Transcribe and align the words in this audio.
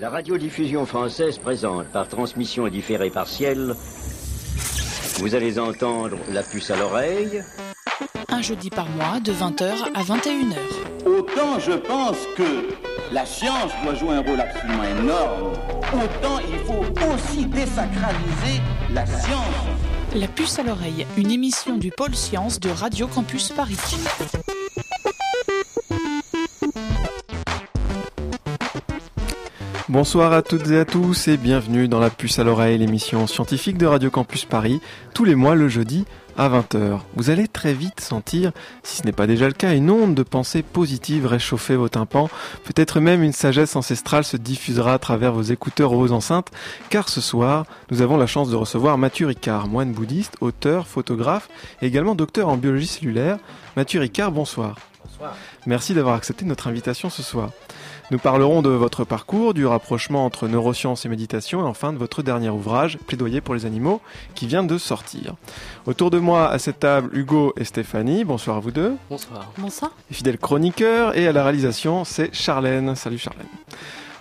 La 0.00 0.10
radiodiffusion 0.10 0.86
française 0.86 1.38
présente 1.38 1.86
par 1.86 2.08
transmission 2.08 2.66
différée 2.66 3.10
partielle. 3.10 3.76
Vous 5.18 5.34
allez 5.36 5.60
entendre 5.60 6.16
la 6.32 6.42
puce 6.42 6.70
à 6.70 6.76
l'oreille. 6.76 7.42
Un 8.28 8.42
jeudi 8.42 8.70
par 8.70 8.88
mois 8.88 9.20
de 9.20 9.32
20h 9.32 9.70
à 9.94 10.02
21h. 10.02 10.56
Autant 11.06 11.60
je 11.60 11.72
pense 11.72 12.18
que 12.36 12.74
la 13.12 13.24
science 13.24 13.70
doit 13.84 13.94
jouer 13.94 14.14
un 14.14 14.22
rôle 14.22 14.40
absolument 14.40 14.84
énorme, 14.84 15.52
autant 15.92 16.40
il 16.40 16.58
faut 16.66 17.14
aussi 17.14 17.46
désacraliser 17.46 18.60
la 18.92 19.06
science. 19.06 19.54
La 20.16 20.26
puce 20.26 20.58
à 20.58 20.64
l'oreille, 20.64 21.06
une 21.16 21.30
émission 21.30 21.76
du 21.76 21.90
pôle 21.90 22.16
science 22.16 22.58
de 22.58 22.70
Radio 22.70 23.06
Campus 23.06 23.50
Paris. 23.50 23.78
Bonsoir 29.94 30.32
à 30.32 30.42
toutes 30.42 30.68
et 30.70 30.80
à 30.80 30.84
tous 30.84 31.28
et 31.28 31.36
bienvenue 31.36 31.86
dans 31.86 32.00
la 32.00 32.10
puce 32.10 32.40
à 32.40 32.42
l'oreille, 32.42 32.78
l'émission 32.78 33.28
scientifique 33.28 33.78
de 33.78 33.86
Radio 33.86 34.10
Campus 34.10 34.44
Paris, 34.44 34.80
tous 35.14 35.24
les 35.24 35.36
mois 35.36 35.54
le 35.54 35.68
jeudi 35.68 36.04
à 36.36 36.48
20h. 36.48 36.98
Vous 37.14 37.30
allez 37.30 37.46
très 37.46 37.74
vite 37.74 38.00
sentir, 38.00 38.50
si 38.82 38.96
ce 38.96 39.04
n'est 39.04 39.12
pas 39.12 39.28
déjà 39.28 39.46
le 39.46 39.52
cas, 39.52 39.72
une 39.72 39.90
onde 39.90 40.16
de 40.16 40.24
pensée 40.24 40.64
positive 40.64 41.26
réchauffer 41.26 41.76
vos 41.76 41.88
tympans. 41.88 42.28
Peut-être 42.64 42.98
même 42.98 43.22
une 43.22 43.32
sagesse 43.32 43.76
ancestrale 43.76 44.24
se 44.24 44.36
diffusera 44.36 44.94
à 44.94 44.98
travers 44.98 45.32
vos 45.32 45.42
écouteurs 45.42 45.92
ou 45.92 45.98
vos 45.98 46.10
enceintes, 46.10 46.50
car 46.90 47.08
ce 47.08 47.20
soir, 47.20 47.64
nous 47.92 48.02
avons 48.02 48.16
la 48.16 48.26
chance 48.26 48.50
de 48.50 48.56
recevoir 48.56 48.98
Mathieu 48.98 49.28
Ricard, 49.28 49.68
moine 49.68 49.92
bouddhiste, 49.92 50.34
auteur, 50.40 50.88
photographe 50.88 51.48
et 51.82 51.86
également 51.86 52.16
docteur 52.16 52.48
en 52.48 52.56
biologie 52.56 52.88
cellulaire. 52.88 53.38
Mathieu 53.76 54.00
Ricard, 54.00 54.32
bonsoir. 54.32 54.74
Bonsoir. 55.04 55.36
Merci 55.66 55.94
d'avoir 55.94 56.16
accepté 56.16 56.44
notre 56.44 56.66
invitation 56.66 57.10
ce 57.10 57.22
soir. 57.22 57.50
Nous 58.10 58.18
parlerons 58.18 58.60
de 58.60 58.68
votre 58.68 59.04
parcours, 59.04 59.54
du 59.54 59.64
rapprochement 59.64 60.26
entre 60.26 60.46
neurosciences 60.46 61.06
et 61.06 61.08
méditation 61.08 61.60
et 61.60 61.64
enfin 61.64 61.90
de 61.92 61.98
votre 61.98 62.22
dernier 62.22 62.50
ouvrage, 62.50 62.98
Plaidoyer 62.98 63.40
pour 63.40 63.54
les 63.54 63.64
animaux, 63.64 64.02
qui 64.34 64.46
vient 64.46 64.62
de 64.62 64.76
sortir. 64.76 65.34
Autour 65.86 66.10
de 66.10 66.18
moi, 66.18 66.50
à 66.50 66.58
cette 66.58 66.80
table, 66.80 67.16
Hugo 67.16 67.54
et 67.56 67.64
Stéphanie. 67.64 68.24
Bonsoir 68.24 68.58
à 68.58 68.60
vous 68.60 68.72
deux. 68.72 68.94
Bonsoir. 69.08 69.50
Bonsoir. 69.56 69.92
Les 70.10 70.16
fidèles 70.16 70.38
chroniqueurs 70.38 71.16
et 71.16 71.26
à 71.26 71.32
la 71.32 71.42
réalisation, 71.42 72.04
c'est 72.04 72.34
Charlène. 72.34 72.94
Salut 72.94 73.18
Charlène. 73.18 73.46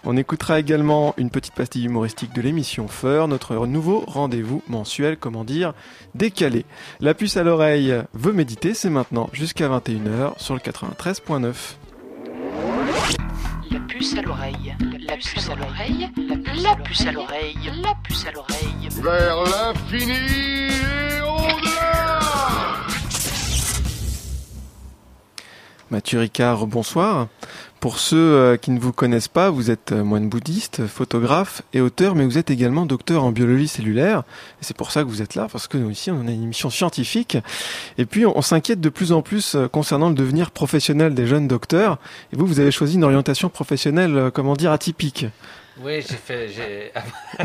On 0.06 0.16
écoutera 0.16 0.60
également 0.60 1.14
une 1.18 1.30
petite 1.30 1.54
pastille 1.54 1.86
humoristique 1.86 2.34
de 2.34 2.42
l'émission 2.42 2.88
Feur, 2.88 3.28
notre 3.28 3.68
nouveau 3.68 4.04
rendez-vous 4.08 4.62
mensuel, 4.68 5.18
comment 5.18 5.44
dire, 5.44 5.74
décalé. 6.16 6.66
La 7.02 7.14
puce 7.14 7.38
à 7.38 7.44
l'oreille 7.44 7.94
veut 8.14 8.34
méditer, 8.34 8.74
c'est 8.74 8.90
maintenant 8.90 9.30
jusqu'à 9.34 9.68
21h 9.68 10.40
sur 10.40 10.54
le 10.54 10.60
93.9. 10.62 11.54
La 14.04 14.10
puce 14.10 14.18
à 14.18 14.22
l'oreille. 14.22 14.76
La 15.08 15.16
puce 15.16 15.50
à 15.50 15.56
l'oreille. 15.56 16.10
La 16.62 16.76
puce 16.76 17.06
à 17.06 17.12
l'oreille. 17.14 17.72
La 17.82 17.96
puce 18.04 18.26
à 18.26 18.32
l'oreille. 18.32 18.90
vers 19.02 19.44
l'infini 19.46 20.12
et 20.12 21.22
au-delà. 21.22 22.20
Mathieu 25.90 26.20
Ricard, 26.20 26.68
bonsoir. 26.68 27.28
Pour 27.84 28.00
ceux 28.00 28.16
euh, 28.16 28.56
qui 28.56 28.72
ne 28.72 28.80
vous 28.80 28.94
connaissent 28.94 29.28
pas, 29.28 29.50
vous 29.50 29.70
êtes 29.70 29.92
euh, 29.92 30.06
moine 30.06 30.30
bouddhiste, 30.30 30.88
photographe 30.88 31.64
et 31.74 31.82
auteur, 31.82 32.16
mais 32.16 32.24
vous 32.24 32.38
êtes 32.38 32.50
également 32.50 32.86
docteur 32.86 33.26
en 33.26 33.34
biologie 33.34 33.68
cellulaire. 33.68 34.20
Et 34.62 34.64
c'est 34.64 34.78
pour 34.78 34.90
ça 34.92 35.02
que 35.02 35.10
vous 35.10 35.22
êtes 35.22 35.36
là, 35.36 35.50
parce 35.52 35.68
que 35.68 35.78
nous 35.78 35.90
ici, 35.90 36.10
on 36.10 36.22
a 36.26 36.32
une 36.32 36.44
émission 36.44 36.70
scientifique. 36.70 37.38
Et 37.98 38.06
puis, 38.06 38.26
on, 38.26 38.38
on 38.38 38.42
s'inquiète 38.42 38.80
de 38.80 38.88
plus 38.88 39.12
en 39.12 39.22
plus 39.22 39.56
euh, 39.56 39.68
concernant 39.68 40.08
le 40.08 40.16
devenir 40.16 40.52
professionnel 40.52 41.14
des 41.14 41.28
jeunes 41.28 41.50
docteurs. 41.50 41.98
Et 42.32 42.38
vous, 42.38 42.46
vous 42.46 42.62
avez 42.62 42.72
choisi 42.72 42.96
une 42.96 43.04
orientation 43.04 43.50
professionnelle, 43.50 44.32
comment 44.34 44.54
dire, 44.54 44.72
atypique. 44.72 45.26
Oui, 45.82 45.96
j'ai 46.10 46.16
fait, 46.16 46.48
j'ai 46.56 46.94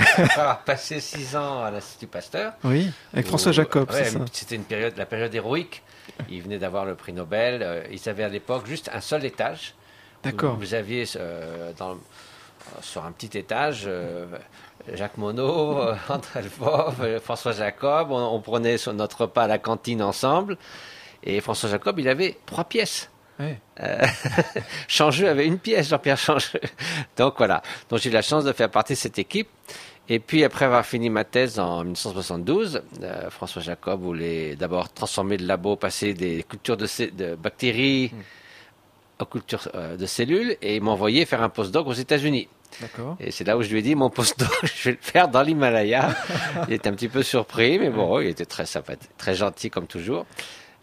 passé 0.66 1.00
six 1.00 1.34
ans 1.34 1.64
à 1.64 1.72
l'Institut 1.72 2.06
Pasteur. 2.06 2.52
Oui, 2.62 2.88
avec 3.12 3.26
où- 3.26 3.30
François 3.30 3.50
Jacob, 3.50 3.90
ouais. 3.90 4.08
C'était 4.30 4.54
une 4.54 4.62
période, 4.62 4.92
la 4.96 5.06
période 5.06 5.34
héroïque. 5.34 5.82
Ils 6.30 6.42
venaient 6.42 6.58
d'avoir 6.58 6.84
le 6.84 6.94
prix 6.94 7.12
Nobel. 7.12 7.82
Ils 7.90 8.08
avaient 8.08 8.22
à 8.22 8.28
l'époque 8.28 8.68
juste 8.68 8.88
un 8.94 9.00
seul 9.00 9.24
étage. 9.24 9.74
D'accord. 10.22 10.54
Vous, 10.54 10.60
vous 10.60 10.74
aviez 10.74 11.04
euh, 11.16 11.72
dans, 11.78 11.96
sur 12.80 13.04
un 13.04 13.12
petit 13.12 13.36
étage 13.38 13.84
euh, 13.86 14.26
Jacques 14.94 15.16
Monod, 15.18 15.78
euh, 15.78 15.94
André 16.08 16.48
euh, 17.00 17.20
François 17.20 17.52
Jacob. 17.52 18.08
On, 18.10 18.34
on 18.34 18.40
prenait 18.40 18.78
son- 18.78 18.92
notre 18.94 19.22
repas 19.22 19.44
à 19.44 19.46
la 19.46 19.58
cantine 19.58 20.02
ensemble. 20.02 20.56
Et 21.22 21.40
François 21.40 21.68
Jacob, 21.70 21.98
il 21.98 22.08
avait 22.08 22.36
trois 22.46 22.64
pièces. 22.64 23.10
Euh, 23.40 24.04
Changeux 24.88 25.28
avait 25.28 25.46
une 25.46 25.58
pièce, 25.58 25.88
Jean-Pierre 25.88 26.18
Changeux. 26.18 26.60
Donc 27.16 27.34
voilà. 27.38 27.62
Donc 27.88 28.00
j'ai 28.00 28.10
eu 28.10 28.12
la 28.12 28.22
chance 28.22 28.44
de 28.44 28.52
faire 28.52 28.70
partie 28.70 28.94
de 28.94 28.98
cette 28.98 29.18
équipe. 29.18 29.48
Et 30.08 30.20
puis 30.20 30.42
après 30.42 30.64
avoir 30.64 30.86
fini 30.86 31.10
ma 31.10 31.24
thèse 31.24 31.58
en 31.58 31.82
1972, 31.84 32.82
euh, 33.02 33.30
François 33.30 33.60
Jacob 33.60 34.00
voulait 34.00 34.56
d'abord 34.56 34.90
transformer 34.92 35.36
le 35.36 35.46
labo, 35.46 35.76
passer 35.76 36.14
des 36.14 36.42
cultures 36.48 36.78
de, 36.78 37.34
bactéries 37.34 38.10
aux 38.14 38.16
cultures 39.26 39.68
euh, 39.74 39.96
de 39.96 40.06
cellules 40.06 40.56
et 40.62 40.80
m'envoyer 40.80 41.24
faire 41.26 41.42
un 41.42 41.48
postdoc 41.48 41.86
aux 41.86 41.92
États-Unis. 41.92 42.48
D'accord. 42.80 43.16
Et 43.18 43.30
c'est 43.30 43.44
là 43.44 43.56
où 43.56 43.62
je 43.62 43.70
lui 43.70 43.78
ai 43.78 43.82
dit 43.82 43.94
mon 43.94 44.10
postdoc, 44.10 44.48
je 44.62 44.84
vais 44.90 44.92
le 44.92 44.98
faire 45.00 45.28
dans 45.28 45.42
l'Himalaya. 45.42 46.14
il 46.68 46.74
était 46.74 46.88
un 46.88 46.92
petit 46.92 47.08
peu 47.08 47.22
surpris, 47.22 47.78
mais 47.78 47.90
bon, 47.90 48.20
il 48.20 48.28
était 48.28 48.44
très 48.46 48.66
sympathique, 48.66 49.10
très 49.16 49.34
gentil 49.34 49.70
comme 49.70 49.86
toujours. 49.86 50.26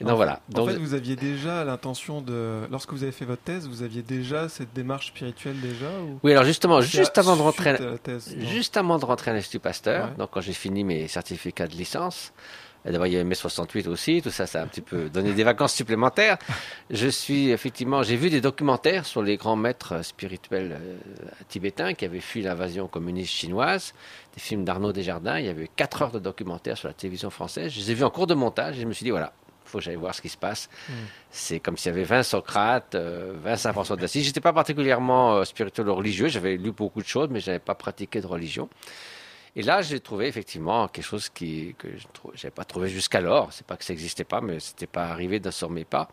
Et 0.02 0.04
donc 0.04 0.14
En- 0.14 0.16
voilà. 0.18 0.42
En 0.52 0.58
Donc, 0.58 0.70
fait, 0.72 0.76
vous 0.78 0.94
aviez 0.94 1.16
déjà 1.16 1.64
l'intention 1.64 2.20
de, 2.22 2.62
lorsque 2.70 2.92
vous 2.92 3.04
avez 3.04 3.14
fait 3.14 3.24
votre 3.24 3.44
thèse, 3.44 3.66
vous 3.70 3.82
aviez 3.82 4.02
déjà 4.02 4.50
cette 4.50 4.74
démarche 4.74 5.08
spirituelle 5.08 5.58
déjà 5.62 5.86
ou? 6.02 6.20
Oui, 6.22 6.34
alors 6.34 6.44
justement, 6.44 6.82
juste 6.82 7.18
avant 7.18 7.38
de 7.38 7.42
rentrer, 7.42 7.78
thèse, 8.04 8.36
Juste 8.42 8.76
avant 8.76 8.98
de 8.98 9.06
rentrer 9.06 9.32
à 9.32 9.36
l'Institut 9.36 9.60
Pasteur, 9.60 10.08
Ouais. 10.10 10.16
donc 10.18 10.32
quand 10.32 10.42
j'ai 10.42 10.52
fini 10.52 10.84
mes 10.84 11.08
certificats 11.08 11.68
de 11.68 11.76
licence, 11.76 12.34
d'abord 12.92 13.08
il 13.08 13.14
y 13.14 13.16
avait 13.16 13.24
mai 13.24 13.36
68 13.36 13.88
aussi, 13.88 14.22
tout 14.22 14.30
ça, 14.30 14.46
ça 14.46 14.60
a 14.60 14.64
un 14.64 14.68
petit 14.68 14.82
peu 14.82 15.10
donné 15.10 15.34
des 15.34 15.44
vacances 15.44 15.74
supplémentaires. 15.74 16.38
Je 16.90 17.08
suis 17.08 17.50
effectivement, 17.50 18.04
j'ai 18.04 18.16
vu 18.16 18.30
des 18.30 18.42
documentaires 18.42 19.06
sur 19.06 19.22
les 19.24 19.38
grands 19.38 19.56
maîtres 19.56 20.04
spirituels 20.04 20.78
euh, 20.80 20.98
tibétains 21.50 21.94
qui 21.94 22.06
avaient 22.06 22.20
fui 22.20 22.42
l'invasion 22.42 22.88
communiste 22.88 23.32
chinoise, 23.32 23.94
des 24.36 24.40
films 24.42 24.64
d'Arnaud 24.64 24.92
Desjardins. 24.92 25.40
Il 25.40 25.46
y 25.46 25.50
avait 25.50 25.70
quatre 25.76 26.02
heures 26.02 26.12
de 26.12 26.20
documentaires 26.20 26.78
sur 26.78 26.88
la 26.88 26.94
télévision 26.94 27.30
française. 27.30 27.72
Je 27.72 27.80
les 27.80 27.92
ai 27.92 27.94
vus 27.96 28.04
en 28.04 28.12
cours 28.12 28.28
de 28.28 28.36
montage 28.36 28.78
et 28.78 28.82
je 28.82 28.88
me 28.88 28.94
suis 28.94 29.04
dit 29.04 29.12
voilà. 29.12 29.34
Faut 29.66 29.80
que 29.80 29.84
j'aille 29.84 29.96
voir 29.96 30.14
ce 30.14 30.22
qui 30.22 30.30
se 30.30 30.38
passe. 30.38 30.70
C'est 31.32 31.60
comme 31.60 31.76
s'il 31.76 31.92
y 31.92 31.96
avait 31.96 32.04
20 32.04 32.22
Socrates, 32.22 32.94
euh, 32.94 33.34
25 33.44 33.74
François 33.74 33.96
d'Assise. 33.96 34.24
J'étais 34.24 34.40
pas 34.40 34.54
particulièrement 34.54 35.38
euh, 35.38 35.44
spirituel 35.44 35.90
ou 35.90 35.96
religieux. 35.96 36.28
J'avais 36.28 36.56
lu 36.56 36.72
beaucoup 36.72 37.02
de 37.02 37.08
choses, 37.08 37.30
mais 37.32 37.40
je 37.40 37.48
n'avais 37.48 37.60
pas 37.60 37.74
pratiqué 37.74 38.22
de 38.22 38.28
religion. 38.28 38.70
Et 39.58 39.62
là, 39.62 39.82
j'ai 39.82 40.00
trouvé 40.00 40.28
effectivement 40.28 40.88
quelque 40.88 41.06
chose 41.06 41.30
qui, 41.30 41.76
que 41.78 41.88
je 41.88 42.06
n'avais 42.28 42.52
pas 42.52 42.66
trouvé 42.66 42.90
jusqu'alors. 42.90 43.54
C'est 43.54 43.66
pas 43.66 43.78
que 43.78 43.86
ça 43.86 43.94
n'existait 43.94 44.26
pas, 44.26 44.42
mais 44.42 44.60
c'était 44.60 44.88
pas 44.88 45.06
arrivé 45.06 45.40
dans 45.40 45.52
sur 45.52 45.70
mes 45.70 45.86
pas. 45.86 46.10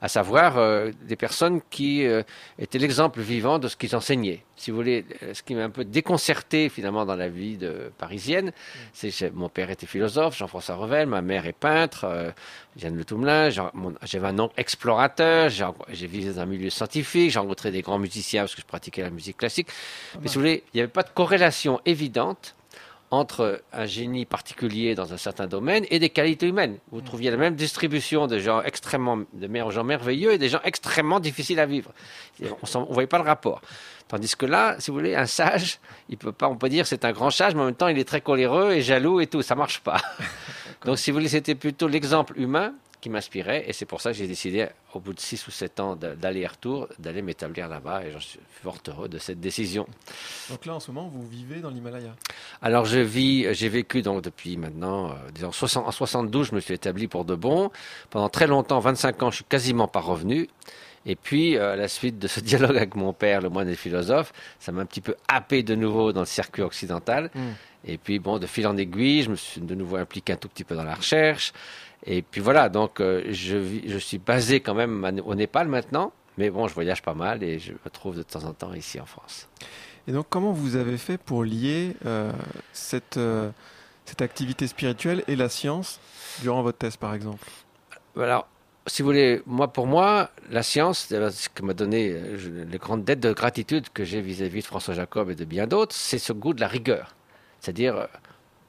À 0.00 0.08
savoir 0.08 0.58
euh, 0.58 0.90
des 1.02 1.14
personnes 1.14 1.60
qui 1.70 2.04
euh, 2.04 2.24
étaient 2.58 2.80
l'exemple 2.80 3.20
vivant 3.20 3.60
de 3.60 3.68
ce 3.68 3.76
qu'ils 3.76 3.94
enseignaient. 3.94 4.42
Si 4.62 4.70
vous 4.70 4.76
voulez, 4.76 5.04
euh, 5.22 5.34
ce 5.34 5.44
qui 5.44 5.54
m'a 5.54 5.62
un 5.62 5.70
peu 5.70 5.84
déconcerté 5.84 6.68
finalement 6.68 7.04
dans 7.04 7.14
la 7.14 7.28
vie 7.28 7.56
de, 7.56 7.92
parisienne, 7.98 8.52
c'est 8.92 9.10
que 9.10 9.30
mon 9.30 9.48
père 9.48 9.70
était 9.70 9.86
philosophe, 9.86 10.36
Jean-François 10.36 10.74
Revel, 10.74 11.08
ma 11.08 11.22
mère 11.22 11.46
est 11.46 11.52
peintre, 11.52 12.04
euh, 12.04 12.30
Jeanne 12.76 12.96
Le 12.96 13.04
Toumelin, 13.04 13.50
j'avais 13.50 14.26
un 14.26 14.38
oncle 14.40 14.54
explorateur, 14.56 15.50
j'ai 15.50 15.66
j'ai 15.90 16.06
visité 16.08 16.38
un 16.38 16.46
milieu 16.46 16.70
scientifique, 16.70 17.30
j'ai 17.30 17.38
rencontré 17.38 17.70
des 17.70 17.82
grands 17.82 17.98
musiciens 17.98 18.42
parce 18.42 18.54
que 18.54 18.60
je 18.60 18.66
pratiquais 18.66 19.02
la 19.02 19.10
musique 19.10 19.36
classique. 19.36 19.68
Mais 20.20 20.28
si 20.28 20.34
vous 20.34 20.40
voulez, 20.40 20.62
il 20.72 20.76
n'y 20.76 20.80
avait 20.82 20.92
pas 20.92 21.02
de 21.02 21.10
corrélation 21.10 21.80
évidente 21.84 22.54
entre 23.12 23.62
un 23.74 23.84
génie 23.84 24.24
particulier 24.24 24.94
dans 24.94 25.12
un 25.12 25.18
certain 25.18 25.46
domaine 25.46 25.84
et 25.90 25.98
des 25.98 26.08
qualités 26.08 26.48
humaines. 26.48 26.78
Vous 26.90 27.02
trouviez 27.02 27.30
la 27.30 27.36
même 27.36 27.54
distribution 27.54 28.26
de 28.26 28.38
gens 28.38 28.62
extrêmement, 28.62 29.18
de 29.34 29.70
gens 29.70 29.84
merveilleux 29.84 30.32
et 30.32 30.38
des 30.38 30.48
gens 30.48 30.60
extrêmement 30.64 31.20
difficiles 31.20 31.60
à 31.60 31.66
vivre. 31.66 31.92
On 32.40 32.80
ne 32.80 32.84
voyait 32.86 33.06
pas 33.06 33.18
le 33.18 33.24
rapport. 33.24 33.60
Tandis 34.08 34.34
que 34.34 34.46
là, 34.46 34.76
si 34.78 34.90
vous 34.90 34.96
voulez, 34.96 35.14
un 35.14 35.26
sage, 35.26 35.78
il 36.08 36.16
peut 36.16 36.32
pas, 36.32 36.48
on 36.48 36.56
peut 36.56 36.70
dire 36.70 36.86
c'est 36.86 37.04
un 37.04 37.12
grand 37.12 37.30
sage, 37.30 37.54
mais 37.54 37.60
en 37.60 37.66
même 37.66 37.74
temps, 37.74 37.88
il 37.88 37.98
est 37.98 38.08
très 38.08 38.22
coléreux 38.22 38.72
et 38.72 38.80
jaloux 38.80 39.20
et 39.20 39.26
tout. 39.26 39.42
Ça 39.42 39.54
marche 39.54 39.80
pas. 39.80 40.00
Donc, 40.86 40.98
si 40.98 41.10
vous 41.10 41.18
voulez, 41.18 41.28
c'était 41.28 41.54
plutôt 41.54 41.88
l'exemple 41.88 42.32
humain 42.40 42.72
qui 43.02 43.10
m'inspirait 43.10 43.64
et 43.66 43.72
c'est 43.72 43.84
pour 43.84 44.00
ça 44.00 44.12
que 44.12 44.16
j'ai 44.16 44.28
décidé, 44.28 44.68
au 44.94 45.00
bout 45.00 45.12
de 45.12 45.18
6 45.18 45.48
ou 45.48 45.50
7 45.50 45.80
ans 45.80 45.96
d'aller-retour, 45.96 46.88
d'aller 47.00 47.20
m'établir 47.20 47.68
là-bas 47.68 48.04
et 48.04 48.12
j'en 48.12 48.20
suis 48.20 48.38
fort 48.62 48.78
heureux 48.86 49.08
de 49.08 49.18
cette 49.18 49.40
décision. 49.40 49.86
Donc 50.48 50.64
là, 50.64 50.76
en 50.76 50.80
ce 50.80 50.92
moment, 50.92 51.08
vous 51.08 51.26
vivez 51.26 51.60
dans 51.60 51.70
l'Himalaya? 51.70 52.14
Alors 52.62 52.84
je 52.84 53.00
vis, 53.00 53.52
j'ai 53.54 53.68
vécu 53.68 54.02
donc 54.02 54.22
depuis 54.22 54.56
maintenant, 54.56 55.10
euh, 55.10 55.14
disons 55.34 55.50
60, 55.50 55.86
en 55.86 55.90
72, 55.90 56.50
je 56.50 56.54
me 56.54 56.60
suis 56.60 56.74
établi 56.74 57.08
pour 57.08 57.24
de 57.24 57.34
bon. 57.34 57.72
Pendant 58.08 58.28
très 58.28 58.46
longtemps, 58.46 58.78
25 58.78 59.22
ans, 59.24 59.30
je 59.30 59.36
suis 59.36 59.44
quasiment 59.44 59.88
pas 59.88 60.00
revenu. 60.00 60.48
Et 61.04 61.16
puis, 61.16 61.56
euh, 61.56 61.72
à 61.72 61.76
la 61.76 61.88
suite 61.88 62.20
de 62.20 62.28
ce 62.28 62.38
dialogue 62.50 62.76
avec 62.76 62.94
mon 62.94 63.12
père, 63.12 63.40
le 63.40 63.48
moine 63.48 63.68
et 63.68 63.74
philosophe, 63.74 64.32
ça 64.60 64.70
m'a 64.70 64.82
un 64.82 64.86
petit 64.86 65.00
peu 65.00 65.16
happé 65.26 65.64
de 65.64 65.74
nouveau 65.74 66.12
dans 66.12 66.20
le 66.20 66.26
circuit 66.26 66.62
occidental. 66.62 67.30
Mm. 67.34 67.40
Et 67.84 67.98
puis, 67.98 68.20
bon, 68.20 68.38
de 68.38 68.46
fil 68.46 68.64
en 68.68 68.76
aiguille, 68.76 69.24
je 69.24 69.30
me 69.30 69.34
suis 69.34 69.60
de 69.60 69.74
nouveau 69.74 69.96
impliqué 69.96 70.34
un 70.34 70.36
tout 70.36 70.48
petit 70.48 70.62
peu 70.62 70.76
dans 70.76 70.84
la 70.84 70.94
recherche. 70.94 71.52
Et 72.04 72.22
puis 72.22 72.40
voilà, 72.40 72.68
donc 72.68 73.00
euh, 73.00 73.22
je, 73.30 73.56
vis, 73.56 73.82
je 73.86 73.98
suis 73.98 74.18
basé 74.18 74.60
quand 74.60 74.74
même 74.74 75.22
au 75.24 75.34
Népal 75.34 75.68
maintenant. 75.68 76.12
Mais 76.38 76.50
bon, 76.50 76.66
je 76.66 76.74
voyage 76.74 77.02
pas 77.02 77.14
mal 77.14 77.42
et 77.42 77.58
je 77.58 77.72
me 77.72 77.90
trouve 77.90 78.16
de 78.16 78.22
temps 78.22 78.44
en 78.44 78.54
temps 78.54 78.72
ici 78.72 78.98
en 78.98 79.06
France. 79.06 79.48
Et 80.08 80.12
donc, 80.12 80.26
comment 80.30 80.52
vous 80.52 80.76
avez 80.76 80.96
fait 80.96 81.18
pour 81.18 81.44
lier 81.44 81.94
euh, 82.06 82.32
cette, 82.72 83.18
euh, 83.18 83.50
cette 84.06 84.22
activité 84.22 84.66
spirituelle 84.66 85.22
et 85.28 85.36
la 85.36 85.48
science 85.48 86.00
durant 86.40 86.62
votre 86.62 86.78
thèse, 86.78 86.96
par 86.96 87.14
exemple? 87.14 87.46
Alors, 88.18 88.48
si 88.86 89.02
vous 89.02 89.08
voulez, 89.08 89.42
moi, 89.46 89.72
pour 89.72 89.86
moi, 89.86 90.30
la 90.50 90.62
science, 90.62 91.08
ce 91.10 91.48
que 91.50 91.62
m'a 91.62 91.74
donné 91.74 92.18
les 92.68 92.78
grandes 92.78 93.04
dettes 93.04 93.20
de 93.20 93.32
gratitude 93.32 93.90
que 93.90 94.04
j'ai 94.04 94.20
vis-à-vis 94.20 94.62
de 94.62 94.66
François 94.66 94.94
Jacob 94.94 95.30
et 95.30 95.36
de 95.36 95.44
bien 95.44 95.66
d'autres, 95.68 95.94
c'est 95.94 96.18
ce 96.18 96.32
goût 96.32 96.54
de 96.54 96.60
la 96.60 96.66
rigueur. 96.66 97.14
C'est-à-dire, 97.60 98.08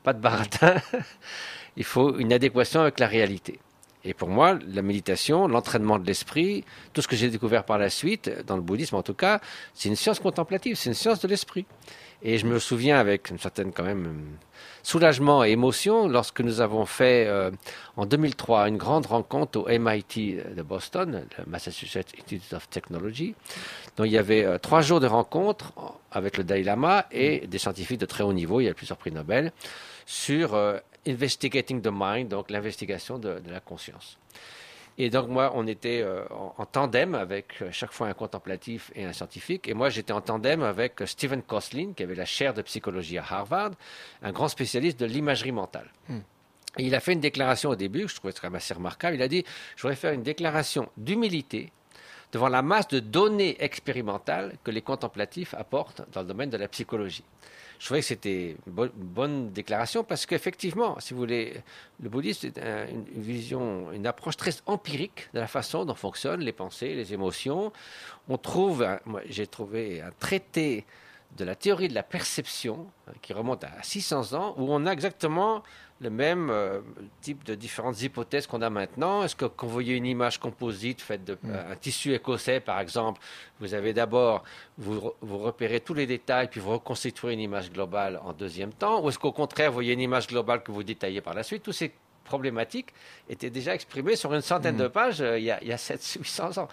pas 0.04 0.14
de 0.14 0.20
baratin, 0.20 0.76
il 1.78 1.84
faut 1.84 2.18
une 2.18 2.34
adéquation 2.34 2.82
avec 2.82 3.00
la 3.00 3.08
réalité. 3.08 3.60
Et 4.06 4.14
pour 4.14 4.28
moi, 4.28 4.60
la 4.68 4.82
méditation, 4.82 5.48
l'entraînement 5.48 5.98
de 5.98 6.06
l'esprit, 6.06 6.66
tout 6.92 7.02
ce 7.02 7.08
que 7.08 7.16
j'ai 7.16 7.30
découvert 7.30 7.64
par 7.64 7.78
la 7.78 7.90
suite, 7.90 8.30
dans 8.46 8.58
le 8.58 8.62
bouddhisme 8.62 8.96
en 8.98 9.02
tout 9.04 9.14
cas, 9.14 9.40
c'est 9.74 9.88
une 9.88 9.96
science 9.96 10.20
contemplative, 10.20 10.76
c'est 10.76 10.90
une 10.90 10.94
science 10.94 11.22
de 11.22 11.28
l'esprit. 11.30 11.66
Et 12.22 12.38
je 12.38 12.46
me 12.46 12.60
souviens 12.60 13.00
avec 13.00 13.30
une 13.30 13.40
certaine 13.40 13.72
quand 13.72 13.84
même 13.84 14.14
soulagement 14.82 15.44
et 15.46 15.52
émotion 15.52 16.08
lorsque 16.10 16.42
nous 16.42 16.60
avons 16.60 16.86
fait 16.86 17.26
euh, 17.28 17.52
en 17.96 18.06
2003 18.06 18.68
une 18.68 18.78
grande 18.78 19.06
rencontre 19.06 19.60
au 19.60 19.68
MIT 19.70 20.38
de 20.56 20.62
Boston, 20.62 21.26
le 21.38 21.44
Massachusetts 21.48 22.08
Institute 22.18 22.54
of 22.54 22.70
Technology, 22.70 23.36
dont 23.96 24.04
il 24.04 24.12
y 24.12 24.18
avait 24.18 24.44
euh, 24.44 24.58
trois 24.58 24.82
jours 24.82 25.00
de 25.00 25.08
rencontres 25.08 25.72
en- 25.78 25.96
avec 26.12 26.38
le 26.38 26.44
Dalai 26.44 26.64
Lama 26.64 27.06
et 27.12 27.48
des 27.48 27.58
scientifiques 27.58 28.00
de 28.00 28.06
très 28.06 28.24
haut 28.24 28.34
niveau, 28.34 28.60
il 28.60 28.66
y 28.66 28.70
a 28.70 28.74
plusieurs 28.74 28.98
prix 28.98 29.12
Nobel, 29.12 29.52
sur 30.06 30.54
euh, 30.54 30.78
Investigating 31.08 31.82
the 31.82 31.90
Mind, 31.92 32.30
donc 32.30 32.50
l'investigation 32.50 33.18
de, 33.18 33.40
de 33.40 33.52
la 33.52 33.60
conscience. 33.60 34.18
Et 34.98 35.10
donc 35.10 35.28
moi, 35.28 35.52
on 35.56 35.66
était 35.66 36.02
euh, 36.04 36.24
en, 36.30 36.54
en 36.58 36.66
tandem 36.66 37.16
avec 37.16 37.62
euh, 37.62 37.70
chaque 37.72 37.92
fois 37.92 38.08
un 38.08 38.14
contemplatif 38.14 38.92
et 38.96 39.06
un 39.06 39.14
scientifique. 39.14 39.68
Et 39.68 39.74
moi, 39.74 39.90
j'étais 39.90 40.14
en 40.14 40.22
tandem 40.22 40.62
avec 40.62 41.02
euh, 41.02 41.08
Stephen 41.08 41.42
Koslin, 41.42 41.94
qui 41.96 42.04
avait 42.04 42.16
la 42.16 42.26
chaire 42.26 42.54
de 42.54 42.62
psychologie 42.62 43.18
à 43.18 43.24
Harvard, 43.28 43.72
un 44.22 44.32
grand 44.32 44.50
spécialiste 44.50 45.00
de 45.00 45.08
l'imagerie 45.08 45.52
mentale. 45.52 45.90
Et 46.78 46.84
il 46.84 46.96
a 46.96 47.00
fait 47.00 47.14
une 47.14 47.20
déclaration 47.20 47.72
au 47.72 47.76
début, 47.76 48.04
que 48.04 48.12
je 48.12 48.16
trouvais 48.16 48.34
quand 48.34 48.44
même 48.44 48.56
assez 48.56 48.74
remarquable. 48.74 49.16
Il 49.16 49.22
a 49.22 49.28
dit, 49.28 49.44
je 49.76 49.82
voudrais 49.82 49.96
faire 49.96 50.14
une 50.14 50.24
déclaration 50.24 50.90
d'humilité 50.98 51.72
devant 52.32 52.50
la 52.50 52.62
masse 52.62 52.88
de 52.88 53.00
données 53.00 53.56
expérimentales 53.64 54.58
que 54.64 54.72
les 54.72 54.82
contemplatifs 54.82 55.54
apportent 55.54 56.02
dans 56.12 56.22
le 56.22 56.28
domaine 56.28 56.50
de 56.50 56.58
la 56.58 56.68
psychologie. 56.68 57.24
Je 57.80 57.86
trouvais 57.86 58.00
que 58.00 58.06
c'était 58.06 58.56
une 58.66 58.74
bo- 58.74 58.86
une 58.86 58.92
bonne 58.96 59.52
déclaration 59.52 60.04
parce 60.04 60.26
qu'effectivement, 60.26 61.00
si 61.00 61.14
vous 61.14 61.20
voulez, 61.20 61.54
le 62.02 62.10
bouddhisme 62.10 62.48
est 62.48 62.58
un- 62.60 62.88
une 62.88 63.06
vision, 63.22 63.92
une 63.92 64.08
approche 64.08 64.38
très 64.38 64.52
empirique 64.66 65.30
de 65.34 65.40
la 65.40 65.48
façon 65.48 65.84
dont 65.86 65.96
fonctionnent 65.96 66.42
les 66.42 66.54
pensées, 66.54 66.96
les 66.96 67.14
émotions. 67.14 67.74
On 68.30 68.38
trouve, 68.38 68.88
moi, 69.06 69.22
j'ai 69.28 69.48
trouvé 69.48 70.02
un 70.02 70.12
traité 70.20 70.86
de 71.38 71.44
la 71.44 71.56
théorie 71.56 71.88
de 71.88 71.96
la 71.96 72.04
perception 72.04 72.86
hein, 73.08 73.14
qui 73.22 73.34
remonte 73.34 73.64
à 73.64 73.72
600 73.82 74.34
ans 74.34 74.54
où 74.58 74.72
on 74.72 74.86
a 74.86 74.92
exactement 74.92 75.64
le 76.04 76.10
même 76.10 76.50
euh, 76.50 76.82
type 77.22 77.44
de 77.46 77.56
différentes 77.56 78.02
hypothèses 78.02 78.46
qu'on 78.46 78.62
a 78.62 78.70
maintenant. 78.70 79.24
Est-ce 79.24 79.36
que 79.36 79.46
quand 79.46 79.66
vous 79.66 79.74
voyez 79.74 79.96
une 79.96 80.06
image 80.06 80.40
composite 80.40 81.02
faite 81.02 81.24
de 81.24 81.38
euh, 81.46 81.72
un 81.72 81.76
tissu 81.76 82.14
écossais, 82.14 82.60
par 82.60 82.80
exemple, 82.80 83.22
vous 83.60 83.74
avez 83.74 83.94
d'abord, 83.94 84.44
vous, 84.78 85.14
vous 85.22 85.38
repérez 85.40 85.80
tous 85.80 85.94
les 85.94 86.06
détails, 86.06 86.50
puis 86.50 86.60
vous 86.60 86.72
reconstituez 86.72 87.34
une 87.34 87.40
image 87.40 87.72
globale 87.72 88.20
en 88.24 88.34
deuxième 88.34 88.74
temps, 88.74 89.02
ou 89.02 89.10
est-ce 89.10 89.18
qu'au 89.18 89.32
contraire, 89.32 89.70
vous 89.70 89.76
voyez 89.76 89.94
une 89.94 90.02
image 90.02 90.28
globale 90.28 90.62
que 90.62 90.72
vous 90.72 90.84
détaillez 90.84 91.22
par 91.22 91.34
la 91.34 91.44
suite? 91.44 91.64
Toutes 91.64 91.74
ces 91.74 91.94
problématiques 92.26 92.94
étaient 93.30 93.50
déjà 93.50 93.74
exprimées 93.74 94.16
sur 94.16 94.34
une 94.34 94.42
centaine 94.42 94.78
de 94.78 94.88
pages 94.88 95.22
euh, 95.22 95.40
il 95.40 95.46
y 95.46 95.52
a, 95.52 95.62
il 95.62 95.70
y 95.70 95.74
a 95.74 95.78
700-800 95.78 96.60
ans. 96.60 96.68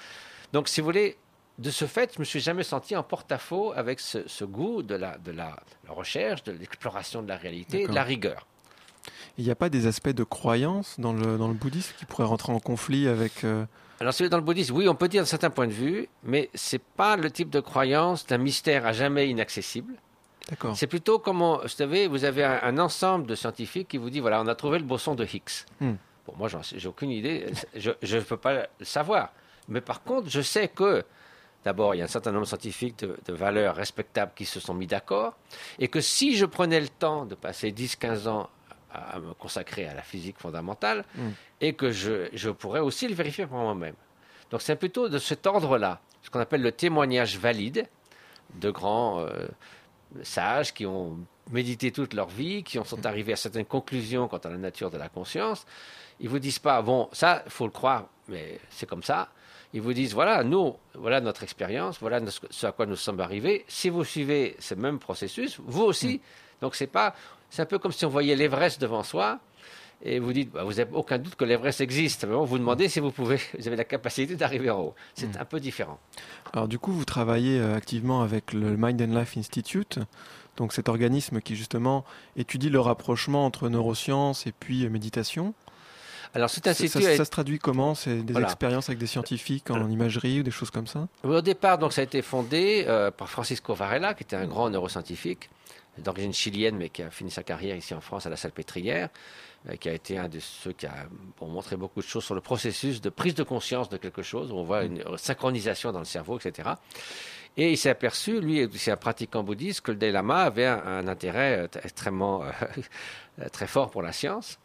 Donc, 0.52 0.68
si 0.68 0.80
vous 0.80 0.86
voulez, 0.86 1.16
de 1.58 1.70
ce 1.70 1.84
fait, 1.84 2.14
je 2.14 2.18
me 2.18 2.24
suis 2.24 2.40
jamais 2.40 2.62
senti 2.62 2.96
en 2.96 3.02
porte-à-faux 3.02 3.72
avec 3.76 4.00
ce, 4.00 4.26
ce 4.26 4.44
goût 4.44 4.82
de 4.82 4.96
la, 4.96 5.18
de 5.18 5.30
la 5.30 5.56
la 5.86 5.92
recherche, 5.92 6.42
de 6.44 6.52
l'exploration 6.52 7.22
de 7.22 7.28
la 7.28 7.36
réalité, 7.36 7.86
de 7.86 7.92
la 7.92 8.02
rigueur. 8.02 8.46
Il 9.38 9.44
n'y 9.44 9.50
a 9.50 9.54
pas 9.54 9.68
des 9.68 9.86
aspects 9.86 10.08
de 10.10 10.24
croyance 10.24 10.96
dans 10.98 11.12
le, 11.12 11.38
dans 11.38 11.48
le 11.48 11.54
bouddhisme 11.54 11.94
qui 11.98 12.04
pourraient 12.04 12.24
rentrer 12.24 12.52
en 12.52 12.60
conflit 12.60 13.08
avec... 13.08 13.44
euh, 13.44 13.64
Alors, 14.00 14.12
celui 14.12 14.28
dans 14.30 14.36
le 14.36 14.42
bouddhisme, 14.42 14.74
oui, 14.76 14.88
on 14.88 14.94
peut 14.94 15.08
dire 15.08 15.22
d'un 15.22 15.26
certain 15.26 15.50
point 15.50 15.66
de 15.66 15.72
vue, 15.72 16.08
mais 16.22 16.50
c'est 16.54 16.82
pas 16.82 17.16
le 17.16 17.30
type 17.30 17.50
de 17.50 17.60
croyance 17.60 18.26
d'un 18.26 18.38
mystère 18.38 18.86
à 18.86 18.92
jamais 18.92 19.28
inaccessible. 19.28 19.94
D'accord. 20.48 20.76
C'est 20.76 20.86
plutôt 20.88 21.18
comme, 21.18 21.42
on- 21.42 21.58
vous 21.58 21.68
savez, 21.68 22.08
vous 22.08 22.24
avez 22.24 22.44
un, 22.44 22.60
un 22.62 22.78
ensemble 22.78 23.26
de 23.26 23.34
scientifiques 23.34 23.88
qui 23.88 23.96
vous 23.98 24.10
dit, 24.10 24.20
voilà, 24.20 24.40
on 24.42 24.46
a 24.48 24.54
trouvé 24.54 24.78
le 24.78 24.84
boson 24.84 25.14
de 25.14 25.24
Higgs. 25.24 25.64
Hmm. 25.80 25.94
Bon, 26.26 26.34
moi, 26.36 26.48
j'ai 26.48 26.88
aucune 26.88 27.10
idée, 27.10 27.46
je 27.76 28.16
ne 28.16 28.20
peux 28.20 28.36
pas 28.36 28.66
le 28.78 28.84
savoir. 28.84 29.30
Mais 29.68 29.80
par 29.80 30.02
contre, 30.02 30.28
je 30.28 30.40
sais 30.42 30.68
que, 30.68 31.04
d'abord, 31.64 31.94
il 31.94 31.98
y 31.98 32.00
a 32.02 32.04
un 32.04 32.08
certain 32.08 32.32
nombre 32.32 32.44
de 32.44 32.48
scientifiques 32.48 32.98
de, 32.98 33.16
de 33.24 33.32
valeurs 33.32 33.76
respectables 33.76 34.32
qui 34.34 34.44
se 34.44 34.60
sont 34.60 34.74
mis 34.74 34.86
d'accord, 34.86 35.34
et 35.78 35.88
que 35.88 36.00
si 36.00 36.36
je 36.36 36.44
prenais 36.46 36.80
le 36.80 36.88
temps 36.88 37.24
de 37.26 37.34
passer 37.36 37.70
10-15 37.70 38.28
ans 38.28 38.50
à, 38.92 39.18
me 39.20 39.34
consacrer 39.34 39.86
à 39.86 39.94
la 39.94 40.02
physique 40.02 40.38
fondamentale, 40.38 41.04
Hmm. 41.16 41.30
et 41.60 41.72
que 41.74 41.90
je, 41.92 42.28
je 42.32 42.50
pourrais 42.50 42.80
aussi 42.80 43.08
le 43.08 43.14
vérifier 43.14 43.46
pour 43.46 43.58
moi-même. 43.58 43.94
Donc 44.50 44.62
c'est 44.62 44.76
plutôt 44.76 45.08
de 45.08 45.18
cet 45.18 45.46
ordre-là, 45.46 46.00
ce 46.22 46.30
qu'on 46.30 46.40
appelle 46.40 46.62
le 46.62 46.72
témoignage 46.72 47.38
valide 47.38 47.86
de 48.54 48.70
grands 48.70 49.20
euh, 49.20 49.46
sages 50.22 50.74
qui 50.74 50.86
ont 50.86 51.18
médité 51.50 51.92
toute 51.92 52.14
leur 52.14 52.28
vie, 52.28 52.62
qui 52.62 52.78
en 52.78 52.84
sont 52.84 53.04
arrivés 53.06 53.32
à 53.32 53.36
certaines 53.36 53.64
conclusions 53.64 54.28
quant 54.28 54.38
à 54.38 54.48
la 54.48 54.56
nature 54.56 54.90
de 54.90 54.98
la 54.98 55.08
conscience. 55.08 55.66
Ils 56.20 56.28
vous 56.28 56.38
disent 56.38 56.58
pas, 56.58 56.80
bon, 56.82 57.08
ça, 57.12 57.42
faut 57.48 57.64
le 57.64 57.70
croire, 57.72 58.08
mais 58.28 58.60
c'est 58.70 58.88
comme 58.88 59.02
ça. 59.02 59.28
Ils 59.72 59.80
vous 59.80 59.92
disent, 59.92 60.14
voilà, 60.14 60.42
nous, 60.44 60.76
voilà 60.94 61.20
notre 61.20 61.42
expérience, 61.42 61.98
voilà 62.00 62.20
ce 62.50 62.66
à 62.66 62.72
quoi 62.72 62.86
nous 62.86 62.96
sommes 62.96 63.20
arrivés. 63.20 63.64
Si 63.68 63.88
vous 63.88 64.04
suivez 64.04 64.56
ce 64.58 64.74
même 64.74 64.98
processus, 64.98 65.58
vous 65.64 65.82
aussi. 65.82 66.20
Donc 66.60 66.74
c'est 66.74 66.88
pas, 66.88 67.14
c'est 67.50 67.62
un 67.62 67.66
peu 67.66 67.78
comme 67.78 67.92
si 67.92 68.04
on 68.04 68.08
voyait 68.08 68.36
l'Everest 68.36 68.80
devant 68.80 69.02
soi 69.02 69.38
et 70.02 70.18
vous 70.18 70.32
dites, 70.32 70.50
bah, 70.50 70.64
vous 70.64 70.72
n'avez 70.74 70.90
aucun 70.94 71.18
doute 71.18 71.34
que 71.34 71.44
l'Everest 71.44 71.82
existe. 71.82 72.24
Mais 72.24 72.32
bon, 72.34 72.44
vous 72.44 72.58
demandez 72.58 72.88
si 72.88 73.00
vous 73.00 73.10
pouvez, 73.10 73.38
vous 73.58 73.66
avez 73.66 73.76
la 73.76 73.84
capacité 73.84 74.34
d'arriver 74.34 74.70
en 74.70 74.80
haut. 74.80 74.94
C'est 75.14 75.36
un 75.36 75.44
peu 75.44 75.60
différent. 75.60 75.98
Alors 76.54 76.68
du 76.68 76.78
coup, 76.78 76.92
vous 76.92 77.04
travaillez 77.04 77.58
euh, 77.60 77.76
activement 77.76 78.22
avec 78.22 78.52
le 78.54 78.76
Mind 78.78 79.02
and 79.02 79.18
Life 79.18 79.36
Institute, 79.36 79.98
donc 80.56 80.72
cet 80.72 80.88
organisme 80.88 81.40
qui 81.42 81.54
justement 81.54 82.04
étudie 82.36 82.70
le 82.70 82.80
rapprochement 82.80 83.44
entre 83.44 83.68
neurosciences 83.68 84.46
et 84.46 84.52
puis 84.52 84.86
euh, 84.86 84.88
méditation. 84.88 85.52
Alors 86.32 86.48
cet 86.48 86.64
Ça, 86.64 86.74
ça- 86.74 86.84
institut 86.84 87.06
a 87.06 87.16
ça 87.16 87.24
se 87.24 87.30
traduit 87.30 87.58
comment? 87.58 87.94
C'est 87.96 88.22
des 88.22 88.32
Voilà. 88.32 88.46
expériences 88.46 88.88
avec 88.88 88.98
des 89.00 89.06
scientifiques 89.08 89.68
en 89.70 89.90
imagerie 89.90 90.40
ou 90.40 90.42
des 90.44 90.52
choses 90.52 90.70
comme 90.70 90.86
ça? 90.86 91.08
Au 91.24 91.40
départ, 91.40 91.76
donc, 91.76 91.92
ça 91.92 92.02
a 92.02 92.04
été 92.04 92.22
fondé 92.22 92.84
euh, 92.86 93.10
par 93.10 93.28
Francisco 93.28 93.74
Varela, 93.74 94.14
qui 94.14 94.22
était 94.22 94.36
un 94.36 94.46
grand 94.46 94.70
neuroscientifique 94.70 95.50
d'origine 96.00 96.32
chilienne, 96.32 96.76
mais 96.76 96.88
qui 96.88 97.02
a 97.02 97.10
fini 97.10 97.30
sa 97.30 97.42
carrière 97.42 97.76
ici 97.76 97.94
en 97.94 98.00
France 98.00 98.26
à 98.26 98.30
la 98.30 98.36
Salpêtrière, 98.36 99.08
euh, 99.68 99.76
qui 99.76 99.88
a 99.88 99.92
été 99.92 100.18
un 100.18 100.28
de 100.28 100.38
ceux 100.40 100.72
qui 100.72 100.86
a 100.86 101.06
bon, 101.38 101.48
montré 101.48 101.76
beaucoup 101.76 102.00
de 102.00 102.06
choses 102.06 102.24
sur 102.24 102.34
le 102.34 102.40
processus 102.40 103.00
de 103.00 103.10
prise 103.10 103.34
de 103.34 103.42
conscience 103.42 103.88
de 103.88 103.96
quelque 103.96 104.22
chose, 104.22 104.50
où 104.52 104.56
on 104.56 104.64
voit 104.64 104.84
une 104.84 105.02
synchronisation 105.16 105.92
dans 105.92 105.98
le 105.98 106.04
cerveau, 106.04 106.38
etc. 106.38 106.70
Et 107.56 107.72
il 107.72 107.76
s'est 107.76 107.90
aperçu, 107.90 108.40
lui, 108.40 108.68
c'est 108.74 108.92
un 108.92 108.96
pratiquant 108.96 109.42
bouddhiste, 109.42 109.80
que 109.82 109.90
le 109.90 109.98
Dalai 109.98 110.12
Lama 110.12 110.42
avait 110.42 110.66
un, 110.66 110.82
un 110.84 111.08
intérêt 111.08 111.58
euh, 111.58 111.80
extrêmement 111.82 112.42
euh, 112.42 113.48
très 113.52 113.66
fort 113.66 113.90
pour 113.90 114.02
la 114.02 114.12
science. 114.12 114.58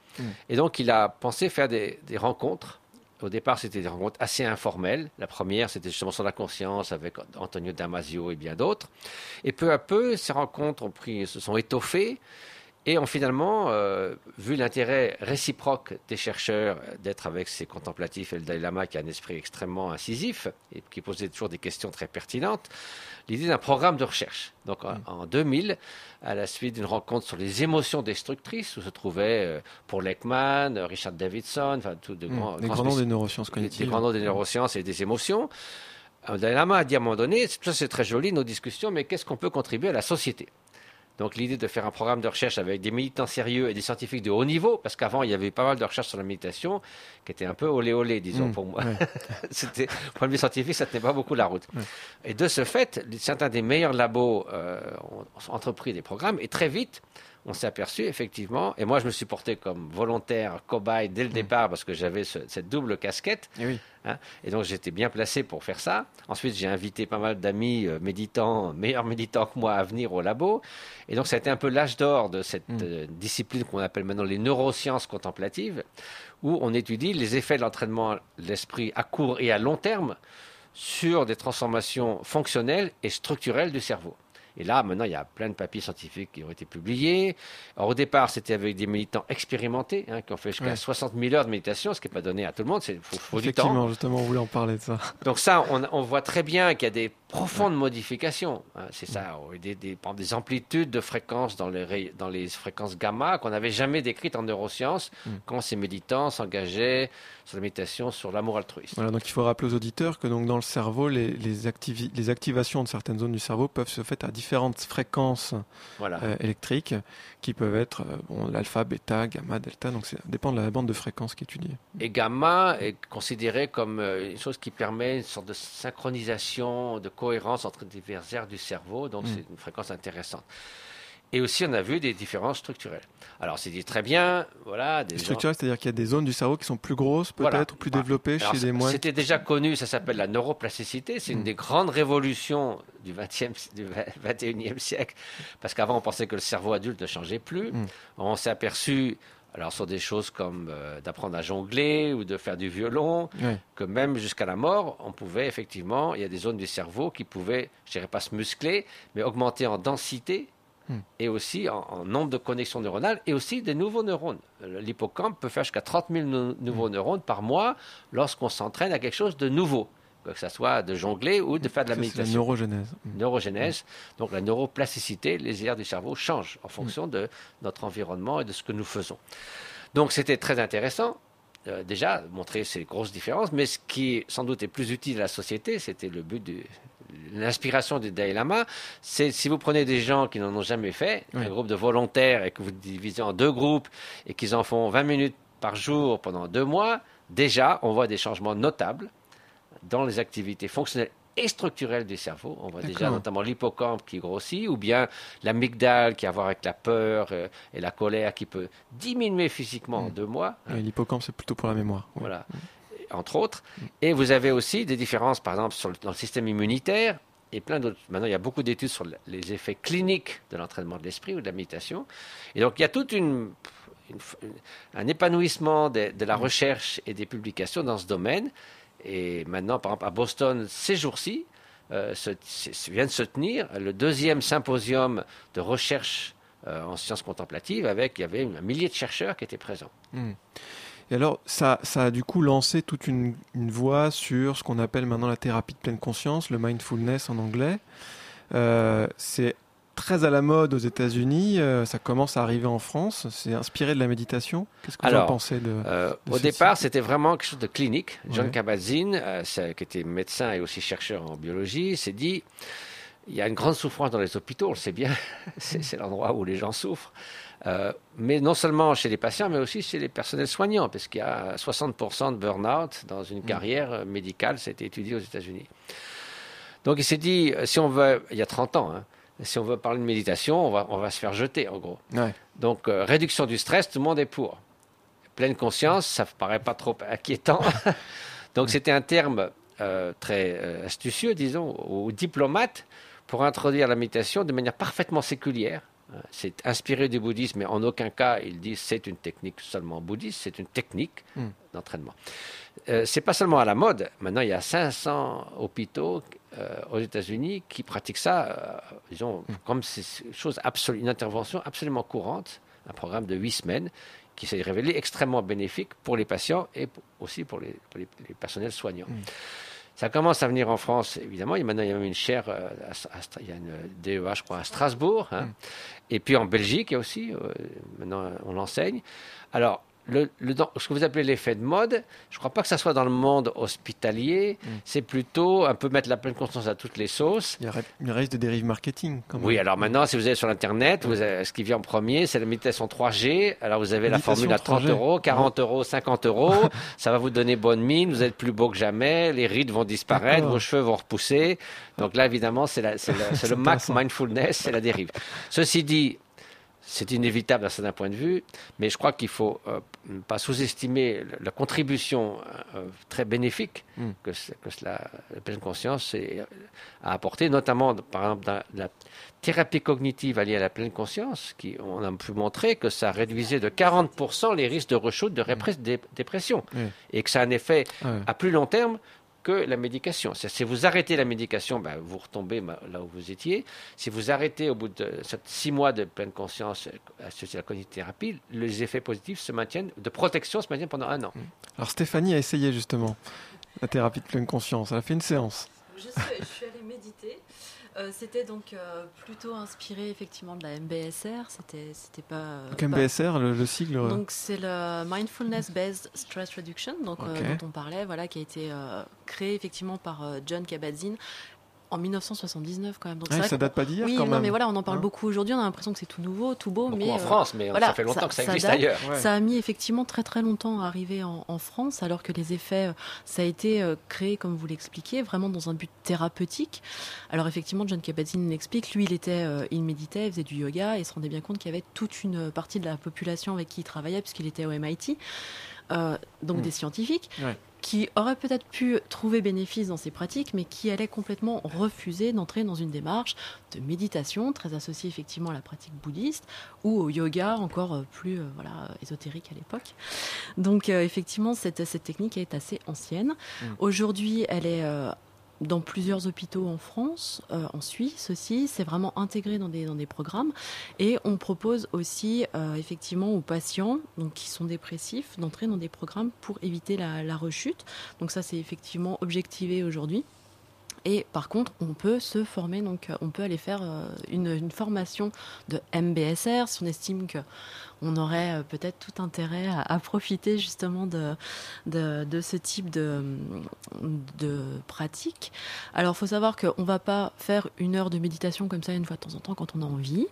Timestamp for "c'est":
37.73-37.87, 98.91-99.05, 129.33-129.45, 133.59-133.71, 141.19-141.33, 171.95-172.01, 189.01-189.31, 211.23-211.35, 249.17-249.55, 253.31-253.53, 265.57-265.97, 296.31-296.65, 298.79-299.07, 300.43-300.59, 303.05-303.21, 309.83-310.23, 334.83-335.01, 342.27-342.39, 352.67-352.81, 354.63-354.71, 356.87-357.11, 404.31-404.57, 415.99-416.05, 458.67-458.83, 468.41-468.57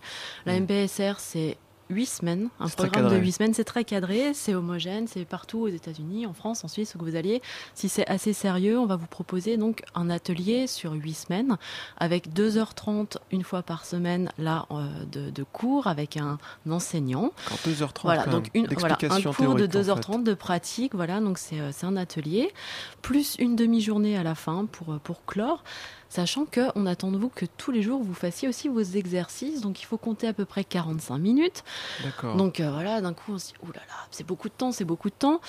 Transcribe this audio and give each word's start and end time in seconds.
La 0.46 0.58
Mm. 0.58 0.64
MBSR, 0.64 1.14
c'est 1.18 1.56
huit 1.90 2.06
semaines, 2.06 2.48
un 2.60 2.68
programme 2.68 3.10
de 3.10 3.16
huit 3.16 3.32
semaines, 3.32 3.54
c'est 3.54 3.64
très 3.64 3.84
cadré, 3.84 4.32
c'est 4.34 4.54
homogène, 4.54 5.06
c'est 5.06 5.24
partout 5.24 5.60
aux 5.60 5.68
États-Unis, 5.68 6.26
en 6.26 6.32
France, 6.32 6.64
en 6.64 6.68
Suisse, 6.68 6.94
où 6.94 6.98
que 6.98 7.04
vous 7.04 7.16
alliez. 7.16 7.42
Si 7.74 7.88
c'est 7.88 8.06
assez 8.08 8.32
sérieux, 8.32 8.78
on 8.78 8.86
va 8.86 8.96
vous 8.96 9.06
proposer 9.06 9.56
donc 9.56 9.82
un 9.94 10.10
atelier 10.10 10.66
sur 10.66 10.92
huit 10.92 11.14
semaines 11.14 11.56
avec 11.98 12.28
2h30 12.32 13.16
une 13.30 13.42
fois 13.42 13.62
par 13.62 13.84
semaine 13.84 14.30
là 14.38 14.66
euh, 14.70 14.86
de, 15.10 15.30
de 15.30 15.42
cours 15.42 15.86
avec 15.86 16.16
un 16.16 16.38
enseignant. 16.68 17.32
Quand 17.48 17.70
2h30 17.70 18.00
Voilà, 18.02 18.26
donc 18.26 18.50
une, 18.54 18.66
voilà, 18.66 18.94
un 18.94 19.22
cours 19.22 19.54
de 19.54 19.66
théorique, 19.66 19.76
en 19.76 19.96
fait. 19.96 20.10
2h30 20.10 20.22
de 20.22 20.34
pratique, 20.34 20.94
voilà, 20.94 21.20
donc 21.20 21.38
c'est 21.38 21.60
euh, 21.60 21.70
c'est 21.72 21.86
un 21.86 21.96
atelier, 21.96 22.52
plus 23.02 23.36
une 23.38 23.56
demi-journée 23.56 24.16
à 24.16 24.22
la 24.22 24.34
fin 24.34 24.66
pour, 24.66 24.94
euh, 24.94 25.00
pour 25.02 25.24
clore, 25.24 25.64
sachant 26.14 26.44
qu'on 26.46 26.86
attend 26.86 27.10
de 27.10 27.18
vous 27.18 27.28
que 27.28 27.44
tous 27.56 27.70
les 27.72 27.82
jours 27.82 28.02
vous 28.02 28.14
fassiez 28.14 28.46
aussi 28.48 28.68
vos 28.68 28.80
exercices, 28.80 29.60
donc 29.60 29.82
il 29.82 29.84
faut 29.84 29.96
compter 29.98 30.28
à 30.28 30.32
peu 30.32 30.44
près 30.44 30.62
45 30.64 31.18
minutes. 31.18 31.64
D'accord. 32.04 32.36
Donc 32.36 32.60
euh, 32.60 32.70
voilà, 32.70 33.00
d'un 33.00 33.12
coup 33.12 33.32
on 33.32 33.38
se 33.38 33.48
dit, 33.48 33.54
oulala, 33.62 33.80
c'est 34.10 34.26
beaucoup 34.26 34.48
de 34.48 34.54
temps, 34.54 34.70
c'est 34.72 34.84
beaucoup 34.84 35.10
de 35.10 35.14
temps. 35.14 35.40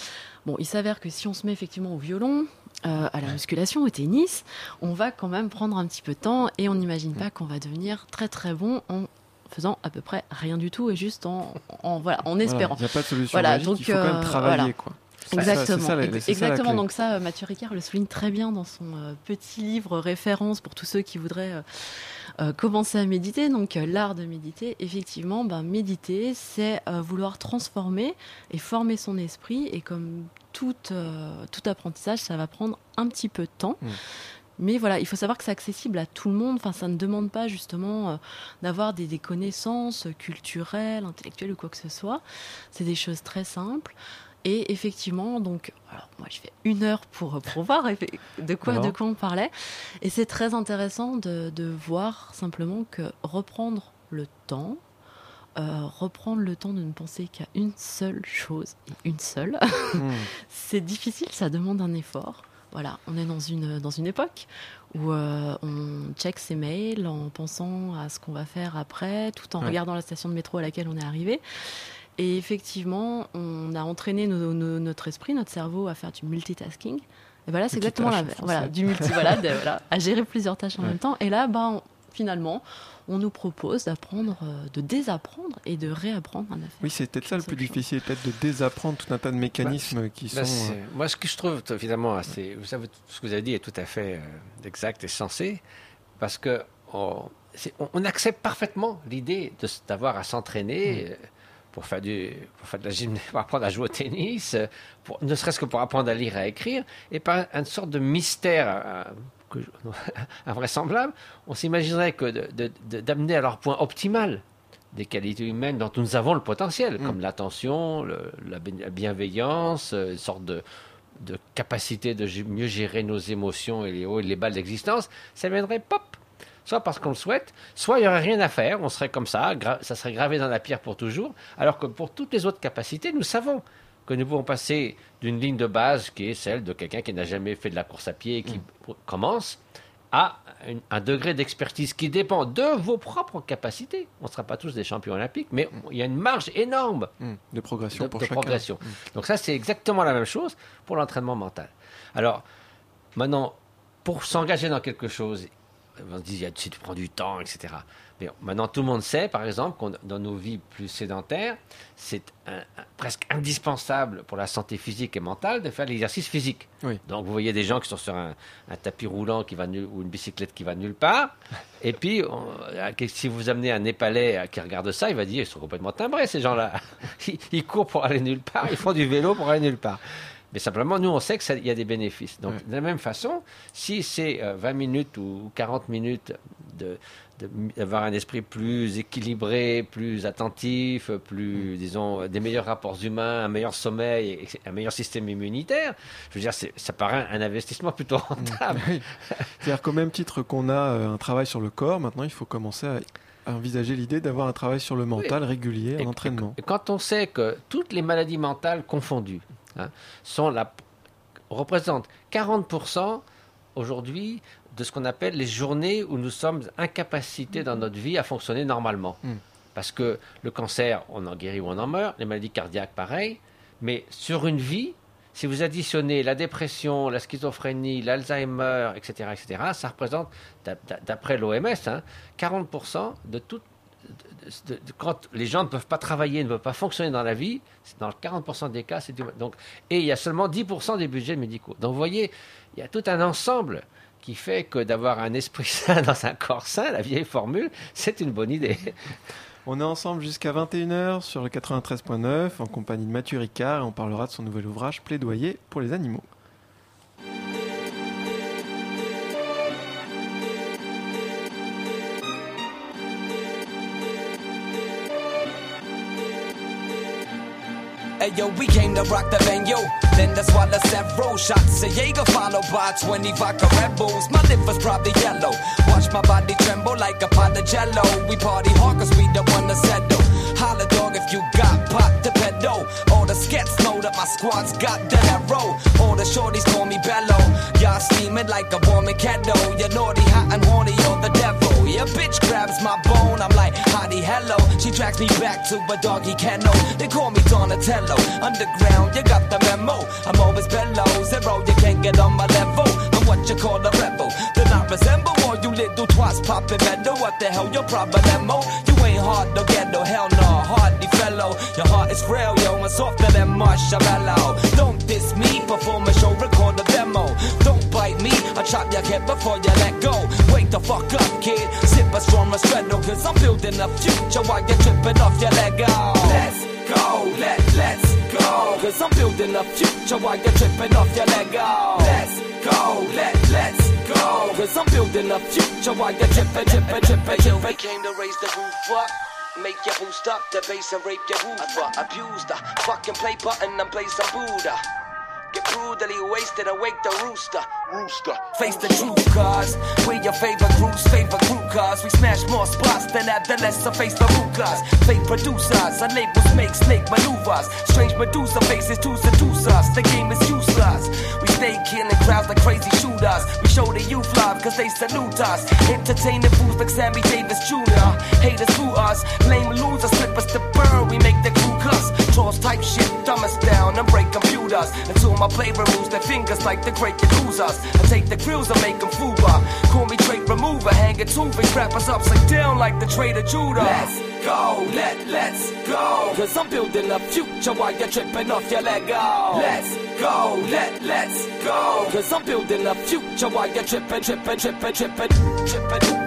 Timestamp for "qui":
21.02-21.18, 90.10-90.30, 136.12-136.30, 137.02-137.14, 138.44-138.60, 141.94-142.10, 167.82-167.90, 169.44-169.56, 170.54-170.64, 174.48-174.62, 244.22-244.36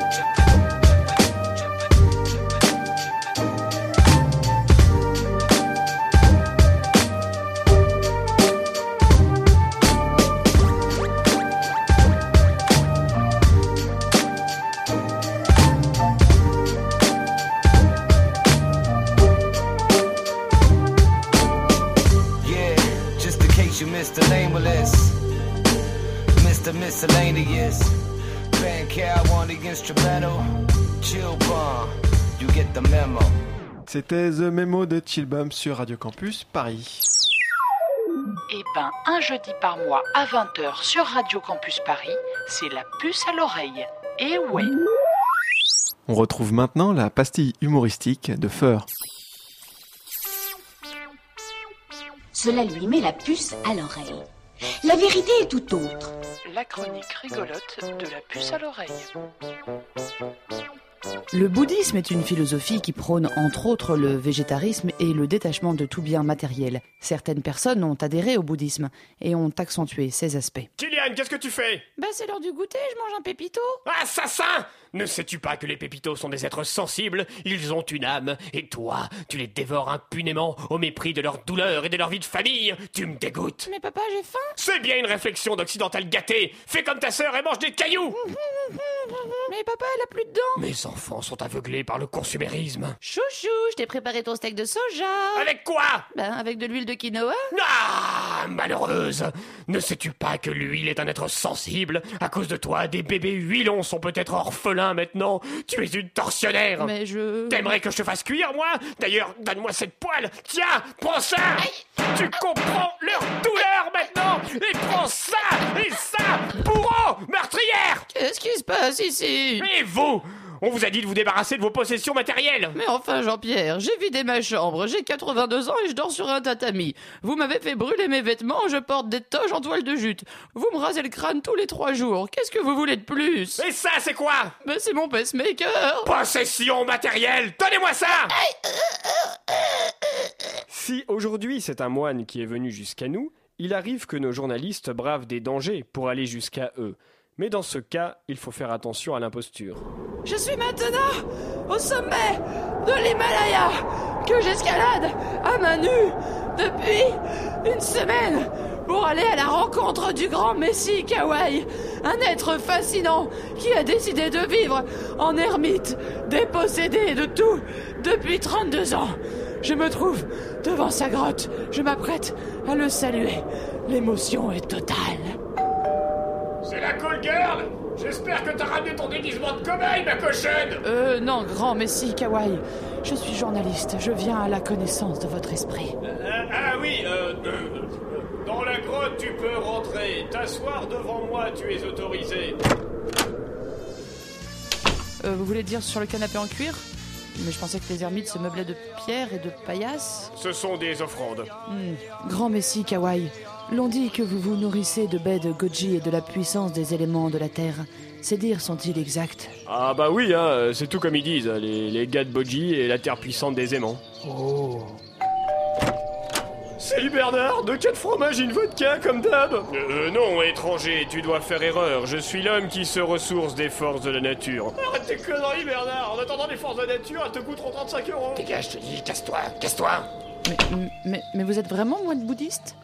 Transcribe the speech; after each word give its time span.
C'était 33.91 34.31
The 34.31 34.51
Memo 34.53 34.85
de 34.85 35.01
Chillbum 35.05 35.51
sur 35.51 35.79
Radio 35.79 35.97
Campus 35.97 36.45
Paris. 36.45 37.01
Eh 38.53 38.63
ben, 38.75 38.91
un 39.07 39.19
jeudi 39.21 39.51
par 39.63 39.79
mois 39.79 40.03
à 40.15 40.27
20h 40.27 40.83
sur 40.83 41.07
Radio 41.07 41.41
Campus 41.41 41.81
Paris, 41.87 42.15
c'est 42.49 42.69
la 42.69 42.85
puce 43.01 43.25
à 43.27 43.33
l'oreille. 43.33 43.87
Et 44.19 44.37
ouais. 44.37 44.65
On 46.07 46.15
retrouve 46.15 46.53
maintenant 46.53 46.93
la 46.93 47.09
pastille 47.09 47.55
humoristique 47.63 48.31
de 48.31 48.49
Feur. 48.49 48.85
Cela 52.35 52.65
lui 52.65 52.87
met 52.87 53.01
la 53.01 53.15
puce 53.15 53.55
à 53.65 53.73
l'oreille. 53.73 54.23
La 54.85 54.97
vérité 54.97 55.33
est 55.41 55.49
tout 55.49 55.75
autre. 55.75 56.13
La 56.53 56.67
chronique 56.67 57.11
rigolote 57.23 57.79
de 57.81 58.05
la 58.11 58.21
puce 58.29 58.53
à 58.53 58.59
l'oreille. 58.59 58.93
Le 61.33 61.49
bouddhisme 61.49 61.97
est 61.97 62.11
une 62.11 62.23
philosophie 62.23 62.81
qui 62.81 62.93
prône 62.93 63.29
entre 63.37 63.67
autres 63.67 63.97
le 63.97 64.17
végétarisme 64.17 64.91
et 64.99 65.13
le 65.13 65.27
détachement 65.27 65.75
de 65.75 65.87
tout 65.87 66.03
bien 66.03 66.23
matériel. 66.23 66.81
Certaines 67.01 67.43
personnes 67.43 67.85
ont 67.85 67.95
adhéré 68.01 68.37
au 68.37 68.43
bouddhisme 68.43 68.89
et 69.21 69.35
ont 69.35 69.53
accentué 69.59 70.11
ces 70.11 70.37
aspects. 70.37 70.67
Kylian, 70.77 71.15
qu'est-ce 71.15 71.31
que 71.31 71.37
tu 71.37 71.51
fais? 71.51 71.83
Bah 71.99 72.09
c'est 72.13 72.27
l'heure 72.27 72.41
du 72.41 72.53
goûter, 72.53 72.79
je 72.91 72.97
mange 72.97 73.19
un 73.19 73.23
pépito. 73.23 73.61
Assassin 74.03 74.67
Ne 74.93 75.07
sais-tu 75.07 75.39
pas 75.39 75.57
que 75.57 75.67
les 75.67 75.77
pépitos 75.77 76.17
sont 76.17 76.29
des 76.29 76.45
êtres 76.45 76.65
sensibles? 76.65 77.27
Ils 77.45 77.73
ont 77.73 77.83
une 77.83 78.05
âme, 78.05 78.37
et 78.53 78.69
toi, 78.69 79.09
tu 79.29 79.37
les 79.37 79.47
dévores 79.47 79.91
impunément 79.91 80.57
au 80.71 80.79
mépris 80.79 81.13
de 81.13 81.21
leur 81.21 81.45
douleur 81.45 81.85
et 81.85 81.89
de 81.89 81.97
leur 81.97 82.09
vie 82.09 82.19
de 82.19 82.25
famille. 82.25 82.75
Tu 82.93 83.07
me 83.07 83.17
dégoûtes. 83.17 83.69
Mais 83.71 83.81
papa, 83.81 84.01
j'ai 84.11 84.23
faim. 84.23 84.39
C'est 84.57 84.81
bien 84.81 84.97
une 84.99 85.07
réflexion 85.07 85.55
d'occidental 85.55 86.09
gâté. 86.09 86.53
Fais 86.67 86.83
comme 86.83 86.99
ta 86.99 87.11
sœur 87.11 87.37
et 87.37 87.43
mange 87.43 87.59
des 87.59 87.73
cailloux 87.73 88.15
Mais 89.51 89.65
papa, 89.65 89.85
elle 89.97 90.03
a 90.03 90.07
plus 90.07 90.25
de 90.25 90.33
dents. 90.33 90.61
Mes 90.61 90.87
enfants 90.87 91.23
sont 91.23 91.41
aveuglés 91.43 91.85
par 91.85 91.99
le 91.99 92.07
consumérisme. 92.07 92.97
Chouchou, 93.01 93.49
je 93.71 93.77
t'ai 93.77 93.87
préparé 93.87 94.23
ton 94.23 94.35
steak 94.37 94.55
de 94.55 94.65
soja. 94.65 95.05
Avec 95.41 95.65
quoi? 95.65 95.83
Ben 96.17 96.33
avec 96.33 96.59
de 96.59 96.67
l'huile 96.67 96.87
de 96.87 96.95
quinoa. 96.95 97.33
Ah 97.61 98.47
Malheureuse. 98.49 99.25
Ne 99.69 99.81
sais-tu 99.81 100.11
pas 100.13 100.39
que 100.39 100.51
l'huile 100.51 100.89
est 100.89 101.01
un 101.01 101.07
être 101.07 101.29
sensible? 101.29 102.03
À 102.21 102.29
cause 102.29 102.49
de 102.49 102.57
toi, 102.57 102.87
des 102.89 103.03
bébés 103.03 103.33
huilons 103.33 103.83
sont 103.83 104.01
peut-être 104.01 104.35
orphelins 104.35 104.95
maintenant. 104.95 105.41
Tu 105.67 105.83
es 105.83 105.89
une 105.89 106.11
tortionnaire. 106.11 106.85
Mais 106.85 107.07
je... 107.07 107.49
T'aimerais 107.49 107.81
que 107.81 107.91
je 107.91 107.97
te 107.97 108.05
fasse 108.05 108.23
cuire, 108.23 108.53
moi? 108.55 108.67
D'ailleurs, 108.99 109.35
donne-moi 109.41 109.73
cette 109.73 109.99
poêle. 109.99 110.31
Tiens, 110.45 110.83
prends 111.01 111.21
ça. 111.21 111.37
Tu 112.17 112.29
comprends 112.41 112.91
leur 113.01 113.21
douleur 113.43 113.91
maintenant. 113.93 114.41
Et 114.55 114.73
prends 114.89 115.07
ça 115.07 115.37
Et 115.85 115.91
ça 115.91 116.39
Bourreau 116.65 117.17
Meurtrière. 117.29 118.07
Qu'est-ce 118.13 118.41
qui 118.41 118.57
se 118.59 118.65
passe 118.65 118.99
ici? 119.01 119.38
Et 119.39 119.83
vous 119.85 120.23
on 120.61 120.71
vous 120.71 120.85
a 120.85 120.91
dit 120.91 121.01
de 121.01 121.07
vous 121.07 121.15
débarrasser 121.15 121.57
de 121.57 121.63
vos 121.63 121.71
possessions 121.71 122.15
matérielles. 122.15 122.71
Mais 122.75 122.89
enfin, 122.89 123.23
Jean-Pierre, 123.23 123.79
j'ai 123.81 123.97
vidé 123.99 124.25
ma 124.25 124.43
chambre, 124.43 124.87
j'ai 124.87 125.03
82 125.03 125.69
ans 125.69 125.75
et 125.85 125.89
je 125.89 125.95
dors 125.95 126.11
sur 126.11 126.29
un 126.29 126.41
tatami. 126.41 126.95
Vous 127.23 127.37
m'avez 127.37 127.61
fait 127.61 127.75
brûler 127.75 128.09
mes 128.09 128.23
vêtements, 128.23 128.67
je 128.69 128.79
porte 128.79 129.09
des 129.09 129.21
toges 129.21 129.53
en 129.53 129.61
toile 129.61 129.85
de 129.85 129.95
jute. 129.95 130.25
Vous 130.55 130.67
me 130.73 130.79
rasez 130.79 131.03
le 131.03 131.09
crâne 131.09 131.43
tous 131.43 131.55
les 131.55 131.67
trois 131.67 131.93
jours. 131.93 132.29
Qu'est-ce 132.31 132.51
que 132.51 132.59
vous 132.59 132.75
voulez 132.75 132.97
de 132.97 133.05
plus? 133.05 133.61
Et 133.61 133.73
ça, 133.73 133.91
c'est 134.01 134.15
quoi? 134.15 134.53
Ben, 134.67 134.77
c'est 134.79 134.93
mon 134.93 135.09
pacemaker. 135.09 136.03
Possession 136.05 136.85
matérielle 136.85 137.55
Donnez-moi 137.59 137.93
ça 137.93 138.07
Si 140.67 141.05
aujourd'hui 141.09 141.61
c'est 141.61 141.81
un 141.81 141.89
moine 141.89 142.27
qui 142.27 142.43
est 142.43 142.47
venu 142.47 142.71
jusqu'à 142.71 143.09
nous, 143.09 143.33
il 143.59 143.75
arrive 143.75 144.07
que 144.07 144.17
nos 144.17 144.33
journalistes 144.33 144.91
bravent 144.91 145.27
des 145.27 145.41
dangers 145.41 145.85
pour 145.93 146.09
aller 146.09 146.27
jusqu'à 146.27 146.73
eux. 146.79 146.97
Mais 147.39 147.51
dans 147.51 147.63
ce 147.63 147.79
cas, 147.79 148.19
il 148.27 148.37
faut 148.37 148.51
faire 148.51 148.73
attention 148.73 149.15
à 149.15 149.21
l'imposture. 149.21 149.77
Je 150.25 150.37
suis 150.37 150.57
maintenant 150.57 151.71
au 151.71 151.79
sommet 151.79 152.37
de 152.85 152.93
l'Himalaya 152.93 153.71
que 154.27 154.41
j'escalade 154.43 155.11
à 155.45 155.57
main 155.59 155.77
nue 155.77 156.13
depuis 156.59 157.73
une 157.73 157.81
semaine 157.81 158.51
pour 158.89 159.07
aller 159.07 159.23
à 159.33 159.37
la 159.37 159.47
rencontre 159.47 160.13
du 160.13 160.29
grand 160.29 160.55
Messie 160.55 161.05
Kawaii, 161.05 161.65
un 162.03 162.19
être 162.21 162.59
fascinant 162.59 163.29
qui 163.57 163.73
a 163.73 163.85
décidé 163.85 164.31
de 164.31 164.41
vivre 164.49 164.83
en 165.19 165.37
ermite, 165.37 165.97
dépossédé 166.29 167.15
de 167.15 167.27
tout 167.27 167.61
depuis 168.03 168.41
32 168.41 168.95
ans. 168.95 169.09
Je 169.63 169.75
me 169.75 169.89
trouve 169.89 170.25
devant 170.65 170.91
sa 170.91 171.09
grotte, 171.09 171.51
je 171.71 171.83
m'apprête 171.83 172.35
à 172.67 172.75
le 172.75 172.89
saluer. 172.89 173.43
L'émotion 173.89 174.51
est 174.51 174.69
totale. 174.69 175.39
C'est 176.79 176.85
la 176.85 176.93
call 176.93 177.21
girl 177.23 177.65
J'espère 177.97 178.45
que 178.45 178.51
t'as 178.57 178.67
ramené 178.67 178.95
ton 178.95 179.09
déguisement 179.09 179.53
de 179.55 179.69
cobaye, 179.69 180.05
ma 180.05 180.15
cochonne 180.15 180.81
Euh, 180.87 181.19
non, 181.19 181.43
grand 181.43 181.75
Messie 181.75 182.15
Kawaii. 182.15 182.57
Je 183.03 183.17
suis 183.17 183.35
journaliste, 183.35 183.97
je 183.99 184.13
viens 184.13 184.39
à 184.39 184.49
la 184.49 184.61
connaissance 184.61 185.19
de 185.19 185.27
votre 185.27 185.53
esprit. 185.53 185.93
Euh, 186.05 186.45
ah 186.53 186.75
oui, 186.81 187.03
euh, 187.05 187.33
euh, 187.45 187.81
dans 188.47 188.63
la 188.63 188.79
grotte, 188.79 189.17
tu 189.19 189.33
peux 189.33 189.59
rentrer. 189.59 190.27
T'asseoir 190.31 190.87
devant 190.87 191.27
moi, 191.27 191.47
tu 191.57 191.73
es 191.75 191.85
autorisé. 191.85 192.55
Euh, 195.25 195.35
vous 195.37 195.45
voulez 195.45 195.65
dire 195.65 195.83
sur 195.83 195.99
le 195.99 196.07
canapé 196.07 196.39
en 196.39 196.47
cuir? 196.47 196.75
Mais 197.45 197.51
je 197.51 197.59
pensais 197.59 197.81
que 197.81 197.93
les 197.93 198.05
ermites 198.05 198.29
se 198.29 198.39
meublaient 198.39 198.65
de 198.65 198.77
pierre 199.05 199.33
et 199.33 199.39
de 199.39 199.51
paillasse. 199.67 200.31
Ce 200.37 200.53
sont 200.53 200.77
des 200.77 201.03
offrandes. 201.03 201.45
Hmm. 201.69 202.29
Grand 202.29 202.49
Messie 202.49 202.85
Kawaii, 202.85 203.31
l'on 203.73 203.89
dit 203.89 204.11
que 204.11 204.23
vous 204.23 204.39
vous 204.39 204.57
nourrissez 204.57 205.07
de 205.07 205.19
baies 205.19 205.39
de 205.39 205.53
goji 205.53 205.97
et 205.97 206.01
de 206.01 206.11
la 206.11 206.21
puissance 206.21 206.73
des 206.73 206.95
éléments 206.95 207.31
de 207.31 207.39
la 207.39 207.49
terre. 207.49 207.75
Ces 208.23 208.37
dires 208.37 208.61
sont-ils 208.61 208.99
exacts 208.99 209.49
Ah 209.69 209.95
bah 209.97 210.11
oui, 210.11 210.35
hein, 210.35 210.71
c'est 210.73 210.87
tout 210.89 210.99
comme 211.01 211.15
ils 211.17 211.23
disent, 211.23 211.47
les, 211.49 211.91
les 211.91 212.07
gars 212.07 212.25
de 212.25 212.31
Boji 212.31 212.75
et 212.75 212.89
la 212.89 212.99
terre 212.99 213.17
puissante 213.17 213.55
des 213.55 213.75
aimants. 213.75 213.97
Oh 214.27 214.81
Salut 216.79 217.11
Bernard, 217.11 217.65
de 217.65 217.77
quel 217.77 217.95
fromage 217.95 218.39
une 218.39 218.53
vodka 218.53 218.99
comme 218.99 219.21
d'hab? 219.21 219.53
Euh, 219.75 220.11
non, 220.11 220.43
étranger, 220.43 221.07
tu 221.11 221.23
dois 221.23 221.41
faire 221.41 221.63
erreur. 221.63 222.07
Je 222.07 222.17
suis 222.17 222.41
l'homme 222.43 222.69
qui 222.69 222.85
se 222.85 223.01
ressource 223.01 223.55
des 223.55 223.69
forces 223.69 224.01
de 224.03 224.11
la 224.11 224.21
nature. 224.21 224.73
Arrête 224.89 225.07
tes 225.07 225.17
conneries, 225.17 225.65
Bernard. 225.65 226.15
En 226.17 226.19
attendant 226.21 226.47
les 226.47 226.57
forces 226.57 226.77
de 226.77 226.83
la 226.83 226.99
nature, 226.99 227.21
elles 227.25 227.33
te 227.33 227.45
coûteront 227.45 227.71
35 227.73 228.11
euros. 228.11 228.33
Dégage, 228.37 228.71
je 228.73 228.79
te 228.79 228.83
dis, 228.83 229.03
casse-toi, 229.03 229.39
casse-toi. 229.61 229.91
mais, 230.49 230.57
mais, 231.05 231.23
mais 231.35 231.45
vous 231.45 231.59
êtes 231.59 231.69
vraiment 231.69 231.99
moine 232.05 232.25
bouddhiste? 232.25 232.77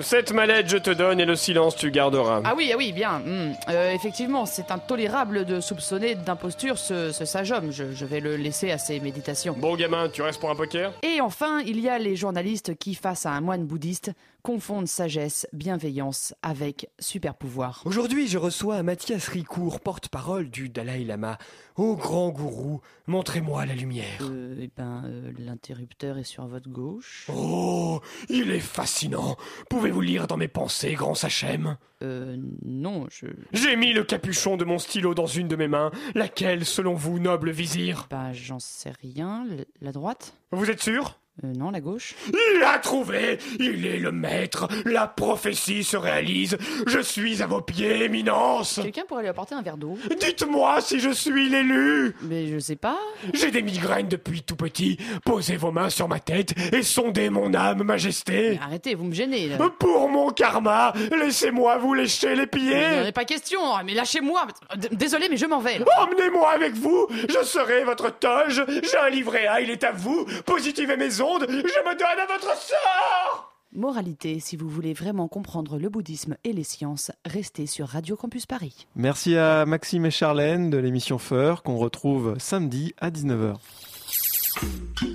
Cette 0.00 0.32
mallette 0.32 0.68
je 0.68 0.76
te 0.76 0.90
donne 0.90 1.18
et 1.18 1.24
le 1.24 1.34
silence 1.34 1.74
tu 1.74 1.90
garderas. 1.90 2.42
Ah 2.44 2.54
oui, 2.56 2.70
ah 2.72 2.76
oui, 2.76 2.92
bien. 2.92 3.18
hmm. 3.18 3.54
Euh, 3.70 3.92
effectivement, 3.92 4.46
c'est 4.46 4.70
intolérable 4.70 5.44
de 5.44 5.60
soupçonner 5.60 6.14
d'imposture 6.14 6.78
ce, 6.78 7.10
ce 7.10 7.24
sage 7.24 7.50
homme. 7.50 7.72
Je, 7.72 7.92
je 7.92 8.04
vais 8.04 8.20
le 8.20 8.36
laisser 8.36 8.70
à 8.70 8.78
ses 8.78 9.00
méditations. 9.00 9.54
Bon 9.58 9.74
gamin, 9.74 10.08
tu 10.08 10.22
restes 10.22 10.38
pour 10.40 10.50
un 10.50 10.54
poker? 10.54 10.92
Et 11.02 11.20
enfin, 11.20 11.60
il 11.66 11.80
y 11.80 11.88
a 11.88 11.98
les 11.98 12.14
journalistes 12.14 12.76
qui, 12.76 12.94
face 12.94 13.26
à 13.26 13.30
un 13.30 13.40
moine 13.40 13.64
bouddhiste, 13.64 14.12
confondent 14.42 14.86
sagesse, 14.88 15.46
bienveillance 15.52 16.34
avec 16.42 16.88
super 16.98 17.34
pouvoir. 17.34 17.82
Aujourd'hui, 17.84 18.26
je 18.26 18.38
reçois 18.38 18.82
Mathias 18.82 19.28
Ricourt, 19.28 19.80
porte-parole 19.80 20.50
du 20.50 20.68
Dalai 20.68 21.04
Lama. 21.04 21.38
Ô 21.76 21.96
grand 21.96 22.30
gourou, 22.30 22.80
montrez-moi 23.06 23.66
la 23.66 23.74
lumière. 23.74 24.18
Euh, 24.22 24.56
eh 24.60 24.70
ben, 24.76 25.04
euh, 25.06 25.32
l'interrupteur 25.38 26.18
est 26.18 26.24
sur 26.24 26.46
votre 26.46 26.68
gauche. 26.68 27.26
Oh, 27.32 28.00
il 28.28 28.50
est 28.50 28.60
fascinant. 28.60 29.36
Pouvez-vous 29.68 30.00
lire 30.00 30.26
dans 30.26 30.36
mes 30.36 30.48
pensées, 30.48 30.94
grand 30.94 31.14
Sachem? 31.14 31.76
Euh, 32.02 32.36
non, 32.64 33.06
je... 33.10 33.26
J'ai 33.52 33.76
mis 33.76 33.92
le 33.92 34.04
capuchon 34.04 34.56
de 34.56 34.64
mon 34.64 34.78
stylo 34.78 35.14
dans 35.14 35.26
une 35.26 35.48
de 35.48 35.56
mes 35.56 35.68
mains. 35.68 35.90
Laquelle, 36.14 36.64
selon 36.64 36.94
vous, 36.94 37.18
noble 37.18 37.50
vizir? 37.50 38.06
Bah, 38.10 38.32
j'en 38.32 38.58
sais 38.58 38.92
rien. 39.02 39.46
L- 39.50 39.66
La 39.82 39.92
droite? 39.92 40.34
Vous 40.50 40.70
êtes 40.70 40.80
sûr? 40.82 41.19
Euh, 41.44 41.52
Non, 41.56 41.70
la 41.70 41.80
gauche 41.80 42.14
Il 42.28 42.62
a 42.64 42.78
trouvé 42.80 43.38
Il 43.60 43.86
est 43.86 43.98
le 43.98 44.10
maître 44.12 44.66
La 44.84 45.06
prophétie 45.06 45.84
se 45.84 45.96
réalise 45.96 46.58
Je 46.86 46.98
suis 46.98 47.40
à 47.42 47.46
vos 47.46 47.60
pieds, 47.62 48.04
éminence 48.04 48.80
Quelqu'un 48.82 49.04
pourrait 49.08 49.22
lui 49.22 49.28
apporter 49.28 49.54
un 49.54 49.62
verre 49.62 49.76
d'eau 49.76 49.96
Dites-moi 50.20 50.80
si 50.80 50.98
je 51.00 51.10
suis 51.10 51.48
l'élu 51.48 52.14
Mais 52.22 52.48
je 52.48 52.58
sais 52.58 52.76
pas. 52.76 52.98
J'ai 53.32 53.50
des 53.50 53.62
migraines 53.62 54.08
depuis 54.08 54.42
tout 54.42 54.56
petit. 54.56 54.98
Posez 55.24 55.56
vos 55.56 55.70
mains 55.70 55.88
sur 55.88 56.08
ma 56.08 56.18
tête 56.18 56.52
et 56.74 56.82
sondez 56.82 57.30
mon 57.30 57.54
âme, 57.54 57.84
majesté. 57.84 58.50
Mais 58.52 58.58
arrêtez, 58.62 58.94
vous 58.94 59.04
me 59.04 59.14
gênez. 59.14 59.48
Là. 59.48 59.56
Pour 59.78 60.08
mon 60.08 60.30
karma, 60.30 60.92
laissez-moi 61.16 61.78
vous 61.78 61.94
lécher 61.94 62.34
les 62.34 62.46
Il 62.52 62.62
n'y 62.62 62.68
en 62.68 62.72
pieds. 62.72 63.08
a 63.08 63.12
pas 63.12 63.24
question, 63.24 63.60
hein, 63.76 63.82
mais 63.84 63.94
lâchez-moi. 63.94 64.46
D- 64.76 64.88
Désolé, 64.92 65.28
mais 65.30 65.36
je 65.36 65.46
m'en 65.46 65.60
vais. 65.60 65.80
Emmenez-moi 65.98 66.50
avec 66.50 66.74
vous, 66.74 67.06
je 67.28 67.44
serai 67.44 67.84
votre 67.84 68.10
toge. 68.18 68.64
J'ai 68.68 68.98
un 68.98 69.10
livret 69.10 69.46
A, 69.46 69.60
il 69.60 69.70
est 69.70 69.84
à 69.84 69.92
vous. 69.92 70.26
Positivez 70.44 70.96
mes 70.96 71.19
ondes, 71.20 71.46
je 71.48 71.54
me 71.54 71.98
donne 71.98 72.20
à 72.20 72.26
votre 72.26 72.56
sort. 72.56 73.50
Moralité, 73.72 74.40
si 74.40 74.56
vous 74.56 74.68
voulez 74.68 74.94
vraiment 74.94 75.28
comprendre 75.28 75.78
le 75.78 75.88
bouddhisme 75.88 76.36
et 76.42 76.52
les 76.52 76.64
sciences, 76.64 77.12
restez 77.24 77.66
sur 77.66 77.86
Radio 77.86 78.16
Campus 78.16 78.44
Paris. 78.44 78.88
Merci 78.96 79.36
à 79.36 79.64
Maxime 79.64 80.06
et 80.06 80.10
Charlène 80.10 80.70
de 80.70 80.78
l'émission 80.78 81.18
Feur 81.18 81.62
qu'on 81.62 81.76
retrouve 81.76 82.34
samedi 82.38 82.94
à 82.98 83.10
19h. 83.10 83.54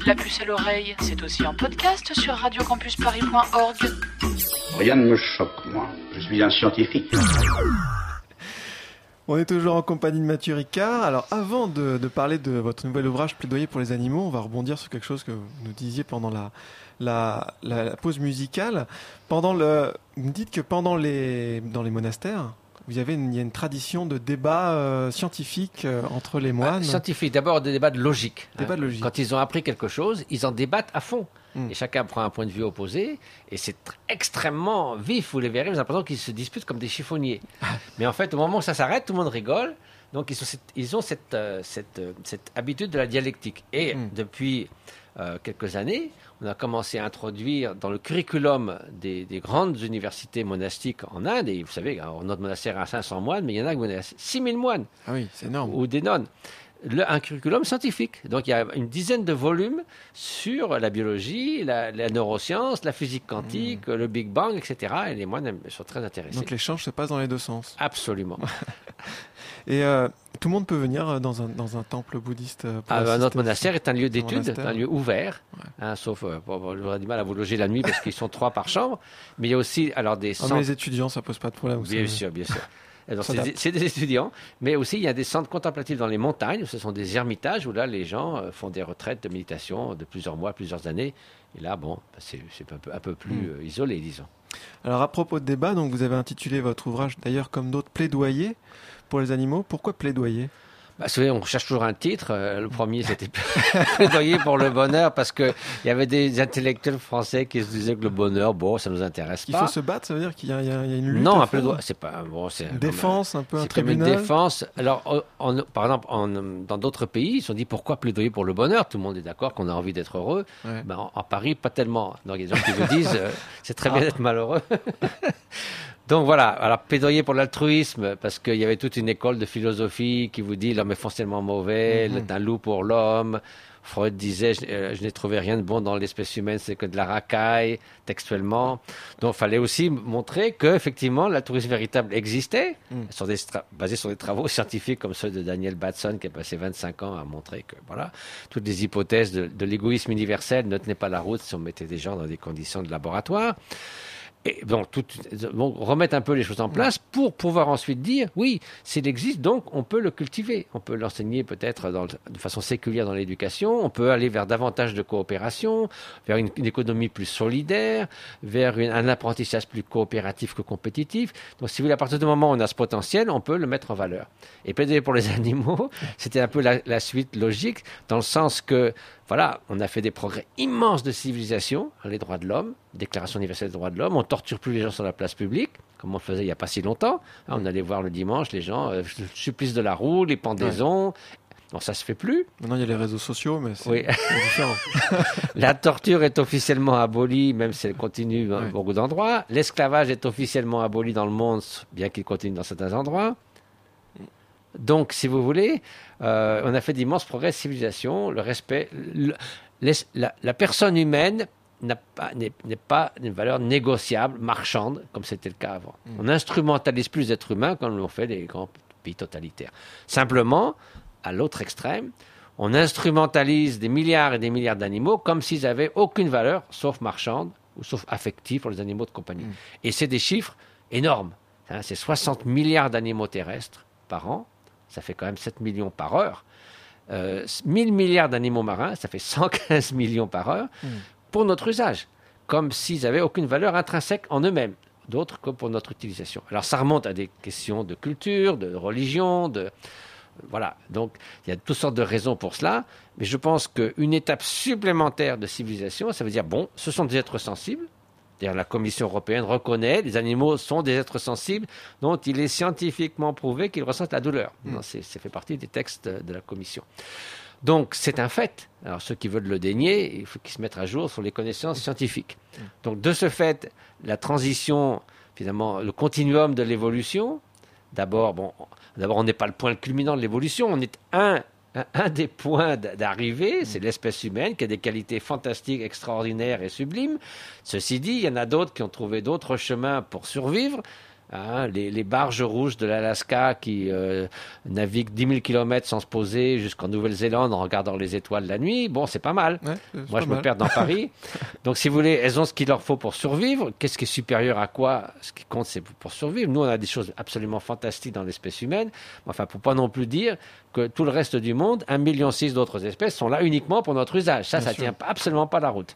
La 0.05 0.15
puce 0.15 0.39
à 0.39 0.45
l'oreille, 0.45 0.95
c'est 1.01 1.21
aussi 1.21 1.45
en 1.45 1.53
podcast 1.53 2.13
sur 2.13 2.33
radiocampusparis.org. 2.33 3.77
Rien 4.79 4.95
ne 4.95 5.09
me 5.09 5.15
choque, 5.17 5.65
moi. 5.65 5.89
Je 6.13 6.21
suis 6.21 6.41
un 6.41 6.49
scientifique. 6.49 7.13
On 9.27 9.37
est 9.37 9.45
toujours 9.45 9.75
en 9.75 9.81
compagnie 9.81 10.19
de 10.19 10.25
Mathieu 10.25 10.53
Ricard. 10.53 11.01
Alors, 11.01 11.27
avant 11.31 11.67
de, 11.67 11.97
parler 12.07 12.37
de 12.37 12.51
votre 12.51 12.85
nouvel 12.85 13.07
ouvrage 13.07 13.35
Plaidoyer 13.35 13.65
pour 13.65 13.79
les 13.79 13.91
animaux, 13.91 14.21
on 14.21 14.29
va 14.29 14.39
rebondir 14.39 14.77
sur 14.77 14.89
quelque 14.89 15.05
chose 15.05 15.23
que 15.23 15.31
vous 15.31 15.43
nous 15.63 15.71
disiez 15.71 16.03
pendant 16.03 16.31
la 16.99 17.95
pause 18.03 18.19
musicale. 18.19 18.85
Pendant 19.27 19.55
le, 19.55 19.93
vous 20.15 20.27
me 20.27 20.31
dites 20.31 20.51
que 20.51 20.61
pendant 20.61 20.95
les, 20.95 21.61
dans 21.61 21.81
les 21.81 21.89
monastères, 21.89 22.53
vous 22.87 22.97
avez 22.99 23.13
une, 23.15 23.33
il 23.33 23.35
y 23.35 23.39
a 23.39 23.41
une 23.41 23.51
tradition 23.51 24.05
de 24.05 24.17
débat 24.17 24.71
euh, 24.73 25.11
scientifique 25.11 25.85
euh, 25.85 26.01
entre 26.11 26.39
les 26.39 26.51
moines. 26.51 26.83
Scientifique, 26.83 27.31
d'abord 27.33 27.61
des 27.61 27.71
débats 27.71 27.89
de 27.91 27.99
logique. 27.99 28.47
hein. 28.53 28.59
Débat 28.59 28.75
de 28.75 28.81
logique. 28.81 29.01
Quand 29.01 29.17
ils 29.17 29.33
ont 29.33 29.37
appris 29.39 29.63
quelque 29.63 29.87
chose, 29.87 30.23
ils 30.29 30.45
en 30.45 30.51
débattent 30.51 30.89
à 30.93 31.01
fond. 31.01 31.25
Mm. 31.55 31.71
Et 31.71 31.73
chacun 31.73 32.05
prend 32.05 32.21
un 32.21 32.29
point 32.29 32.45
de 32.45 32.51
vue 32.51 32.63
opposé. 32.63 33.17
Et 33.49 33.57
c'est 33.57 33.71
tr- 33.73 33.93
extrêmement 34.09 34.95
vif, 34.95 35.29
vous 35.31 35.39
les 35.39 35.49
verrez. 35.49 35.69
Vous 35.69 35.75
avez 35.75 35.79
l'impression 35.79 36.03
qu'ils 36.03 36.17
se 36.17 36.31
disputent 36.31 36.65
comme 36.65 36.79
des 36.79 36.87
chiffonniers. 36.89 37.39
Mais 37.97 38.05
en 38.05 38.13
fait, 38.13 38.33
au 38.33 38.37
moment 38.37 38.57
où 38.57 38.61
ça 38.61 38.73
s'arrête, 38.73 39.05
tout 39.05 39.13
le 39.13 39.19
monde 39.19 39.29
rigole. 39.31 39.75
Donc 40.13 40.29
ils, 40.29 40.35
sont 40.35 40.45
cette- 40.45 40.71
ils 40.75 40.95
ont 40.95 41.01
cette, 41.01 41.33
euh, 41.33 41.61
cette, 41.63 41.99
euh, 41.99 42.13
cette 42.23 42.51
habitude 42.55 42.89
de 42.91 42.97
la 42.97 43.07
dialectique. 43.07 43.63
Et 43.73 43.95
Mm. 43.95 44.09
depuis 44.15 44.67
euh, 45.19 45.37
quelques 45.41 45.75
années, 45.75 46.11
on 46.41 46.45
a 46.47 46.53
commencé 46.53 46.97
à 46.97 47.05
introduire 47.05 47.75
dans 47.75 47.89
le 47.89 47.97
curriculum 47.97 48.77
des, 48.91 49.25
des 49.25 49.39
grandes 49.39 49.79
universités 49.81 50.43
monastiques 50.43 51.01
en 51.11 51.25
Inde, 51.25 51.47
et 51.49 51.63
vous 51.63 51.71
savez, 51.71 51.99
alors, 51.99 52.23
notre 52.23 52.41
monastère 52.41 52.77
a 52.79 52.85
500 52.85 53.21
moines, 53.21 53.45
mais 53.45 53.53
il 53.53 53.57
y 53.57 53.61
en 53.61 53.67
a 53.67 53.75
qui 53.75 53.81
ont 53.81 54.01
6000 54.17 54.57
moines. 54.57 54.85
Ah 55.07 55.13
oui, 55.13 55.27
c'est 55.33 55.45
énorme. 55.47 55.73
Ou 55.73 55.87
des 55.87 56.01
nonnes. 56.01 56.25
Le- 56.87 57.09
un 57.09 57.19
curriculum 57.19 57.63
scientifique. 57.63 58.27
Donc 58.29 58.45
il 58.45 58.51
y 58.51 58.53
a 58.53 58.65
une 58.75 58.89
dizaine 58.89 59.23
de 59.23 59.33
volumes 59.33 59.81
sur 60.13 60.77
la 60.77 60.89
biologie, 60.91 61.63
la, 61.63 61.91
la 61.91 62.09
neuroscience, 62.09 62.83
la 62.83 62.91
physique 62.91 63.25
quantique, 63.25 63.87
le 63.87 64.05
Big 64.07 64.27
Bang, 64.27 64.55
etc. 64.55 64.93
Et 65.09 65.15
les 65.15 65.25
moines 65.25 65.57
sont 65.69 65.83
très 65.85 66.03
intéressés. 66.03 66.35
Hmm. 66.37 66.41
Donc 66.41 66.51
l'échange 66.51 66.83
se 66.83 66.91
passe 66.91 67.09
dans 67.09 67.17
les 67.17 67.27
deux 67.29 67.39
sens. 67.39 67.75
Absolument. 67.79 68.37
Et 69.67 69.83
euh, 69.83 70.07
tout 70.45 70.49
le 70.49 70.53
monde 70.53 70.67
peut 70.67 70.75
venir 70.75 71.09
euh, 71.09 71.19
dans 71.19 71.41
un, 71.41 71.47
dans 71.47 71.75
un 71.75 71.81
temple 71.81 72.19
bouddhiste. 72.19 72.65
euh, 72.65 72.79
pour 72.81 72.95
Ah, 72.95 73.17
notre 73.17 73.35
monastère 73.35 73.73
est 73.73 73.87
un 73.87 73.93
lieu 73.93 74.09
d'étude, 74.11 74.53
un 74.59 74.73
lieu 74.73 74.87
ouvert, 74.87 75.41
hein, 75.81 75.95
sauf 75.95 76.23
euh, 76.23 76.37
j'aurais 76.47 76.99
du 76.99 77.07
mal 77.07 77.19
à 77.19 77.23
vous 77.23 77.33
loger 77.33 77.57
la 77.57 77.67
nuit 77.67 77.81
parce 77.81 77.99
qu'ils 77.99 78.13
sont 78.13 78.29
trois 78.29 78.51
par 78.51 78.69
chambre. 78.69 78.99
Mais 79.39 79.47
il 79.47 79.51
y 79.51 79.53
a 79.55 79.57
aussi 79.57 79.91
alors 79.95 80.17
des 80.17 80.33
Ah, 80.43 80.45
mais 80.51 80.59
les 80.59 80.69
étudiants, 80.69 81.09
ça 81.09 81.23
pose 81.23 81.39
pas 81.39 81.49
de 81.49 81.55
problème. 81.55 81.81
Bien 81.81 82.05
sûr, 82.05 82.29
bien 82.29 82.43
sûr. 82.43 82.61
C'est 83.55 83.71
des- 83.71 83.85
étudiants, 83.85 84.31
mais 84.61 84.75
aussi 84.75 84.97
il 84.97 85.03
y 85.03 85.07
a 85.07 85.13
des 85.13 85.23
centres 85.23 85.49
contemplatifs 85.49 85.97
dans 85.97 86.07
les 86.07 86.17
montagnes. 86.17 86.65
Ce 86.65 86.77
sont 86.79 86.91
des 86.91 87.15
ermitages 87.17 87.67
où 87.67 87.71
là 87.71 87.85
les 87.85 88.03
gens 88.05 88.37
euh, 88.37 88.51
font 88.51 88.69
des 88.69 88.81
retraites 88.83 89.21
de 89.23 89.29
méditation 89.29 89.93
de 89.93 90.05
plusieurs 90.05 90.35
mois, 90.37 90.53
plusieurs 90.53 90.87
années. 90.87 91.13
Et 91.57 91.61
là, 91.61 91.75
bon, 91.75 91.95
bah, 91.95 92.19
c'est 92.19 92.39
un 92.71 92.77
peu, 92.77 92.91
un 92.93 92.99
peu 92.99 93.13
plus 93.15 93.35
Mm. 93.35 93.49
euh, 93.59 93.63
isolé, 93.63 93.99
disons. 93.99 94.25
Alors 94.83 95.01
à 95.01 95.11
propos 95.11 95.39
de 95.39 95.45
débat, 95.45 95.73
donc 95.75 95.91
vous 95.91 96.01
avez 96.01 96.15
intitulé 96.15 96.61
votre 96.61 96.87
ouvrage 96.87 97.17
d'ailleurs 97.21 97.49
comme 97.51 97.71
d'autres 97.71 97.89
plaidoyer 97.91 98.55
pour 99.09 99.19
les 99.19 99.31
animaux. 99.31 99.63
Pourquoi 99.67 99.93
plaidoyer? 99.93 100.49
Bah, 100.97 101.05
vous 101.07 101.09
savez, 101.09 101.29
on 101.29 101.43
cherche 101.43 101.65
toujours 101.65 101.83
un 101.83 101.93
titre. 101.93 102.27
Euh, 102.29 102.61
le 102.61 102.69
premier, 102.69 103.03
c'était 103.03 103.27
plaidoyer 103.97 104.37
pour 104.39 104.57
le 104.57 104.69
bonheur, 104.69 105.13
parce 105.13 105.33
qu'il 105.33 105.53
y 105.83 105.89
avait 105.89 106.05
des 106.05 106.39
intellectuels 106.39 106.99
français 106.99 107.45
qui 107.47 107.61
se 107.63 107.69
disaient 107.69 107.95
que 107.95 108.03
le 108.03 108.09
bonheur, 108.09 108.53
bon, 108.53 108.77
ça 108.77 108.89
nous 108.89 109.01
intéresse 109.03 109.43
Il 109.47 109.51
pas. 109.51 109.59
faut 109.59 109.67
se 109.67 109.81
battre, 109.81 110.07
ça 110.07 110.13
veut 110.13 110.21
dire 110.21 110.33
qu'il 110.33 110.49
y, 110.49 110.53
a 110.53 110.61
il 110.61 110.67
y 110.69 110.71
a- 110.71 110.85
il 110.85 110.91
y 110.91 110.93
a 110.93 110.97
une 110.97 111.09
lutte. 111.09 111.21
Non, 111.23 111.41
un 111.41 111.47
plaidoyer, 111.47 111.79
c'est 111.81 111.99
pas 111.99 112.23
bon, 112.23 112.47
c'est 112.49 112.69
Une 112.71 112.77
défense, 112.79 113.35
un 113.35 113.43
peu 113.43 113.57
un 113.57 113.67
comme 113.67 113.89
une 113.89 113.97
tribunal. 113.99 114.15
défense. 114.21 114.65
Alors, 114.77 115.25
en- 115.39 115.61
par 115.73 115.83
exemple, 115.83 116.07
dans 116.65 116.77
d'autres 116.77 117.05
pays, 117.05 117.37
ils 117.37 117.41
se 117.41 117.47
sont 117.47 117.53
dit 117.53 117.65
pourquoi 117.65 117.97
plaidoyer 117.97 118.29
pour 118.29 118.45
le 118.45 118.53
bonheur? 118.53 118.87
Tout 118.87 118.97
le 118.97 119.03
monde 119.03 119.17
est 119.17 119.21
d'accord 119.21 119.53
qu'on 119.53 119.67
a 119.67 119.73
envie 119.73 119.91
d'être 119.91 120.17
heureux. 120.17 120.45
Ouais. 120.63 120.81
Ben, 120.85 120.95
en, 120.97 121.11
en 121.13 121.23
Paris, 121.23 121.55
pas 121.55 121.69
tellement. 121.69 122.15
Donc, 122.25 122.37
il 122.39 122.43
y 122.43 122.45
a 122.45 122.47
des 122.47 122.55
gens 122.55 122.63
qui 122.63 122.71
vous 122.71 122.87
disent 122.95 123.15
euh, 123.19 123.29
c'est 123.63 123.73
très 123.73 123.89
bien 123.89 123.99
Ah. 124.01 124.05
d'être 124.05 124.19
malheureux. 124.19 124.61
Donc 126.07 126.25
voilà, 126.25 126.49
alors 126.49 126.79
plaidoyer 126.79 127.23
pour 127.23 127.33
l'altruisme, 127.33 128.15
parce 128.17 128.37
qu'il 128.37 128.55
y 128.55 128.63
avait 128.63 128.77
toute 128.77 128.95
une 128.95 129.09
école 129.09 129.39
de 129.39 129.45
philosophie 129.45 130.29
qui 130.31 130.41
vous 130.41 130.55
dit 130.55 130.73
l'homme 130.75 130.91
est 130.91 130.95
foncièrement 130.95 131.41
mauvais, 131.41 132.09
c'est 132.13 132.31
un 132.31 132.37
loup 132.39 132.59
pour 132.59 132.83
l'homme. 132.83 133.41
Freud 133.81 134.15
disait 134.17 134.55
je, 134.55 134.61
euh, 134.67 134.95
je 134.95 135.03
n'ai 135.03 135.11
trouvé 135.11 135.39
rien 135.39 135.57
de 135.57 135.61
bon 135.61 135.79
dans 135.79 135.95
l'espèce 135.95 136.35
humaine, 136.37 136.57
c'est 136.57 136.75
que 136.75 136.87
de 136.87 136.95
la 136.97 137.05
racaille, 137.05 137.79
textuellement. 138.07 138.79
Donc 139.19 139.35
il 139.35 139.37
fallait 139.37 139.57
aussi 139.59 139.91
montrer 139.91 140.53
que 140.53 140.75
effectivement 140.75 141.27
l'altruisme 141.27 141.69
véritable 141.69 142.13
existait, 142.13 142.77
Mhm. 142.91 143.05
sur 143.11 143.27
des 143.27 143.35
basé 143.73 143.95
sur 143.95 144.09
des 144.09 144.15
travaux 144.15 144.47
scientifiques 144.55 144.99
comme 144.99 145.13
ceux 145.13 145.29
de 145.31 145.41
Daniel 145.43 145.75
Batson 145.75 146.17
qui 146.19 146.27
a 146.27 146.29
passé 146.31 146.55
25 146.55 147.01
ans 147.03 147.15
à 147.15 147.23
montrer 147.25 147.63
que 147.67 147.75
voilà, 147.87 148.11
toutes 148.49 148.65
les 148.67 148.83
hypothèses 148.83 149.31
de, 149.31 149.45
de 149.47 149.65
l'égoïsme 149.65 150.11
universel 150.11 150.67
ne 150.67 150.77
tenaient 150.77 150.95
pas 150.95 151.09
la 151.09 151.19
route 151.19 151.41
si 151.41 151.53
on 151.55 151.59
mettait 151.59 151.85
des 151.85 151.97
gens 151.99 152.15
dans 152.15 152.25
des 152.27 152.37
conditions 152.37 152.81
de 152.83 152.89
laboratoire. 152.91 153.55
Et 154.47 154.63
donc, 154.63 154.91
tout, 154.91 155.03
donc, 155.53 155.75
remettre 155.79 156.13
un 156.15 156.21
peu 156.21 156.33
les 156.33 156.43
choses 156.43 156.61
en 156.61 156.69
place 156.69 156.99
pour 156.99 157.33
pouvoir 157.33 157.67
ensuite 157.67 158.01
dire, 158.03 158.29
oui, 158.35 158.59
s'il 158.83 159.07
existe, 159.07 159.41
donc 159.41 159.73
on 159.73 159.81
peut 159.81 159.99
le 159.99 160.11
cultiver. 160.11 160.67
On 160.75 160.79
peut 160.79 160.93
l'enseigner 160.93 161.43
peut-être 161.43 161.89
le- 161.89 162.31
de 162.31 162.37
façon 162.37 162.61
séculière 162.61 163.07
dans 163.07 163.13
l'éducation. 163.13 163.83
On 163.83 163.89
peut 163.89 164.11
aller 164.11 164.29
vers 164.29 164.45
davantage 164.45 164.93
de 164.93 165.01
coopération, 165.01 165.89
vers 166.27 166.37
une, 166.37 166.51
économie 166.63 167.09
plus 167.09 167.25
solidaire, 167.25 168.07
vers 168.43 168.77
un 168.77 169.07
apprentissage 169.07 169.67
plus 169.67 169.81
coopératif 169.81 170.53
que 170.53 170.61
compétitif. 170.61 171.33
Donc, 171.59 171.71
si 171.71 171.81
vous 171.81 171.85
voulez, 171.85 171.93
à 171.93 171.97
partir 171.97 172.19
du 172.19 172.25
moment 172.25 172.51
où 172.51 172.53
on 172.53 172.59
a 172.59 172.67
ce 172.67 172.75
potentiel, 172.75 173.31
on 173.31 173.41
peut 173.41 173.57
le 173.57 173.65
mettre 173.65 173.89
en 173.89 173.95
valeur. 173.95 174.27
Et 174.63 174.75
plaider 174.75 175.01
pour 175.01 175.15
les 175.15 175.27
animaux, 175.33 175.89
c'était 176.19 176.39
un 176.39 176.47
peu 176.47 176.61
la 176.61 176.99
suite 176.99 177.35
logique, 177.35 177.83
dans 178.09 178.17
le 178.17 178.21
sens 178.21 178.61
que 178.61 178.93
voilà, 179.27 179.59
on 179.69 179.79
a 179.79 179.87
fait 179.87 180.01
des 180.01 180.11
progrès 180.11 180.45
immenses 180.57 181.01
de 181.03 181.11
civilisation, 181.11 181.91
hein, 182.03 182.09
les 182.09 182.19
droits 182.19 182.37
de 182.37 182.47
l'homme, 182.47 182.73
Déclaration 182.93 183.39
universelle 183.39 183.69
des 183.69 183.73
droits 183.73 183.89
de 183.89 183.97
l'homme, 183.97 184.15
on 184.15 184.23
torture 184.23 184.59
plus 184.59 184.73
les 184.73 184.81
gens 184.81 184.91
sur 184.91 185.03
la 185.03 185.13
place 185.13 185.33
publique, 185.33 185.71
comme 185.97 186.11
on 186.11 186.17
le 186.17 186.21
faisait 186.21 186.43
il 186.43 186.45
n'y 186.45 186.51
a 186.51 186.55
pas 186.55 186.67
si 186.67 186.81
longtemps. 186.81 187.21
Hein, 187.47 187.57
on 187.59 187.65
allait 187.65 187.81
voir 187.81 188.01
le 188.03 188.09
dimanche 188.09 188.51
les 188.51 188.61
gens, 188.61 188.91
euh, 188.91 189.01
le 189.19 189.25
supplice 189.33 189.73
de 189.73 189.81
la 189.81 189.95
roue, 189.95 190.25
les 190.25 190.37
pendaisons. 190.37 191.13
Non, 191.73 191.79
ça 191.79 191.95
se 191.95 192.05
fait 192.05 192.13
plus. 192.13 192.45
Maintenant, 192.61 192.75
il 192.75 192.81
y 192.81 192.83
a 192.83 192.87
les 192.87 192.95
réseaux 192.95 193.17
sociaux, 193.17 193.59
mais 193.59 193.71
c'est 193.73 193.89
Oui. 193.89 194.03
différent. 194.43 194.75
La 195.55 195.73
torture 195.73 196.23
est 196.23 196.37
officiellement 196.37 196.93
abolie, 196.95 197.53
même 197.53 197.73
si 197.73 197.87
elle 197.87 197.95
continue 197.95 198.47
dans 198.47 198.69
beaucoup 198.69 198.93
d'endroits. 198.93 199.43
L'esclavage 199.49 200.11
est 200.11 200.25
officiellement 200.27 200.81
aboli 200.81 201.11
dans 201.11 201.25
le 201.25 201.31
monde, 201.31 201.63
bien 201.91 202.09
qu'il 202.09 202.23
continue 202.23 202.55
dans 202.55 202.63
certains 202.63 202.93
endroits. 202.93 203.35
Donc, 204.79 205.13
si 205.13 205.27
vous 205.27 205.43
voulez, 205.43 205.81
euh, 206.21 206.61
on 206.65 206.73
a 206.73 206.81
fait 206.81 206.93
d'immenses 206.93 207.25
progrès 207.25 207.49
de 207.49 207.55
civilisation, 207.55 208.29
le 208.31 208.41
respect, 208.41 208.89
le- 208.93 209.35
l'es- 209.81 210.05
la, 210.15 210.33
la 210.43 210.53
personne 210.53 210.97
humaine 210.97 211.47
pas- 212.15 212.31
n'est 212.35 212.51
n'est 212.65 212.75
pas 212.77 213.11
une 213.21 213.33
valeur 213.33 213.59
négociable, 213.59 214.39
marchande, 214.39 215.03
comme 215.11 215.23
c'était 215.23 215.49
le 215.49 215.55
cas 215.57 215.73
avant. 215.73 215.95
Mm. 216.05 216.19
On 216.19 216.23
n'instrumentalise 216.23 217.09
plus 217.09 217.21
les 217.23 217.31
êtres 217.33 217.51
humains 217.51 217.75
comme 217.75 217.95
l'ont 217.97 218.07
fait 218.07 218.25
les 218.25 218.43
grands 218.45 218.69
pays 219.03 219.15
totalitaires. 219.15 219.71
Simplement, 220.07 220.75
à 221.23 221.31
l'autre 221.31 221.61
extrême, 221.61 222.11
on 222.57 222.73
instrumentalise 222.73 223.79
des 223.79 223.89
milliards 223.89 224.33
et 224.33 224.39
des 224.39 224.49
milliards 224.49 224.77
d'animaux 224.77 225.17
comme 225.17 225.41
s'ils 225.41 225.63
n'avaient 225.63 225.91
aucune 225.95 226.29
valeur, 226.29 226.63
sauf 226.69 227.01
marchande 227.01 227.51
ou 227.77 227.83
sauf 227.83 228.05
affective 228.07 228.61
pour 228.61 228.71
les 228.71 228.79
animaux 228.79 229.05
de 229.05 229.11
compagnie. 229.11 229.45
Et 229.83 229.91
c'est 229.91 230.07
des 230.07 230.19
chiffres 230.19 230.55
énormes. 230.91 231.31
hein. 231.69 231.81
c'est 231.81 231.95
60 231.95 232.45
milliards 232.45 232.89
d'animaux 232.89 233.27
terrestres 233.27 233.85
par 234.07 234.29
an. 234.31 234.47
Ça 234.95 235.01
fait 235.01 235.13
quand 235.13 235.25
même 235.25 235.35
7 235.35 235.59
millions 235.59 235.89
par 235.89 236.15
heure. 236.15 236.45
Euh, 237.11 237.45
1000 237.65 237.91
milliards 237.91 238.29
d'animaux 238.29 238.63
marins, 238.63 238.95
ça 238.95 239.09
fait 239.09 239.19
115 239.19 239.91
millions 239.91 240.25
par 240.25 240.47
heure 240.47 240.67
pour 241.31 241.43
notre 241.43 241.67
usage, 241.67 242.07
comme 242.47 242.71
s'ils 242.71 243.01
n'avaient 243.01 243.19
aucune 243.19 243.45
valeur 243.45 243.75
intrinsèque 243.75 244.23
en 244.29 244.39
eux-mêmes, 244.39 244.73
d'autres 245.09 245.41
que 245.41 245.49
pour 245.49 245.69
notre 245.69 245.91
utilisation. 245.91 246.41
Alors 246.49 246.63
ça 246.63 246.77
remonte 246.77 247.05
à 247.05 247.11
des 247.11 247.29
questions 247.41 247.83
de 247.83 247.93
culture, 247.93 248.55
de 248.55 248.73
religion, 248.73 249.49
de... 249.49 249.69
Voilà, 250.49 250.77
donc 250.89 251.17
il 251.45 251.49
y 251.49 251.53
a 251.53 251.57
toutes 251.57 251.75
sortes 251.75 251.95
de 251.95 252.01
raisons 252.01 252.37
pour 252.37 252.55
cela, 252.55 252.85
mais 253.17 253.25
je 253.25 253.35
pense 253.35 253.67
qu'une 253.67 254.13
étape 254.13 254.43
supplémentaire 254.43 255.37
de 255.37 255.45
civilisation, 255.45 256.13
ça 256.13 256.23
veut 256.23 256.31
dire, 256.31 256.45
bon, 256.45 256.69
ce 256.77 256.89
sont 256.89 257.03
des 257.03 257.17
êtres 257.17 257.37
sensibles, 257.37 257.85
la 258.41 258.65
Commission 258.65 259.07
européenne 259.07 259.43
reconnaît 259.43 260.01
les 260.01 260.17
animaux 260.17 260.57
sont 260.57 260.81
des 260.81 260.93
êtres 260.93 261.19
sensibles 261.19 261.67
dont 262.01 262.17
il 262.17 262.39
est 262.39 262.47
scientifiquement 262.47 263.33
prouvé 263.33 263.69
qu'ils 263.69 263.83
ressentent 263.83 264.13
la 264.13 264.21
douleur. 264.21 264.51
Ça 264.81 265.19
fait 265.19 265.29
partie 265.29 265.57
des 265.57 265.67
textes 265.67 266.07
de 266.07 266.33
la 266.33 266.41
Commission. 266.41 266.83
Donc, 267.63 267.95
c'est 267.95 268.19
un 268.19 268.29
fait. 268.29 268.69
Alors, 268.85 269.01
ceux 269.01 269.15
qui 269.15 269.27
veulent 269.27 269.47
le 269.47 269.57
dénier, 269.59 270.19
il 270.19 270.25
faut 270.25 270.39
qu'ils 270.39 270.53
se 270.53 270.61
mettent 270.61 270.77
à 270.77 270.85
jour 270.85 271.09
sur 271.09 271.21
les 271.21 271.31
connaissances 271.31 271.79
scientifiques. 271.81 272.37
Donc, 272.83 273.01
de 273.01 273.11
ce 273.13 273.29
fait, 273.29 273.71
la 274.03 274.17
transition, 274.17 275.01
finalement, 275.35 275.79
le 275.79 275.91
continuum 275.91 276.53
de 276.53 276.61
l'évolution, 276.61 277.41
d'abord, 277.93 278.33
bon, 278.33 278.53
d'abord, 278.97 279.17
on 279.17 279.23
n'est 279.23 279.33
pas 279.33 279.47
le 279.47 279.53
point 279.53 279.73
culminant 279.75 280.15
de 280.15 280.21
l'évolution, 280.21 280.67
on 280.69 280.79
est 280.79 280.99
un, 281.11 281.43
un, 281.93 282.09
des 282.09 282.27
points 282.27 282.77
d'arrivée, 282.77 283.65
c'est 283.65 283.79
l'espèce 283.79 284.23
humaine 284.23 284.55
qui 284.55 284.63
a 284.63 284.67
des 284.67 284.77
qualités 284.77 285.19
fantastiques, 285.19 285.81
extraordinaires 285.81 286.61
et 286.61 286.69
sublimes. 286.69 287.17
Ceci 287.63 287.99
dit, 287.99 288.11
il 288.11 288.21
y 288.21 288.29
en 288.29 288.35
a 288.35 288.45
d'autres 288.45 288.73
qui 288.73 288.83
ont 288.83 288.89
trouvé 288.89 289.21
d'autres 289.21 289.57
chemins 289.57 290.01
pour 290.01 290.25
survivre. 290.25 290.81
Hein, 291.35 291.67
les, 291.67 291.91
les 291.91 292.03
barges 292.03 292.41
rouges 292.41 292.77
de 292.77 292.85
l'Alaska 292.85 293.55
qui 293.55 293.91
euh, 293.91 294.27
naviguent 294.65 295.09
10 295.11 295.27
000 295.27 295.39
km 295.41 295.85
sans 295.87 295.99
se 295.99 296.05
poser 296.05 296.59
jusqu'en 296.59 296.87
Nouvelle-Zélande 296.87 297.53
en 297.53 297.59
regardant 297.61 297.97
les 297.97 298.15
étoiles 298.15 298.45
la 298.47 298.57
nuit, 298.57 298.87
bon, 298.89 299.05
c'est 299.05 299.19
pas 299.19 299.33
mal. 299.33 299.59
Ouais, 299.65 299.73
Moi, 299.93 300.19
pas 300.19 300.21
je 300.21 300.25
me 300.29 300.41
perds 300.41 300.55
dans 300.55 300.67
Paris. 300.75 301.11
Donc, 301.63 301.77
si 301.77 301.89
vous 301.89 301.95
voulez, 301.95 302.19
elles 302.21 302.39
ont 302.39 302.45
ce 302.45 302.53
qu'il 302.53 302.67
leur 302.67 302.81
faut 302.81 302.97
pour 302.97 303.15
survivre. 303.15 303.71
Qu'est-ce 303.77 303.97
qui 303.97 304.05
est 304.05 304.07
supérieur 304.07 304.57
à 304.59 304.67
quoi? 304.67 305.11
Ce 305.21 305.33
qui 305.33 305.45
compte, 305.45 305.65
c'est 305.65 305.81
pour 305.81 306.11
survivre. 306.11 306.51
Nous, 306.51 306.61
on 306.61 306.63
a 306.69 306.77
des 306.77 306.87
choses 306.87 307.13
absolument 307.17 307.59
fantastiques 307.59 308.13
dans 308.13 308.23
l'espèce 308.23 308.61
humaine. 308.61 308.89
Enfin, 309.27 309.45
pour 309.45 309.61
pas 309.61 309.73
non 309.73 309.89
plus 309.89 310.07
dire 310.07 310.37
que 310.73 310.87
tout 310.87 311.03
le 311.05 311.11
reste 311.11 311.35
du 311.35 311.53
monde, 311.53 311.83
1,6 311.89 311.97
million 311.99 312.29
d'autres 312.53 312.85
espèces, 312.85 313.15
sont 313.15 313.29
là 313.29 313.43
uniquement 313.43 313.81
pour 313.81 313.93
notre 313.93 314.15
usage. 314.15 314.45
Ça, 314.49 314.57
Bien 314.59 314.67
ça 314.67 314.73
sûr. 314.73 314.83
tient 314.83 314.95
absolument 315.07 315.47
pas 315.47 315.59
la 315.59 315.69
route. 315.69 315.95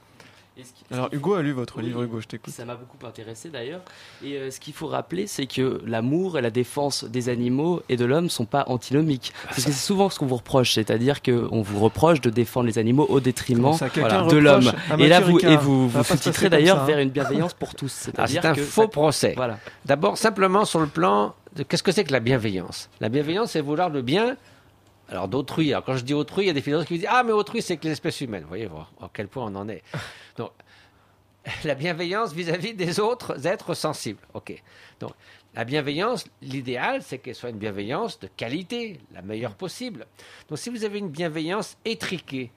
Et 0.60 0.64
ce 0.66 0.74
qui- 0.74 0.84
Alors 0.94 1.08
Hugo 1.14 1.36
a 1.36 1.42
lu 1.42 1.54
votre 1.54 1.78
Oui, 1.78 1.86
livre, 1.86 2.04
Hugo, 2.04 2.20
je 2.20 2.28
t'écoute. 2.28 2.54
Ça 2.54 2.66
m'a 2.66 2.76
beaucoup 2.76 2.98
intéressé 3.08 3.48
d'ailleurs. 3.50 3.80
Et 4.24 4.36
euh, 4.36 4.52
ce 4.52 4.60
qu'il 4.60 4.74
faut 4.74 4.88
rappeler, 4.88 5.26
c'est 5.26 5.46
que 5.46 5.82
l'amour 5.86 6.38
et 6.38 6.42
la 6.42 6.50
défense 6.50 7.06
des 7.06 7.30
animaux 7.30 7.82
et 7.88 7.96
de 7.96 8.04
l'homme 8.04 8.30
sont 8.30 8.44
pas 8.46 8.66
antinomiques. 8.68 9.32
Parce 9.46 9.56
que 9.58 9.62
c'est 9.62 9.72
souvent 9.72 10.10
ce 10.10 10.20
qu'on 10.20 10.26
vous 10.26 10.36
reproche, 10.36 10.74
c'est-à-dire 10.74 11.22
qu'on 11.22 11.62
vous 11.62 11.80
reproche 11.80 12.20
de 12.20 12.30
défendre 12.30 12.66
les 12.68 12.78
animaux 12.78 13.06
au 13.08 13.22
détriment 13.22 13.72
ça, 13.74 13.88
de 13.88 14.38
l'homme. 14.38 14.72
Et 14.98 15.08
là, 15.08 15.22
vous, 15.22 15.40
et 15.40 15.56
vous, 15.56 15.88
vous 15.88 16.04
sous-titrez 16.04 16.50
d'ailleurs 16.50 16.78
ça, 16.78 16.84
hein. 16.84 16.88
vers 16.88 17.00
une 17.00 17.10
bienveillance 17.12 17.54
pour 17.54 17.74
tous. 17.74 17.94
Ah, 18.18 18.28
C'est-à-dire 18.28 18.42
c'est 18.42 18.48
un 18.50 18.54
que 18.56 18.62
faux 18.62 18.82
ça- 18.84 18.88
procès. 18.90 19.34
Voilà. 19.38 19.60
D'abord, 19.86 20.18
simplement 20.18 20.66
sur 20.66 20.82
le 20.82 20.88
plan 20.88 21.36
de 21.56 21.64
qu'est-ce 21.64 21.84
que 21.84 21.94
c'est 21.94 22.04
que 22.04 22.12
la 22.12 22.20
bienveillance? 22.20 22.90
La 23.00 23.08
bienveillance, 23.08 23.52
c'est 23.52 23.62
vouloir 23.62 23.90
le 23.90 24.02
bien. 24.02 24.36
Alors 25.10 25.28
d'autrui. 25.28 25.72
Alors 25.74 25.84
quand 25.84 25.98
je 25.98 26.04
dis 26.04 26.14
autrui, 26.14 26.46
il 26.46 26.48
y 26.48 26.52
a 26.52 26.54
des 26.54 26.62
philosophes 26.62 26.88
qui 26.88 27.00
disent 27.00 27.08
ah 27.10 27.24
mais 27.24 27.32
autrui 27.32 27.62
c'est 27.62 27.78
que 27.78 27.86
les 27.86 27.92
espèces 27.92 28.22
humaines. 28.22 28.44
Vous 28.44 28.50
voyez 28.50 28.68
voir 28.68 28.92
à 29.02 29.10
quel 29.14 29.28
point 29.28 29.46
on 29.46 29.56
en 29.56 29.68
est. 29.68 29.84
Donc 30.38 30.52
la 31.64 31.76
bienveillance 31.76 32.34
vis-à-vis 32.34 32.74
des 32.74 33.00
autres 33.00 33.48
êtres 33.48 33.74
sensibles. 33.74 34.22
Ok. 34.34 34.62
Donc 35.00 35.12
la 35.56 35.66
bienveillance, 35.66 36.26
l'idéal, 36.42 37.02
c'est 37.02 37.18
qu'elle 37.18 37.36
soit 37.36 37.50
une 37.50 37.58
bienveillance 37.58 38.20
de 38.20 38.28
qualité, 38.28 39.00
la 39.14 39.22
meilleure 39.22 39.56
possible. 39.56 40.06
Donc 40.48 40.60
si 40.60 40.70
vous 40.70 40.84
avez 40.84 41.00
une 41.00 41.10
bienveillance 41.10 41.78
étriquée 41.86 42.52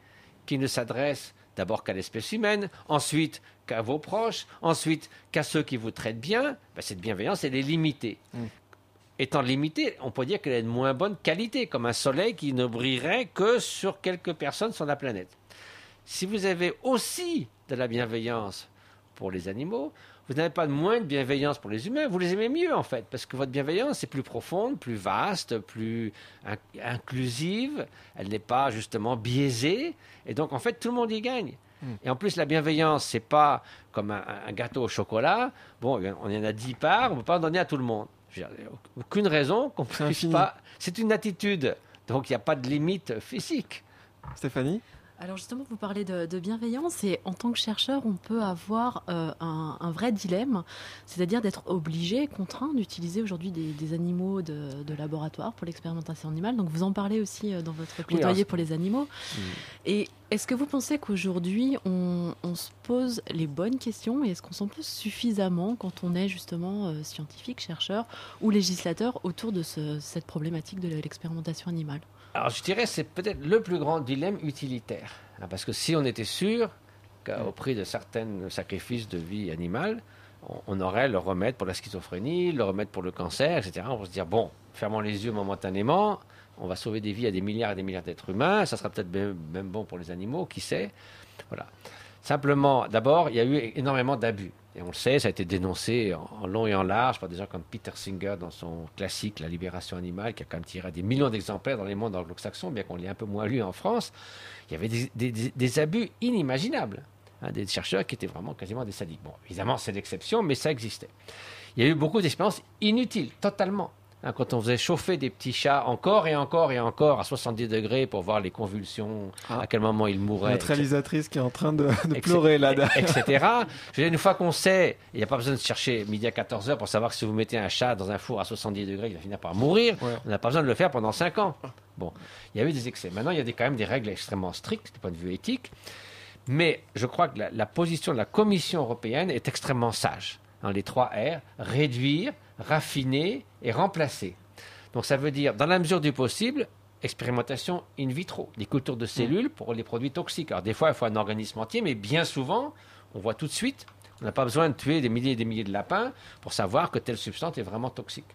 qui 0.46 0.58
ne 0.58 0.66
s'adresse 0.66 1.34
d'abord 1.56 1.84
qu'à 1.84 1.92
l'espèce 1.92 2.32
humaine, 2.32 2.68
ensuite 2.88 3.42
qu'à 3.66 3.82
vos 3.82 3.98
proches, 3.98 4.46
ensuite 4.60 5.10
qu'à 5.30 5.42
ceux 5.42 5.62
qui 5.62 5.76
vous 5.76 5.90
traitent 5.90 6.20
bien, 6.20 6.56
ben, 6.74 6.82
cette 6.82 7.00
bienveillance, 7.00 7.44
elle 7.44 7.54
est 7.54 7.62
limitée. 7.62 8.18
Étant 9.18 9.42
limitée, 9.42 9.96
on 10.00 10.10
peut 10.10 10.24
dire 10.26 10.40
qu'elle 10.40 10.54
est 10.54 10.62
de 10.62 10.68
moins 10.68 10.94
bonne 10.94 11.16
qualité, 11.22 11.66
comme 11.66 11.86
un 11.86 11.92
soleil 11.92 12.34
qui 12.34 12.52
ne 12.54 12.66
brillerait 12.66 13.26
que 13.26 13.58
sur 13.58 14.00
quelques 14.00 14.32
personnes 14.32 14.72
sur 14.72 14.86
la 14.86 14.96
planète. 14.96 15.28
Si 16.04 16.26
vous 16.26 16.46
avez 16.46 16.74
aussi 16.82 17.46
de 17.68 17.74
la 17.76 17.86
bienveillance 17.86 18.68
pour 19.14 19.30
les 19.30 19.48
animaux, 19.48 19.92
vous 20.28 20.34
n'avez 20.34 20.50
pas 20.50 20.66
de 20.66 20.72
moins 20.72 20.98
de 20.98 21.04
bienveillance 21.04 21.58
pour 21.58 21.70
les 21.70 21.86
humains, 21.86 22.08
vous 22.08 22.18
les 22.18 22.32
aimez 22.32 22.48
mieux 22.48 22.74
en 22.74 22.82
fait, 22.82 23.04
parce 23.10 23.26
que 23.26 23.36
votre 23.36 23.50
bienveillance 23.52 24.02
est 24.02 24.06
plus 24.06 24.22
profonde, 24.22 24.78
plus 24.78 24.94
vaste, 24.94 25.58
plus 25.58 26.12
in- 26.46 26.56
inclusive, 26.82 27.86
elle 28.16 28.28
n'est 28.28 28.38
pas 28.38 28.70
justement 28.70 29.16
biaisée, 29.16 29.94
et 30.26 30.34
donc 30.34 30.52
en 30.52 30.58
fait 30.58 30.74
tout 30.80 30.88
le 30.88 30.94
monde 30.94 31.12
y 31.12 31.20
gagne. 31.20 31.54
Et 32.04 32.10
en 32.10 32.14
plus, 32.14 32.36
la 32.36 32.44
bienveillance, 32.44 33.04
c'est 33.04 33.18
pas 33.18 33.64
comme 33.90 34.12
un, 34.12 34.22
un 34.46 34.52
gâteau 34.52 34.84
au 34.84 34.88
chocolat. 34.88 35.50
Bon, 35.80 36.00
on 36.22 36.30
y 36.30 36.38
en 36.38 36.44
a 36.44 36.52
10 36.52 36.74
parts, 36.74 37.10
on 37.10 37.16
ne 37.16 37.20
peut 37.20 37.24
pas 37.24 37.38
en 37.38 37.40
donner 37.40 37.58
à 37.58 37.64
tout 37.64 37.76
le 37.76 37.82
monde. 37.82 38.06
Dire, 38.34 38.48
aucune 38.96 39.26
raison 39.26 39.70
qu'on 39.70 39.84
puisse 39.84 40.24
pas. 40.26 40.56
C'est 40.78 40.98
une 40.98 41.12
attitude, 41.12 41.76
donc 42.08 42.30
il 42.30 42.32
n'y 42.32 42.36
a 42.36 42.40
pas 42.40 42.56
de 42.56 42.66
limite 42.68 43.20
physique. 43.20 43.84
Stéphanie? 44.36 44.80
Alors 45.24 45.36
justement, 45.36 45.62
vous 45.70 45.76
parlez 45.76 46.04
de, 46.04 46.26
de 46.26 46.38
bienveillance 46.40 47.04
et 47.04 47.20
en 47.24 47.32
tant 47.32 47.52
que 47.52 47.58
chercheur, 47.58 48.02
on 48.04 48.14
peut 48.14 48.42
avoir 48.42 49.04
euh, 49.08 49.30
un, 49.38 49.76
un 49.80 49.90
vrai 49.92 50.10
dilemme, 50.10 50.64
c'est-à-dire 51.06 51.40
d'être 51.40 51.62
obligé, 51.66 52.26
contraint 52.26 52.74
d'utiliser 52.74 53.22
aujourd'hui 53.22 53.52
des, 53.52 53.70
des 53.70 53.94
animaux 53.94 54.42
de, 54.42 54.82
de 54.84 54.94
laboratoire 54.94 55.52
pour 55.52 55.64
l'expérimentation 55.66 56.28
animale. 56.28 56.56
Donc 56.56 56.68
vous 56.70 56.82
en 56.82 56.90
parlez 56.92 57.20
aussi 57.20 57.54
euh, 57.54 57.62
dans 57.62 57.70
votre 57.70 58.02
plaidoyer 58.04 58.44
pour 58.44 58.58
les 58.58 58.72
animaux. 58.72 59.06
Et 59.86 60.08
est-ce 60.32 60.48
que 60.48 60.56
vous 60.56 60.66
pensez 60.66 60.98
qu'aujourd'hui, 60.98 61.76
on, 61.84 62.34
on 62.42 62.54
se 62.56 62.70
pose 62.82 63.22
les 63.30 63.46
bonnes 63.46 63.78
questions 63.78 64.24
et 64.24 64.30
est-ce 64.30 64.42
qu'on 64.42 64.52
s'en 64.52 64.66
pose 64.66 64.86
suffisamment 64.86 65.76
quand 65.76 66.02
on 66.02 66.16
est 66.16 66.26
justement 66.28 66.88
euh, 66.88 67.00
scientifique, 67.04 67.60
chercheur 67.60 68.06
ou 68.40 68.50
législateur 68.50 69.20
autour 69.22 69.52
de 69.52 69.62
ce- 69.62 70.00
cette 70.00 70.26
problématique 70.26 70.80
de 70.80 70.88
l'expérimentation 70.88 71.68
animale? 71.68 72.00
Alors 72.34 72.48
je 72.48 72.62
dirais 72.62 72.86
c'est 72.86 73.04
peut-être 73.04 73.44
le 73.44 73.62
plus 73.62 73.78
grand 73.78 74.00
dilemme 74.00 74.38
utilitaire. 74.42 75.12
Hein, 75.40 75.46
parce 75.48 75.64
que 75.64 75.72
si 75.72 75.94
on 75.96 76.04
était 76.04 76.24
sûr 76.24 76.70
qu'au 77.24 77.52
prix 77.52 77.74
de 77.74 77.84
certains 77.84 78.48
sacrifices 78.48 79.08
de 79.08 79.18
vie 79.18 79.50
animale, 79.50 80.02
on, 80.48 80.60
on 80.66 80.80
aurait 80.80 81.08
le 81.08 81.18
remède 81.18 81.56
pour 81.56 81.66
la 81.66 81.74
schizophrénie, 81.74 82.52
le 82.52 82.64
remède 82.64 82.88
pour 82.88 83.02
le 83.02 83.12
cancer, 83.12 83.58
etc. 83.58 83.86
On 83.88 83.96
va 83.96 84.06
se 84.06 84.10
dire, 84.10 84.26
bon, 84.26 84.50
fermons 84.72 85.00
les 85.00 85.24
yeux 85.24 85.32
momentanément, 85.32 86.20
on 86.58 86.66
va 86.66 86.76
sauver 86.76 87.00
des 87.00 87.12
vies 87.12 87.26
à 87.26 87.30
des 87.30 87.40
milliards 87.40 87.72
et 87.72 87.74
des 87.74 87.82
milliards 87.82 88.02
d'êtres 88.02 88.30
humains, 88.30 88.66
ça 88.66 88.76
sera 88.76 88.90
peut-être 88.90 89.12
même, 89.12 89.36
même 89.52 89.68
bon 89.68 89.84
pour 89.84 89.98
les 89.98 90.10
animaux, 90.10 90.46
qui 90.46 90.60
sait? 90.60 90.90
Voilà. 91.48 91.66
Simplement, 92.22 92.86
d'abord, 92.88 93.30
il 93.30 93.36
y 93.36 93.40
a 93.40 93.44
eu 93.44 93.72
énormément 93.74 94.16
d'abus. 94.16 94.52
Et 94.74 94.80
on 94.80 94.86
le 94.86 94.94
sait, 94.94 95.18
ça 95.18 95.28
a 95.28 95.30
été 95.30 95.44
dénoncé 95.44 96.14
en, 96.14 96.46
long 96.46 96.66
et 96.66 96.74
en 96.74 96.82
large 96.82 97.18
par 97.20 97.28
des 97.28 97.36
gens 97.36 97.46
comme 97.46 97.62
Peter 97.62 97.90
Singer 97.94 98.36
dans 98.40 98.50
son 98.50 98.86
classique 98.96 99.40
La 99.40 99.48
libération 99.48 99.96
animale, 99.98 100.32
qui 100.32 100.42
a 100.44 100.46
quand 100.48 100.56
même 100.56 100.64
tiré 100.64 100.90
des 100.92 101.02
millions 101.02 101.28
d'exemplaires 101.28 101.76
dans 101.76 101.84
les 101.84 101.94
mondes 101.94 102.16
anglo-saxons, 102.16 102.70
bien 102.70 102.84
qu'on 102.84 102.96
l'ait 102.96 103.08
un 103.08 103.14
peu 103.14 103.26
moins 103.26 103.44
lu 103.46 103.60
en 103.60 103.72
France. 103.72 104.12
Il 104.70 104.72
y 104.72 104.76
avait 104.76 104.88
des 104.88 105.78
abus 105.78 106.08
inimaginables. 106.20 107.02
hein, 107.42 107.52
des 107.52 107.66
chercheurs 107.66 108.06
qui 108.06 108.14
étaient 108.14 108.28
vraiment 108.28 108.54
quasiment 108.54 108.84
des 108.84 108.92
sadiques. 108.92 109.22
Bon, 109.22 109.32
évidemment, 109.44 109.76
c'est 109.76 109.92
l'exception, 109.92 110.42
mais 110.42 110.54
ça 110.54 110.70
existait. 110.70 111.10
Il 111.76 111.84
y 111.84 111.86
a 111.86 111.90
eu 111.90 111.94
beaucoup 111.94 112.22
d'expériences 112.22 112.62
inutiles, 112.80 113.30
totalement. 113.40 113.90
Hein, 114.24 114.32
quand 114.32 114.54
on 114.54 114.60
faisait 114.60 114.76
chauffer 114.76 115.16
des 115.16 115.30
petits 115.30 115.52
chats 115.52 115.84
encore 115.86 116.28
et 116.28 116.36
encore 116.36 116.70
et 116.70 116.78
encore 116.78 117.18
à 117.18 117.24
70 117.24 117.66
degrés 117.66 118.06
pour 118.06 118.22
voir 118.22 118.38
les 118.40 118.52
convulsions, 118.52 119.32
à 119.50 119.66
quel 119.66 119.80
moment 119.80 120.06
ils 120.06 120.20
mourraient, 120.20 120.52
Notre 120.52 120.66
réalisatrice 120.68 121.28
qui 121.28 121.38
est 121.38 121.40
en 121.40 121.50
train 121.50 121.72
de, 121.72 121.88
pleurer 122.22 122.56
là. 122.58 122.72
etc. 122.96 123.24
Je 123.92 124.00
veux 124.00 124.04
dire, 124.04 124.06
une 124.12 124.18
fois 124.18 124.34
qu'on 124.34 124.52
sait, 124.52 124.96
il 125.12 125.16
n'y 125.16 125.24
a 125.24 125.26
pas 125.26 125.36
besoin 125.36 125.54
de 125.54 125.58
chercher 125.58 126.04
midi 126.06 126.26
à 126.26 126.30
14h 126.30 126.76
pour 126.76 126.86
savoir 126.86 127.10
que 127.10 127.16
si 127.16 127.24
vous 127.24 127.32
mettez 127.32 127.58
un 127.58 127.68
chat 127.68 127.96
dans 127.96 128.12
un 128.12 128.18
four 128.18 128.40
à 128.40 128.44
70 128.44 128.86
degrés, 128.86 129.08
il 129.08 129.14
va 129.14 129.20
finir 129.20 129.38
par 129.38 129.54
mourir. 129.56 129.96
On 130.24 130.28
n'a 130.30 130.38
pas 130.38 130.48
besoin 130.50 130.62
de 130.62 130.68
le 130.68 130.74
faire 130.74 130.90
pendant 130.92 131.10
5 131.12 131.38
ans. 131.38 131.56
Bon, 131.98 132.12
il 132.54 132.60
y 132.60 132.64
a 132.64 132.68
eu 132.68 132.72
des 132.72 132.86
excès. 132.86 133.10
Maintenant, 133.10 133.32
il 133.32 133.38
y 133.38 133.40
a 133.40 133.44
des- 133.44 133.52
quand 133.52 133.64
même 133.64 133.76
des 133.76 133.84
règles 133.84 134.08
extrêmement 134.08 134.52
strictes 134.52 134.94
du 134.94 135.00
point 135.00 135.10
de 135.10 135.16
vue 135.16 135.34
éthique. 135.34 135.72
Mais 136.46 136.82
je 136.94 137.06
crois 137.06 137.28
que 137.28 137.38
la, 137.38 137.50
la 137.50 137.66
position 137.66 138.12
de 138.12 138.18
la 138.18 138.24
Commission 138.24 138.82
européenne 138.82 139.30
est 139.30 139.48
extrêmement 139.48 139.92
sage. 139.92 140.38
Les 140.72 140.82
trois 140.84 141.06
R, 141.06 141.40
réduire, 141.58 142.32
raffiner 142.58 143.44
et 143.62 143.72
remplacer. 143.72 144.36
Donc 144.92 145.04
ça 145.04 145.16
veut 145.16 145.30
dire, 145.30 145.54
dans 145.54 145.66
la 145.66 145.78
mesure 145.78 146.00
du 146.00 146.12
possible, 146.12 146.68
expérimentation 147.02 147.82
in 147.98 148.08
vitro, 148.08 148.50
des 148.56 148.66
cultures 148.66 148.96
de 148.96 149.06
cellules 149.06 149.50
pour 149.50 149.74
les 149.74 149.82
produits 149.82 150.10
toxiques. 150.10 150.52
Alors 150.52 150.62
des 150.62 150.74
fois, 150.74 150.88
il 150.88 150.94
faut 150.94 151.06
un 151.06 151.16
organisme 151.16 151.58
entier, 151.58 151.82
mais 151.82 151.94
bien 151.94 152.24
souvent, 152.24 152.74
on 153.14 153.18
voit 153.18 153.34
tout 153.34 153.46
de 153.46 153.52
suite, 153.52 153.86
on 154.20 154.24
n'a 154.24 154.32
pas 154.32 154.44
besoin 154.44 154.68
de 154.68 154.74
tuer 154.74 155.00
des 155.00 155.08
milliers 155.08 155.32
et 155.32 155.36
des 155.36 155.44
milliers 155.44 155.64
de 155.64 155.72
lapins 155.72 156.12
pour 156.40 156.52
savoir 156.52 156.90
que 156.90 156.98
telle 156.98 157.18
substance 157.18 157.58
est 157.58 157.62
vraiment 157.62 157.90
toxique. 157.90 158.28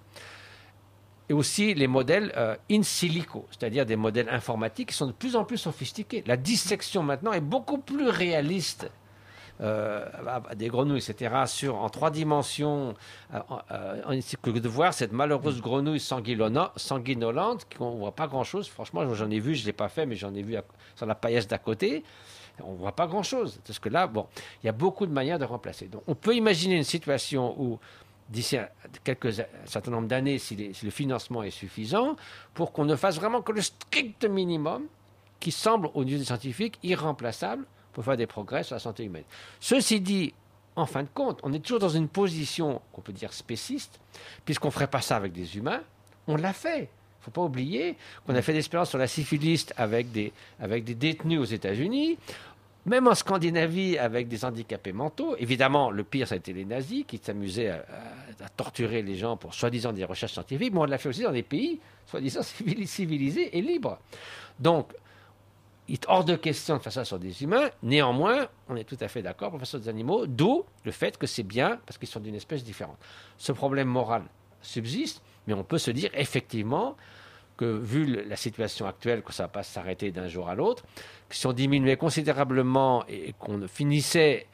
Et 1.30 1.34
aussi 1.34 1.74
les 1.74 1.88
modèles 1.88 2.34
euh, 2.38 2.56
in 2.72 2.84
silico, 2.84 3.48
c'est-à-dire 3.52 3.86
des 3.86 3.96
modèles 3.96 4.30
informatiques 4.30 4.90
qui 4.90 4.96
sont 4.96 5.08
de 5.08 5.12
plus 5.12 5.36
en 5.36 5.44
plus 5.44 5.58
sophistiqués. 5.58 6.24
La 6.26 6.38
dissection 6.38 7.04
maintenant 7.04 7.34
est 7.34 7.42
beaucoup 7.42 7.80
plus 7.80 8.10
réaliste 8.10 8.90
des 9.60 10.68
grenouilles, 10.68 11.00
etc., 11.00 11.34
sur, 11.48 11.76
en 11.76 11.90
trois 11.90 12.12
dimensions, 12.12 12.94
euh, 13.34 13.40
euh, 13.72 14.02
euh, 14.12 14.22
que 14.42 14.50
de 14.52 14.70
voir 14.70 14.94
cette 14.94 15.12
malheureuse 15.12 15.62
grenouille 15.62 16.00
sanguinolente, 16.00 17.68
qu'on 17.78 17.94
ne 17.94 17.98
voit 17.98 18.12
pas 18.16 18.28
grand-chose. 18.28 18.68
Franchement, 18.68 19.14
j'en 19.14 19.30
ai 19.30 19.40
vu, 19.40 19.56
je 19.56 19.62
ne 19.62 19.68
l'ai 19.68 19.74
pas 19.74 19.90
fait, 19.90 20.06
mais 20.06 20.16
j'en 20.16 20.34
ai 20.34 20.42
vu 20.44 20.56
à- 20.56 20.64
sur 20.96 21.06
la 21.06 21.16
paillasse 21.16 21.48
d'à 21.48 21.58
côté. 21.58 22.04
On 22.64 22.74
ne 22.74 22.78
voit 22.78 22.92
pas 22.96 23.08
grand-chose. 23.08 23.60
Parce 23.66 23.80
que 23.80 23.90
là, 23.90 24.08
bon, 24.08 24.28
il 24.64 24.68
y 24.68 24.70
a 24.70 24.74
beaucoup 24.74 25.06
de 25.06 25.12
manières 25.12 25.40
de 25.40 25.46
remplacer. 25.46 25.88
Donc, 25.88 26.02
on 26.08 26.16
peut 26.16 26.36
imaginer 26.36 26.76
une 26.76 26.84
situation 26.84 27.56
où, 27.60 27.80
d'ici 28.30 28.58
quelques, 29.04 29.40
un 29.40 29.46
certain 29.66 29.92
nombre 29.92 30.08
d'années, 30.08 30.38
si, 30.40 30.74
si 30.74 30.86
le 30.86 30.92
financement 30.92 31.44
est 31.44 31.52
suffisant, 31.52 32.16
pour 32.54 32.72
qu'on 32.72 32.86
ne 32.86 32.96
fasse 32.96 33.16
vraiment 33.16 33.42
que 33.42 33.52
le 33.52 33.62
strict 33.62 34.26
minimum 34.26 34.84
qui 35.40 35.52
semble, 35.52 35.90
au 35.94 36.04
niveau 36.04 36.18
des 36.18 36.26
scientifiques, 36.26 36.80
irremplaçable 36.82 37.64
pour 37.98 38.06
faire 38.06 38.16
des 38.16 38.28
progrès 38.28 38.62
sur 38.62 38.76
la 38.76 38.80
santé 38.80 39.04
humaine. 39.06 39.24
Ceci 39.60 40.00
dit, 40.00 40.32
en 40.76 40.86
fin 40.86 41.02
de 41.02 41.08
compte, 41.12 41.40
on 41.42 41.52
est 41.52 41.58
toujours 41.58 41.80
dans 41.80 41.90
une 41.90 42.08
position 42.08 42.80
qu'on 42.94 43.02
peut 43.02 43.12
dire 43.12 43.34
spéciste, 43.34 44.00
puisqu'on 44.46 44.68
ne 44.68 44.72
ferait 44.72 44.86
pas 44.86 45.02
ça 45.02 45.16
avec 45.16 45.32
des 45.34 45.58
humains. 45.58 45.82
On 46.28 46.36
l'a 46.36 46.54
fait. 46.54 46.78
Il 46.78 46.82
ne 46.82 47.24
faut 47.24 47.32
pas 47.32 47.42
oublier 47.42 47.96
qu'on 48.24 48.36
a 48.36 48.42
fait 48.44 48.54
des 48.54 48.60
expériences 48.60 48.90
sur 48.90 49.00
la 49.00 49.08
syphilis 49.08 49.66
avec 49.78 50.12
des, 50.12 50.32
avec 50.60 50.84
des 50.84 50.94
détenus 50.94 51.40
aux 51.40 51.46
États-Unis. 51.46 52.20
Même 52.86 53.08
en 53.08 53.16
Scandinavie, 53.16 53.98
avec 53.98 54.28
des 54.28 54.46
handicapés 54.46 54.94
mentaux. 54.94 55.36
Évidemment, 55.40 55.90
le 55.90 56.04
pire, 56.04 56.28
ça 56.28 56.36
a 56.36 56.38
été 56.38 56.54
les 56.54 56.66
nazis 56.66 57.04
qui 57.08 57.18
s'amusaient 57.18 57.70
à, 57.70 57.78
à- 58.46 58.50
torturer 58.56 59.02
les 59.02 59.16
gens 59.16 59.38
pour 59.38 59.56
soi-disant 59.56 59.92
des 59.92 60.06
recherches 60.06 60.34
scientifiques. 60.34 60.72
Mais 60.72 60.80
on 60.82 60.86
l'a 60.86 61.00
fait 61.00 61.10
aussi 61.10 61.24
dans 61.24 61.32
des 61.32 61.42
pays 61.42 61.80
soi-disant 62.06 62.42
civili- 62.44 62.86
civilisés 62.86 63.58
et 63.58 63.62
libres. 63.64 63.98
Donc, 64.60 64.94
il 65.88 65.94
est 65.94 66.06
hors 66.08 66.26
de 66.26 66.36
question 66.36 66.78
de 66.78 66.82
faire 66.82 66.92
ça 66.92 67.06
sur 67.06 67.20
des 67.20 67.44
humains. 67.44 67.70
Néanmoins, 67.82 68.48
on 68.68 68.76
est 68.76 68.84
tout 68.84 68.98
à 69.00 69.08
fait 69.08 69.22
d'accord 69.22 69.52
pour 69.52 69.60
faire 69.60 69.68
ça 69.68 69.72
sur 69.72 69.80
des 69.80 69.90
animaux, 69.90 70.26
d'où 70.28 70.66
le 70.84 70.92
fait 70.92 71.18
que 71.18 71.28
c'est 71.28 71.44
bien 71.44 71.80
parce 71.86 71.98
qu'ils 71.98 72.10
sont 72.10 72.20
d'une 72.20 72.36
espèce 72.36 72.64
différente. 72.64 72.98
Ce 73.38 73.52
problème 73.52 73.88
moral 73.88 74.24
subsiste, 74.62 75.22
mais 75.46 75.54
on 75.54 75.64
peut 75.64 75.78
se 75.78 75.92
dire 75.92 76.10
effectivement 76.14 76.98
que 77.56 77.66
vu 77.66 78.06
la 78.06 78.36
situation 78.36 78.86
actuelle, 78.86 79.24
que 79.24 79.34
ça 79.34 79.44
ne 79.44 79.48
va 79.48 79.52
pas 79.54 79.64
s'arrêter 79.64 80.12
d'un 80.12 80.28
jour 80.28 80.48
à 80.50 80.56
l'autre, 80.56 80.84
que 81.28 81.36
si 81.36 81.48
on 81.48 81.54
diminuait 81.54 81.98
considérablement 81.98 83.04
et 83.08 83.34
qu'on 83.40 83.68
finissait, 83.68 84.48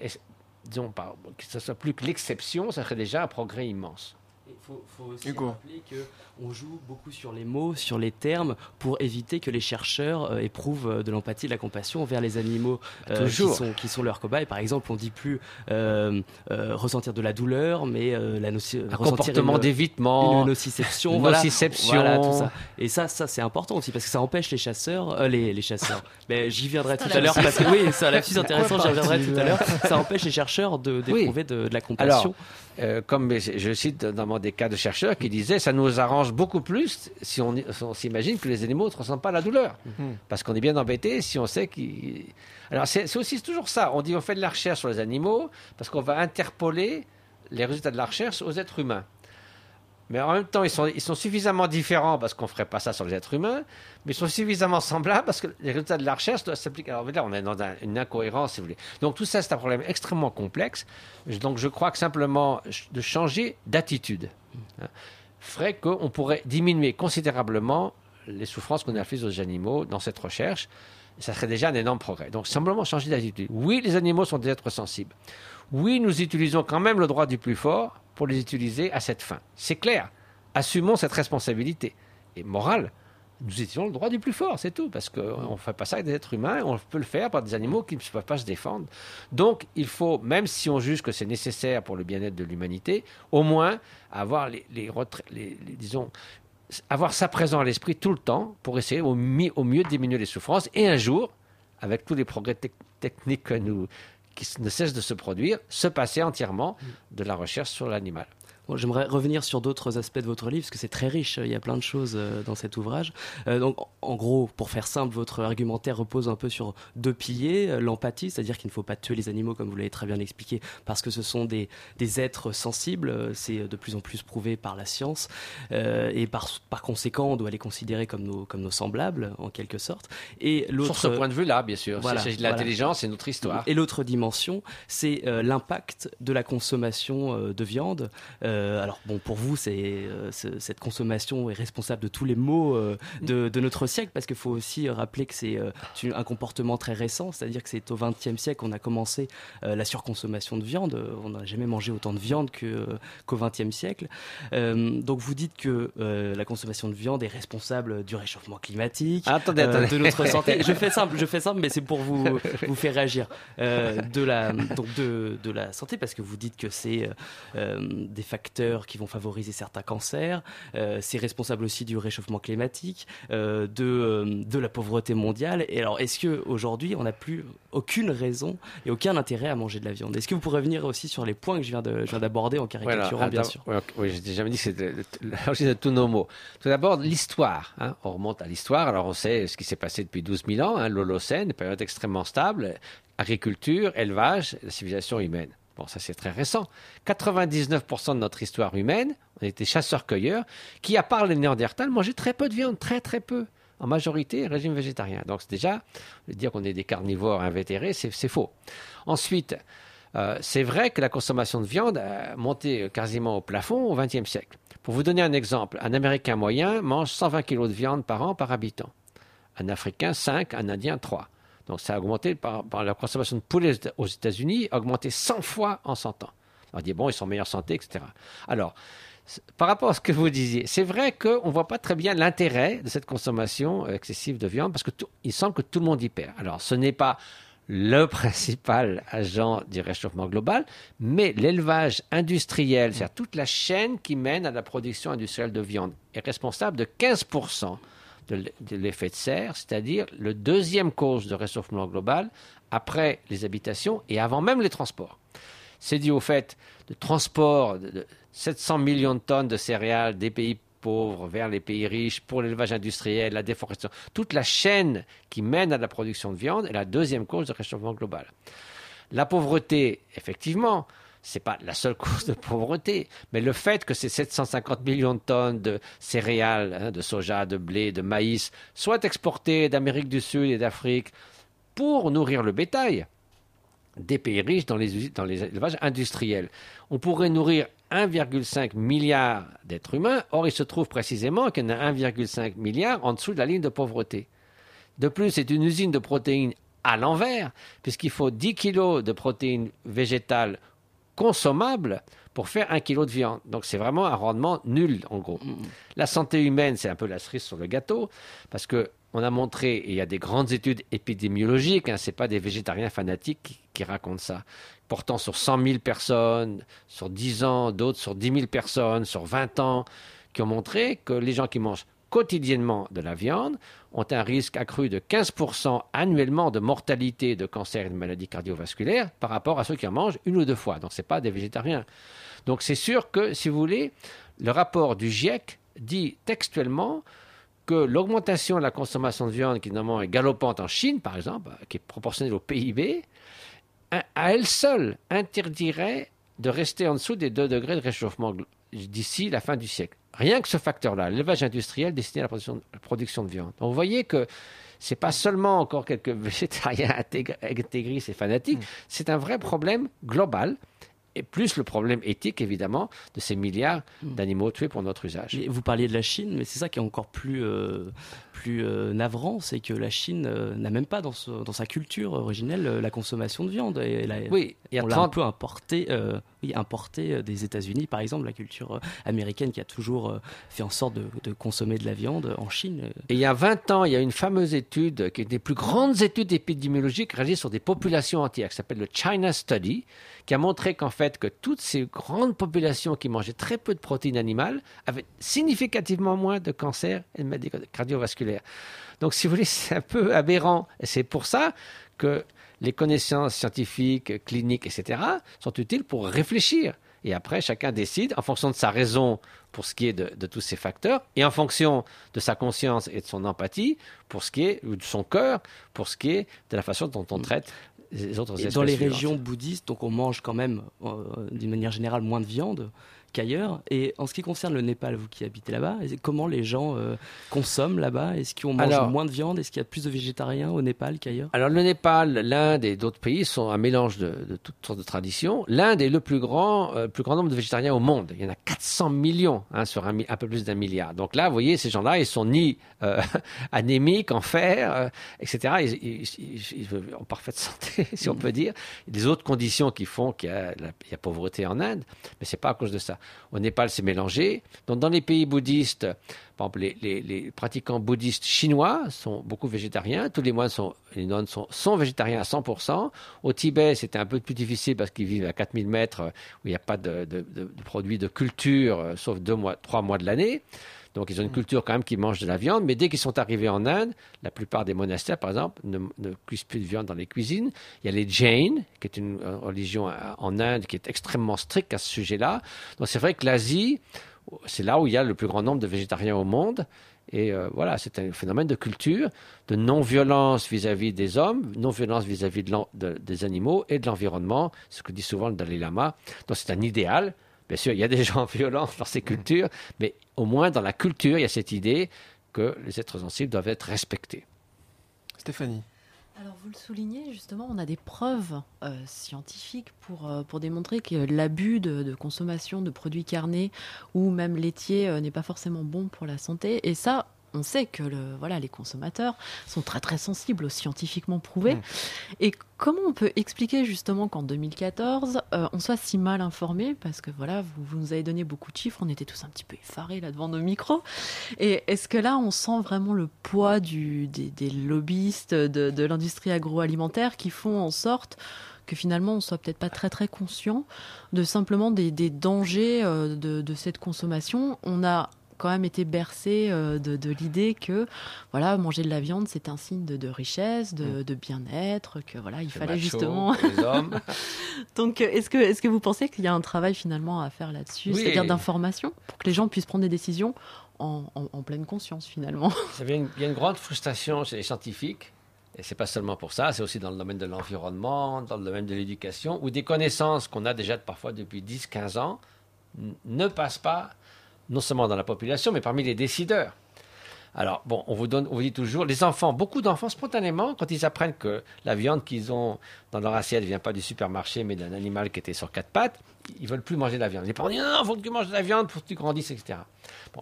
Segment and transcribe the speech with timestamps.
[0.65, 4.15] disons, par, que ce soit plus que l'exception, ça serait déjà un progrès immense.
[4.45, 5.47] Il faut, faut aussi Hugo.
[5.47, 10.31] rappeler qu'on joue beaucoup sur les mots, sur les termes, pour éviter que les chercheurs
[10.31, 12.79] euh, éprouvent euh, de l'empathie, de la compassion vers les animaux
[13.09, 14.45] euh, qui, sont, qui sont leurs cobayes.
[14.45, 15.39] Par exemple, on dit plus
[15.71, 16.21] euh,
[16.51, 20.47] euh, ressentir de la douleur, mais euh, la noci- Un ressentir comportement une- d'évitement, une
[20.47, 21.93] nociception, une voilà, nociception.
[21.95, 22.51] voilà, tout ça.
[22.77, 25.61] Et ça, ça c'est important aussi parce que ça empêche les chasseurs, euh, les, les
[25.61, 26.03] chasseurs.
[26.29, 28.77] Mais j'y viendrai tout à l'heure parce que oui, c'est un lapsus intéressant.
[28.79, 29.59] J'y reviendrai tout à l'heure.
[29.87, 32.19] Ça empêche les chercheurs de d'éprouver de, de la compassion.
[32.21, 32.35] Alors,
[32.79, 36.61] euh, comme je cite notamment des cas de chercheurs qui disaient ça nous arrange beaucoup
[36.61, 39.77] plus si on, si on s'imagine que les animaux ne ressentent pas la douleur.
[39.85, 40.17] Mhm.
[40.29, 42.25] Parce qu'on est bien embêté si on sait qu'ils.
[42.71, 43.91] Alors, c'est c'est aussi toujours ça.
[43.93, 47.05] On dit on fait de la recherche sur les animaux parce qu'on va interpoler
[47.51, 49.05] les résultats de la recherche aux êtres humains.
[50.09, 52.79] Mais en même temps, ils sont, ils sont suffisamment différents parce qu'on ne ferait pas
[52.79, 53.63] ça sur les êtres humains,
[54.05, 56.91] mais ils sont suffisamment semblables parce que les résultats de la recherche doivent s'appliquer.
[56.91, 58.77] Alors là, on est dans un- une incohérence, si vous voulez.
[59.01, 60.85] Donc tout ça, c'est un problème extrêmement complexe.
[61.41, 64.29] Donc je crois que simplement de changer d'attitude
[64.81, 64.87] hein,
[65.39, 67.93] ferait qu'on pourrait diminuer considérablement
[68.27, 70.67] les souffrances qu'on inflige aux animaux dans cette recherche.
[71.19, 72.29] Ça serait déjà un énorme progrès.
[72.29, 73.47] Donc simplement changer d'attitude.
[73.51, 75.15] Oui, les animaux sont des êtres sensibles.
[75.71, 79.21] Oui, nous utilisons quand même le droit du plus fort pour les utiliser à cette
[79.21, 79.39] fin.
[79.55, 80.11] C'est clair.
[80.53, 81.95] Assumons cette responsabilité.
[82.35, 82.91] Et morale,
[83.41, 84.89] nous utilisons le droit du plus fort, c'est tout.
[84.89, 87.41] Parce qu'on ne fait pas ça avec des êtres humains, on peut le faire par
[87.41, 88.85] des animaux qui ne peuvent pas se défendre.
[89.31, 93.03] Donc, il faut, même si on juge que c'est nécessaire pour le bien-être de l'humanité,
[93.31, 93.79] au moins
[94.11, 96.09] avoir les, les retra- les- les- disons,
[96.89, 99.89] avoir ça présent à l'esprit tout le temps pour essayer au, mi- au mieux de
[99.89, 100.69] diminuer les souffrances.
[100.73, 101.31] Et un jour,
[101.81, 103.87] avec tous les progrès tec- techniques que nous,
[104.35, 106.77] qui ne cessent de se produire, se passer entièrement
[107.11, 108.27] de la recherche sur l'animal.
[108.67, 111.47] Bon, J'aimerais revenir sur d'autres aspects de votre livre, parce que c'est très riche, il
[111.51, 113.11] y a plein de choses euh, dans cet ouvrage.
[113.47, 117.67] Euh, donc, en gros, pour faire simple, votre argumentaire repose un peu sur deux piliers.
[117.69, 120.17] Euh, L'empathie, c'est-à-dire qu'il ne faut pas tuer les animaux, comme vous l'avez très bien
[120.19, 124.55] expliqué, parce que ce sont des, des êtres sensibles, c'est de plus en plus prouvé
[124.55, 125.27] par la science,
[125.71, 129.49] Euh, et par, par conséquent, on doit les considérer comme nos, comme nos semblables, en
[129.49, 130.07] quelque sorte.
[130.39, 130.95] Et l'autre...
[130.95, 131.99] Sur ce point de vue-là, bien sûr.
[131.99, 132.51] Voilà, C'est- de voilà.
[132.51, 133.63] l'intelligence, c'est notre histoire.
[133.67, 138.09] Et l'autre dimension, c'est euh, l'impact de la consommation de viande.
[138.43, 142.35] Euh, alors bon, pour vous, c'est euh, ce- cette consommation est responsable de tous les
[142.35, 145.71] maux euh, de, de notre siècle, parce qu'il faut aussi rappeler que c'est euh,
[146.13, 149.27] un comportement très récent, c'est-à-dire que c'est au XXe siècle qu'on a commencé
[149.63, 151.01] euh, la surconsommation de viande.
[151.23, 152.85] On n'a jamais mangé autant de viande euh,
[153.25, 154.07] qu'au XXe siècle.
[154.53, 159.23] Euh, donc vous dites que euh, la consommation de viande est responsable du réchauffement climatique,
[159.27, 159.87] Attendez, euh, attendez.
[159.87, 160.61] de notre santé.
[160.65, 162.23] Je fais simple, je fais simple, mais c'est pour vous
[162.67, 163.27] vous faire réagir
[163.59, 167.13] euh, de la donc de, de la santé parce que vous dites que c'est euh,
[167.55, 167.79] euh,
[168.09, 170.41] des facteurs qui vont favoriser certains cancers.
[170.75, 175.65] Euh, c'est responsable aussi du réchauffement climatique, euh, de euh, de la pauvreté mondiale.
[175.69, 179.79] Et alors, est-ce que aujourd'hui, on n'a plus aucune raison et aucun intérêt à manger
[179.79, 180.15] de la viande?
[180.15, 183.09] Est-ce que vous pourrez revenir aussi sur les points que je viens d'aborder en caricaturant,
[183.17, 183.63] Voilà, bien sûr?
[183.97, 186.27] Oui, j'ai déjà dit que c'était de tous nos mots.
[186.59, 187.73] Tout d'abord, l'histoire.
[187.79, 187.95] hein.
[188.03, 188.87] On remonte à l'histoire.
[188.87, 190.77] Alors, on sait ce qui s'est passé depuis 12 000 ans.
[190.77, 192.75] Hein, L'Holocène, période extrêmement stable.
[193.17, 195.49] Agriculture, élevage, la civilisation humaine.
[195.77, 196.67] Bon, ça c'est très récent.
[197.07, 200.45] 99% de notre histoire humaine, on était chasseurs-cueilleurs,
[200.81, 203.47] qui, à part les Néandertals, mangeaient très peu de viande, très très peu.
[203.79, 205.23] En majorité, régime végétarien.
[205.25, 205.81] Donc déjà,
[206.27, 208.51] dire qu'on est des carnivores invétérés, c'est c'est faux.
[209.07, 209.57] Ensuite,
[210.15, 214.29] euh, c'est vrai que la consommation de viande a monté quasiment au plafond au XXe
[214.29, 214.57] siècle.
[214.83, 218.35] Pour vous donner un exemple, un Américain moyen mange 120 kg de viande par an
[218.35, 218.89] par habitant.
[219.57, 221.29] Un Africain, 5, un Indien, 3.
[221.67, 225.79] Donc ça a augmenté par, la consommation de poulet aux États-Unis, a augmenté 100 fois
[225.83, 226.31] en 100 ans.
[226.73, 228.03] On dit, bon, ils sont en meilleure santé, etc.
[228.47, 228.73] Alors,
[229.57, 232.13] par rapport à ce que vous disiez, c'est vrai qu'on ne voit pas très bien
[232.13, 235.85] l'intérêt de cette consommation excessive de viande parce que tout- il semble que tout le
[235.85, 236.33] monde y perd.
[236.37, 237.17] Alors, ce n'est pas
[237.67, 240.65] le principal agent du réchauffement global,
[240.99, 245.93] mais l'élevage industriel, c'est-à-dire toute la chaîne qui mène à la production industrielle de viande,
[246.13, 247.77] est responsable de 15%
[248.27, 252.29] de l'effet de serre, c'est-à-dire le deuxième cause de réchauffement global
[252.71, 255.19] après les habitations et avant même les transports.
[255.79, 256.57] C'est dû au fait
[256.87, 261.87] de transport de 700 millions de tonnes de céréales des pays pauvres vers les pays
[261.87, 263.89] riches pour l'élevage industriel, la déforestation.
[264.13, 267.53] Toute la chaîne qui mène à la production de viande est la deuxième cause de
[267.53, 268.31] réchauffement global.
[269.11, 270.87] La pauvreté, effectivement,
[271.23, 275.19] c'est pas la seule cause de pauvreté, mais le fait que ces 750 millions de
[275.19, 280.51] tonnes de céréales, hein, de soja, de blé, de maïs, soient exportées d'Amérique du Sud
[280.51, 281.11] et d'Afrique
[281.73, 283.07] pour nourrir le bétail
[283.97, 286.49] des pays riches dans les, dans les élevages industriels.
[286.89, 291.77] On pourrait nourrir 1,5 milliard d'êtres humains, or il se trouve précisément qu'il y en
[291.77, 294.27] a 1,5 milliard en dessous de la ligne de pauvreté.
[294.97, 296.53] De plus, c'est une usine de protéines
[296.83, 297.51] à l'envers,
[297.81, 300.59] puisqu'il faut 10 kilos de protéines végétales
[301.15, 302.03] consommables
[302.33, 303.39] pour faire un kilo de viande.
[303.45, 305.39] Donc c'est vraiment un rendement nul, en gros.
[305.95, 308.09] La santé humaine, c'est un peu la cerise sur le gâteau,
[308.49, 312.09] parce que on a montré, et il y a des grandes études épidémiologiques, hein, ce
[312.09, 314.43] n'est pas des végétariens fanatiques qui, qui, racontent ça,
[314.87, 319.59] portant sur 100 000 personnes, sur 10 ans, d'autres sur 10 000 personnes, sur 20
[319.59, 319.85] ans,
[320.33, 323.57] qui ont montré que les gens qui mangent quotidiennement de la viande
[323.91, 329.09] ont un risque accru de 15% annuellement de mortalité de cancer et de maladies cardiovasculaires
[329.19, 330.77] par rapport à ceux qui en mangent une ou deux fois.
[330.77, 331.85] Donc ce n'est pas des végétariens.
[332.45, 333.93] Donc c'est sûr que, si vous voulez,
[334.39, 337.03] le rapport du GIEC dit textuellement
[337.65, 341.49] que l'augmentation de la consommation de viande, qui normalement est galopante en Chine, par exemple,
[341.67, 343.01] qui est proportionnelle au PIB,
[343.89, 348.35] à elle seule interdirait de rester en dessous des 2 degrés de réchauffement
[348.71, 349.97] d'ici la fin du siècle.
[350.13, 353.51] Rien que ce facteur-là, l'élevage industriel destiné à la production, la production de viande.
[353.59, 354.27] Donc vous voyez que
[354.79, 356.93] c'est pas seulement encore quelques végétariens
[357.41, 358.85] intégristes et fanatiques, mmh.
[358.87, 360.57] c'est un vrai problème global
[361.15, 365.39] et plus le problème éthique, évidemment, de ces milliards d'animaux tués pour notre usage.
[365.47, 367.91] Vous parliez de la Chine, mais c'est ça qui est encore plus, euh,
[368.31, 371.65] plus euh, navrant, c'est que la Chine euh, n'a même pas dans, ce, dans, sa
[371.65, 373.77] culture originelle la consommation de viande.
[373.77, 374.97] Et la, oui, il y a on 30...
[374.97, 375.87] l'a un peu importé,
[376.41, 380.95] oui, importé des États-Unis, par exemple, la culture américaine qui a toujours fait en sorte
[380.95, 382.89] de, de, consommer de la viande en Chine.
[383.09, 385.39] Et il y a 20 ans, il y a une fameuse étude, qui est des
[385.39, 389.85] plus grandes études épidémiologiques réalisées sur des populations entières, qui s'appelle le China Study,
[390.25, 393.79] qui a montré qu'en fait, que toutes ces grandes populations qui mangeaient très peu de
[393.79, 398.41] protéines animales avaient significativement moins de cancer et de maladies cardiovasculaires.
[398.99, 400.67] Donc, si vous voulez, c'est un peu aberrant.
[400.79, 401.53] Et c'est pour ça
[401.97, 402.25] que
[402.61, 405.01] les connaissances scientifiques, cliniques, etc.,
[405.39, 406.75] sont utiles pour réfléchir.
[407.03, 409.19] Et après, chacun décide en fonction de sa raison
[409.51, 412.87] pour ce qui est de, de, tous ces facteurs et en fonction de sa conscience
[412.87, 415.41] et de son empathie pour ce qui est, ou de son cœur,
[415.73, 417.51] pour ce qui est de la façon dont on traite
[417.93, 421.71] les autres et Dans les régions bouddhistes, donc on mange quand même, euh, d'une manière
[421.71, 422.71] générale, moins de viande
[423.13, 423.61] qu'ailleurs.
[423.69, 426.95] Et en ce qui concerne le Népal, vous qui habitez là-bas, comment les gens euh,
[427.29, 428.17] consomment là-bas?
[428.17, 429.39] Est-ce qu'on mange alors, moins de viande?
[429.39, 431.29] Est-ce qu'il y a plus de végétariens au Népal qu'ailleurs?
[431.31, 434.83] Alors le Népal, l'Inde et d'autres pays sont un mélange de, de, toutes sortes de
[434.83, 435.45] traditions.
[435.47, 438.11] L'Inde est le plus grand, euh, plus grand nombre de végétariens au monde.
[438.15, 440.93] Il y en a 400 millions hein, sur un, un, peu plus d'un milliard.
[440.93, 442.99] Donc là, vous voyez, ces gens-là, ils sont ni euh,
[443.51, 444.89] anémiques, en fer,
[445.19, 445.77] etc.
[445.81, 446.67] Ils, ils,
[446.99, 448.53] en parfaite santé, si on peut dire.
[448.87, 451.83] Il y a des autres conditions qui font qu'il y, y, a pauvreté en Inde,
[452.19, 452.97] mais c'est pas à cause de ça.
[453.31, 454.43] Au Népal, c'est mélangé.
[454.67, 455.87] Donc, dans les pays bouddhistes,
[456.37, 460.09] par exemple, les, pratiquants bouddhistes chinois sont beaucoup végétariens.
[460.09, 460.73] Tous les moines sont,
[461.49, 462.91] sont, végétariens à 100%.
[463.23, 466.01] Au Tibet, c'était un peu plus difficile parce qu'ils vivent à 4000 mètres
[466.43, 469.97] où il n'y a pas de, de, produits de culture, sauf deux mois, trois mois
[469.97, 470.41] de l'année.
[470.93, 472.99] Donc ils ont une culture quand même qui mange de la viande, mais dès qu'ils
[472.99, 476.65] sont arrivés en Inde, la plupart des monastères, par exemple, ne, ne, cuisent plus de
[476.65, 477.51] viande dans les cuisines.
[477.83, 481.73] Il y a les Jains, qui est une religion en Inde qui est extrêmement stricte
[481.73, 482.41] à ce sujet-là.
[482.77, 483.79] Donc c'est vrai que l'Asie,
[484.45, 486.65] c'est là où il y a le plus grand nombre de végétariens au monde.
[487.11, 489.09] Et euh, voilà, c'est un phénomène de culture,
[489.47, 494.83] de non-violence vis-à-vis des hommes, non-violence vis-à-vis de de, des animaux et de l'environnement, ce
[494.83, 495.95] que dit souvent le Dalai Lama.
[496.27, 497.13] Donc c'est un idéal.
[497.47, 500.61] Bien sûr, il y a des gens violents dans ces cultures, mais au moins dans
[500.61, 501.89] la culture, il y a cette idée
[502.31, 504.25] que les êtres sensibles doivent être respectés.
[505.17, 505.61] Stéphanie.
[506.21, 510.79] Alors vous le soulignez, justement, on a des preuves euh, scientifiques pour, euh, pour démontrer
[510.79, 513.51] que l'abus de, de, consommation de produits carnés
[513.95, 516.67] ou même laitiers euh, n'est pas forcément bon pour la santé.
[516.69, 519.15] Et ça, on sait que le, voilà, les consommateurs
[519.47, 521.55] sont très très sensibles, scientifiquement prouvé.
[521.55, 521.61] Mmh.
[522.19, 526.75] Et comment on peut expliquer justement qu'en 2014, euh, on soit si mal informé?
[526.75, 529.29] Parce que voilà, vous, vous, nous avez donné beaucoup de chiffres, on était tous un
[529.29, 530.83] petit peu effarés là devant nos micros.
[531.39, 535.83] Et est-ce que là, on sent vraiment le poids du, des, des lobbyistes de, de
[535.83, 538.17] l'industrie agroalimentaire qui font en sorte
[538.65, 540.65] que finalement on soit peut-être pas très très conscient
[541.11, 544.57] de simplement des, des dangers euh, de, de cette consommation?
[544.63, 547.87] On a quand même été bercé euh, de, de l'idée que
[548.31, 551.03] voilà manger de la viande c'est un signe de, de richesse, de, mmh.
[551.03, 553.35] de bien-être, que voilà il fallait macho, justement.
[554.75, 557.51] Donc est-ce que est-ce que vous pensez qu'il y a un travail finalement à faire
[557.51, 558.01] là-dessus, oui.
[558.01, 560.33] c'est-à-dire d'information pour que les gens puissent prendre des décisions
[560.79, 562.51] en, en, en pleine conscience finalement?
[562.79, 565.13] Il y a une grande frustration chez les scientifiques
[565.57, 568.43] Et c'est pas seulement pour ça, c'est aussi dans le domaine de l'environnement, dans le
[568.43, 572.19] domaine de l'éducation, où des connaissances qu'on a déjà parfois depuis 10-15 ans
[573.05, 573.91] ne passent pas,
[574.49, 576.53] non seulement dans la population, mais parmi les décideurs.
[577.35, 580.69] Alors, bon, on vous, donne, on vous dit toujours, les enfants, beaucoup d'enfants, spontanément, quand
[580.69, 582.59] ils apprennent que la viande qu'ils ont
[582.91, 585.69] dans leur assiette ne vient pas du supermarché, mais d'un animal qui était sur quatre
[585.69, 585.99] pattes,
[586.39, 587.25] ils veulent plus manger de la viande.
[587.25, 588.93] Les parents disent, non, il faut que tu manges de la viande pour que tu
[588.93, 589.57] grandisses, etc.
[590.13, 590.21] Bon,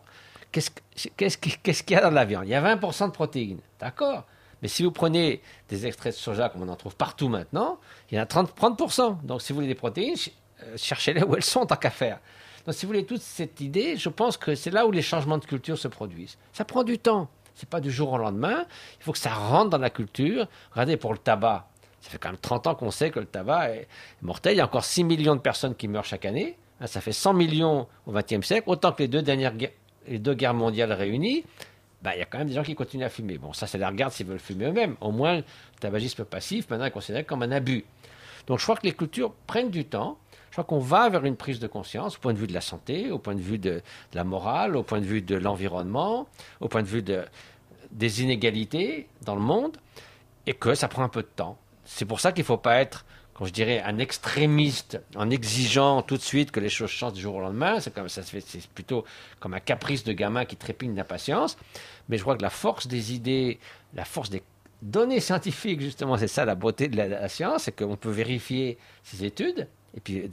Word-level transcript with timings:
qu'est-ce 0.53 0.71
que- 0.71 1.09
qu'est-ce 1.17 1.37
qu'est-ce 1.37 1.83
qu'il 1.83 1.95
y 1.97 1.99
a 1.99 2.01
dans 2.03 2.11
la 2.11 2.23
viande? 2.23 2.45
Il 2.45 2.51
y 2.51 2.55
a 2.55 2.61
20% 2.61 3.07
de 3.07 3.11
protéines, 3.11 3.59
d'accord 3.79 4.25
mais 4.61 4.67
si 4.67 4.83
vous 4.83 4.91
prenez 4.91 5.41
des 5.69 5.87
extraits 5.87 6.13
de 6.13 6.19
soja, 6.19 6.49
comme 6.49 6.61
on 6.61 6.69
en 6.69 6.75
trouve 6.75 6.95
partout 6.95 7.29
maintenant, 7.29 7.79
il 8.11 8.15
y 8.15 8.19
en 8.19 8.23
a 8.23 8.27
30%. 8.27 8.45
30%. 8.55 9.17
Donc 9.23 9.41
si 9.41 9.51
vous 9.53 9.55
voulez 9.57 9.67
des 9.67 9.73
protéines, 9.73 10.13
euh, 10.61 10.77
cherchez-les 10.77 11.23
où 11.23 11.35
elles 11.35 11.43
sont, 11.43 11.65
tant 11.65 11.77
qu'à 11.77 11.89
faire. 11.89 12.19
Donc 12.65 12.75
si 12.75 12.85
vous 12.85 12.91
voulez 12.91 13.05
toute 13.05 13.21
cette 13.21 13.61
idée, 13.61 13.97
je 13.97 14.09
pense 14.09 14.37
que 14.37 14.55
c'est 14.55 14.71
là 14.71 14.85
où 14.85 14.91
les 14.91 15.01
changements 15.01 15.37
de 15.37 15.45
culture 15.45 15.77
se 15.77 15.87
produisent. 15.87 16.37
Ça 16.53 16.65
prend 16.65 16.83
du 16.83 16.99
temps. 16.99 17.29
C'est 17.55 17.69
pas 17.69 17.81
du 17.81 17.91
jour 17.91 18.11
au 18.13 18.17
lendemain. 18.17 18.65
Il 18.99 19.03
faut 19.03 19.11
que 19.11 19.17
ça 19.17 19.33
rentre 19.33 19.71
dans 19.71 19.77
la 19.77 19.89
culture. 19.89 20.47
Regardez 20.71 20.97
pour 20.97 21.11
le 21.11 21.19
tabac. 21.19 21.67
Ça 22.01 22.09
fait 22.09 22.17
quand 22.17 22.29
même 22.29 22.39
30 22.39 22.67
ans 22.67 22.75
qu'on 22.75 22.91
sait 22.91 23.11
que 23.11 23.19
le 23.19 23.25
tabac 23.25 23.69
est 23.69 23.87
mortel. 24.21 24.55
Il 24.55 24.57
y 24.57 24.61
a 24.61 24.65
encore 24.65 24.83
6 24.85 25.03
millions 25.03 25.35
de 25.35 25.41
personnes 25.41 25.75
qui 25.75 25.87
meurent 25.87 26.05
chaque 26.05 26.25
année. 26.25 26.57
Hein, 26.79 26.87
Ça 26.87 27.01
fait 27.01 27.11
100 27.11 27.33
millions 27.33 27.87
au 28.07 28.11
XXe 28.11 28.45
siècle, 28.45 28.63
autant 28.67 28.91
que 28.91 29.03
les 29.03 29.07
deux 29.07 29.21
dernières 29.21 29.55
guerres, 29.55 29.71
les 30.07 30.17
deux 30.19 30.33
guerres 30.33 30.55
mondiales 30.55 30.91
réunies. 30.93 31.43
Bah, 32.01 32.15
il 32.15 32.19
y 32.19 32.23
a 32.23 32.25
quand 32.25 32.39
même 32.39 32.47
des 32.47 32.55
gens 32.55 32.63
qui 32.63 32.73
continuent 32.73 33.05
à 33.05 33.09
fumer. 33.09 33.37
Bon, 33.37 33.53
ça, 33.53 33.67
ça 33.67 33.77
les 33.77 33.85
regarde 33.85 34.11
s'ils 34.11 34.25
veulent 34.25 34.39
fumer 34.39 34.65
eux-mêmes. 34.65 34.95
Au 35.01 35.11
moins, 35.11 35.37
le 35.37 35.43
tabagisme 35.79 36.25
passif, 36.25 36.67
maintenant, 36.69 36.85
est 36.85 36.91
considéré 36.91 37.23
comme 37.23 37.43
un 37.43 37.51
abus. 37.51 37.85
Donc, 38.47 38.57
je 38.57 38.63
crois 38.63 38.75
que 38.75 38.87
les 38.87 38.93
cultures 38.93 39.31
prennent 39.45 39.69
du 39.69 39.85
temps. 39.85 40.17
Je 40.51 40.55
crois 40.55 40.65
qu'on 40.65 40.79
va 40.79 41.07
vers 41.09 41.23
une 41.23 41.37
prise 41.37 41.59
de 41.59 41.67
conscience 41.67 42.17
au 42.17 42.19
point 42.19 42.33
de 42.33 42.37
vue 42.37 42.45
de 42.47 42.53
la 42.53 42.59
santé, 42.59 43.09
au 43.09 43.19
point 43.19 43.35
de 43.35 43.39
vue 43.41 43.57
de, 43.57 43.81
la 44.13 44.25
morale, 44.25 44.75
au 44.75 44.83
point 44.83 44.99
de 44.99 45.05
vue 45.05 45.21
de 45.21 45.35
l'environnement, 45.35 46.27
au 46.59 46.67
point 46.67 46.83
de 46.83 46.87
vue 46.89 47.01
de, 47.01 47.23
des 47.91 48.21
inégalités 48.21 49.07
dans 49.23 49.35
le 49.35 49.41
monde, 49.41 49.77
et 50.45 50.53
que 50.53 50.75
ça 50.75 50.89
prend 50.89 51.03
un 51.03 51.09
peu 51.09 51.21
de 51.21 51.29
temps. 51.33 51.57
C'est 51.85 52.03
pour 52.03 52.19
ça 52.19 52.33
qu'il 52.33 52.41
ne 52.41 52.47
faut 52.47 52.57
pas 52.57 52.81
être, 52.81 53.05
quand 53.33 53.45
je 53.45 53.53
dirais, 53.53 53.81
un 53.81 53.97
extrémiste 53.97 54.99
en 55.15 55.29
exigeant 55.29 56.01
tout 56.01 56.17
de 56.17 56.21
suite 56.21 56.51
que 56.51 56.59
les 56.59 56.67
choses 56.67 56.89
changent 56.89 57.13
du 57.13 57.21
jour 57.21 57.35
au 57.35 57.39
lendemain. 57.39 57.79
C'est 57.79 57.93
comme 57.93 58.09
ça, 58.09 58.21
se 58.21 58.31
fait- 58.31 58.41
c'est 58.45 58.67
plutôt 58.67 59.05
comme 59.39 59.53
un 59.53 59.61
caprice 59.61 60.03
de 60.03 60.11
gamin 60.11 60.43
qui 60.43 60.57
trépigne 60.57 60.93
d'impatience. 60.93 61.57
Mais 62.09 62.17
je 62.17 62.23
crois 62.23 62.35
que 62.35 62.41
la 62.41 62.49
force 62.49 62.87
des 62.87 63.13
idées, 63.13 63.57
la 63.93 64.03
force 64.03 64.29
des 64.29 64.43
données 64.81 65.21
scientifiques, 65.21 65.79
justement, 65.79 66.17
c'est 66.17 66.27
ça 66.27 66.43
la 66.43 66.55
beauté 66.55 66.89
de 66.89 66.97
la, 66.97 67.07
la 67.07 67.29
science, 67.29 67.63
c'est 67.63 67.71
qu'on 67.75 67.95
peut 67.95 68.09
vérifier 68.09 68.77
ces 69.03 69.23
études 69.23 69.69
et 69.95 69.99
puis 69.99 70.29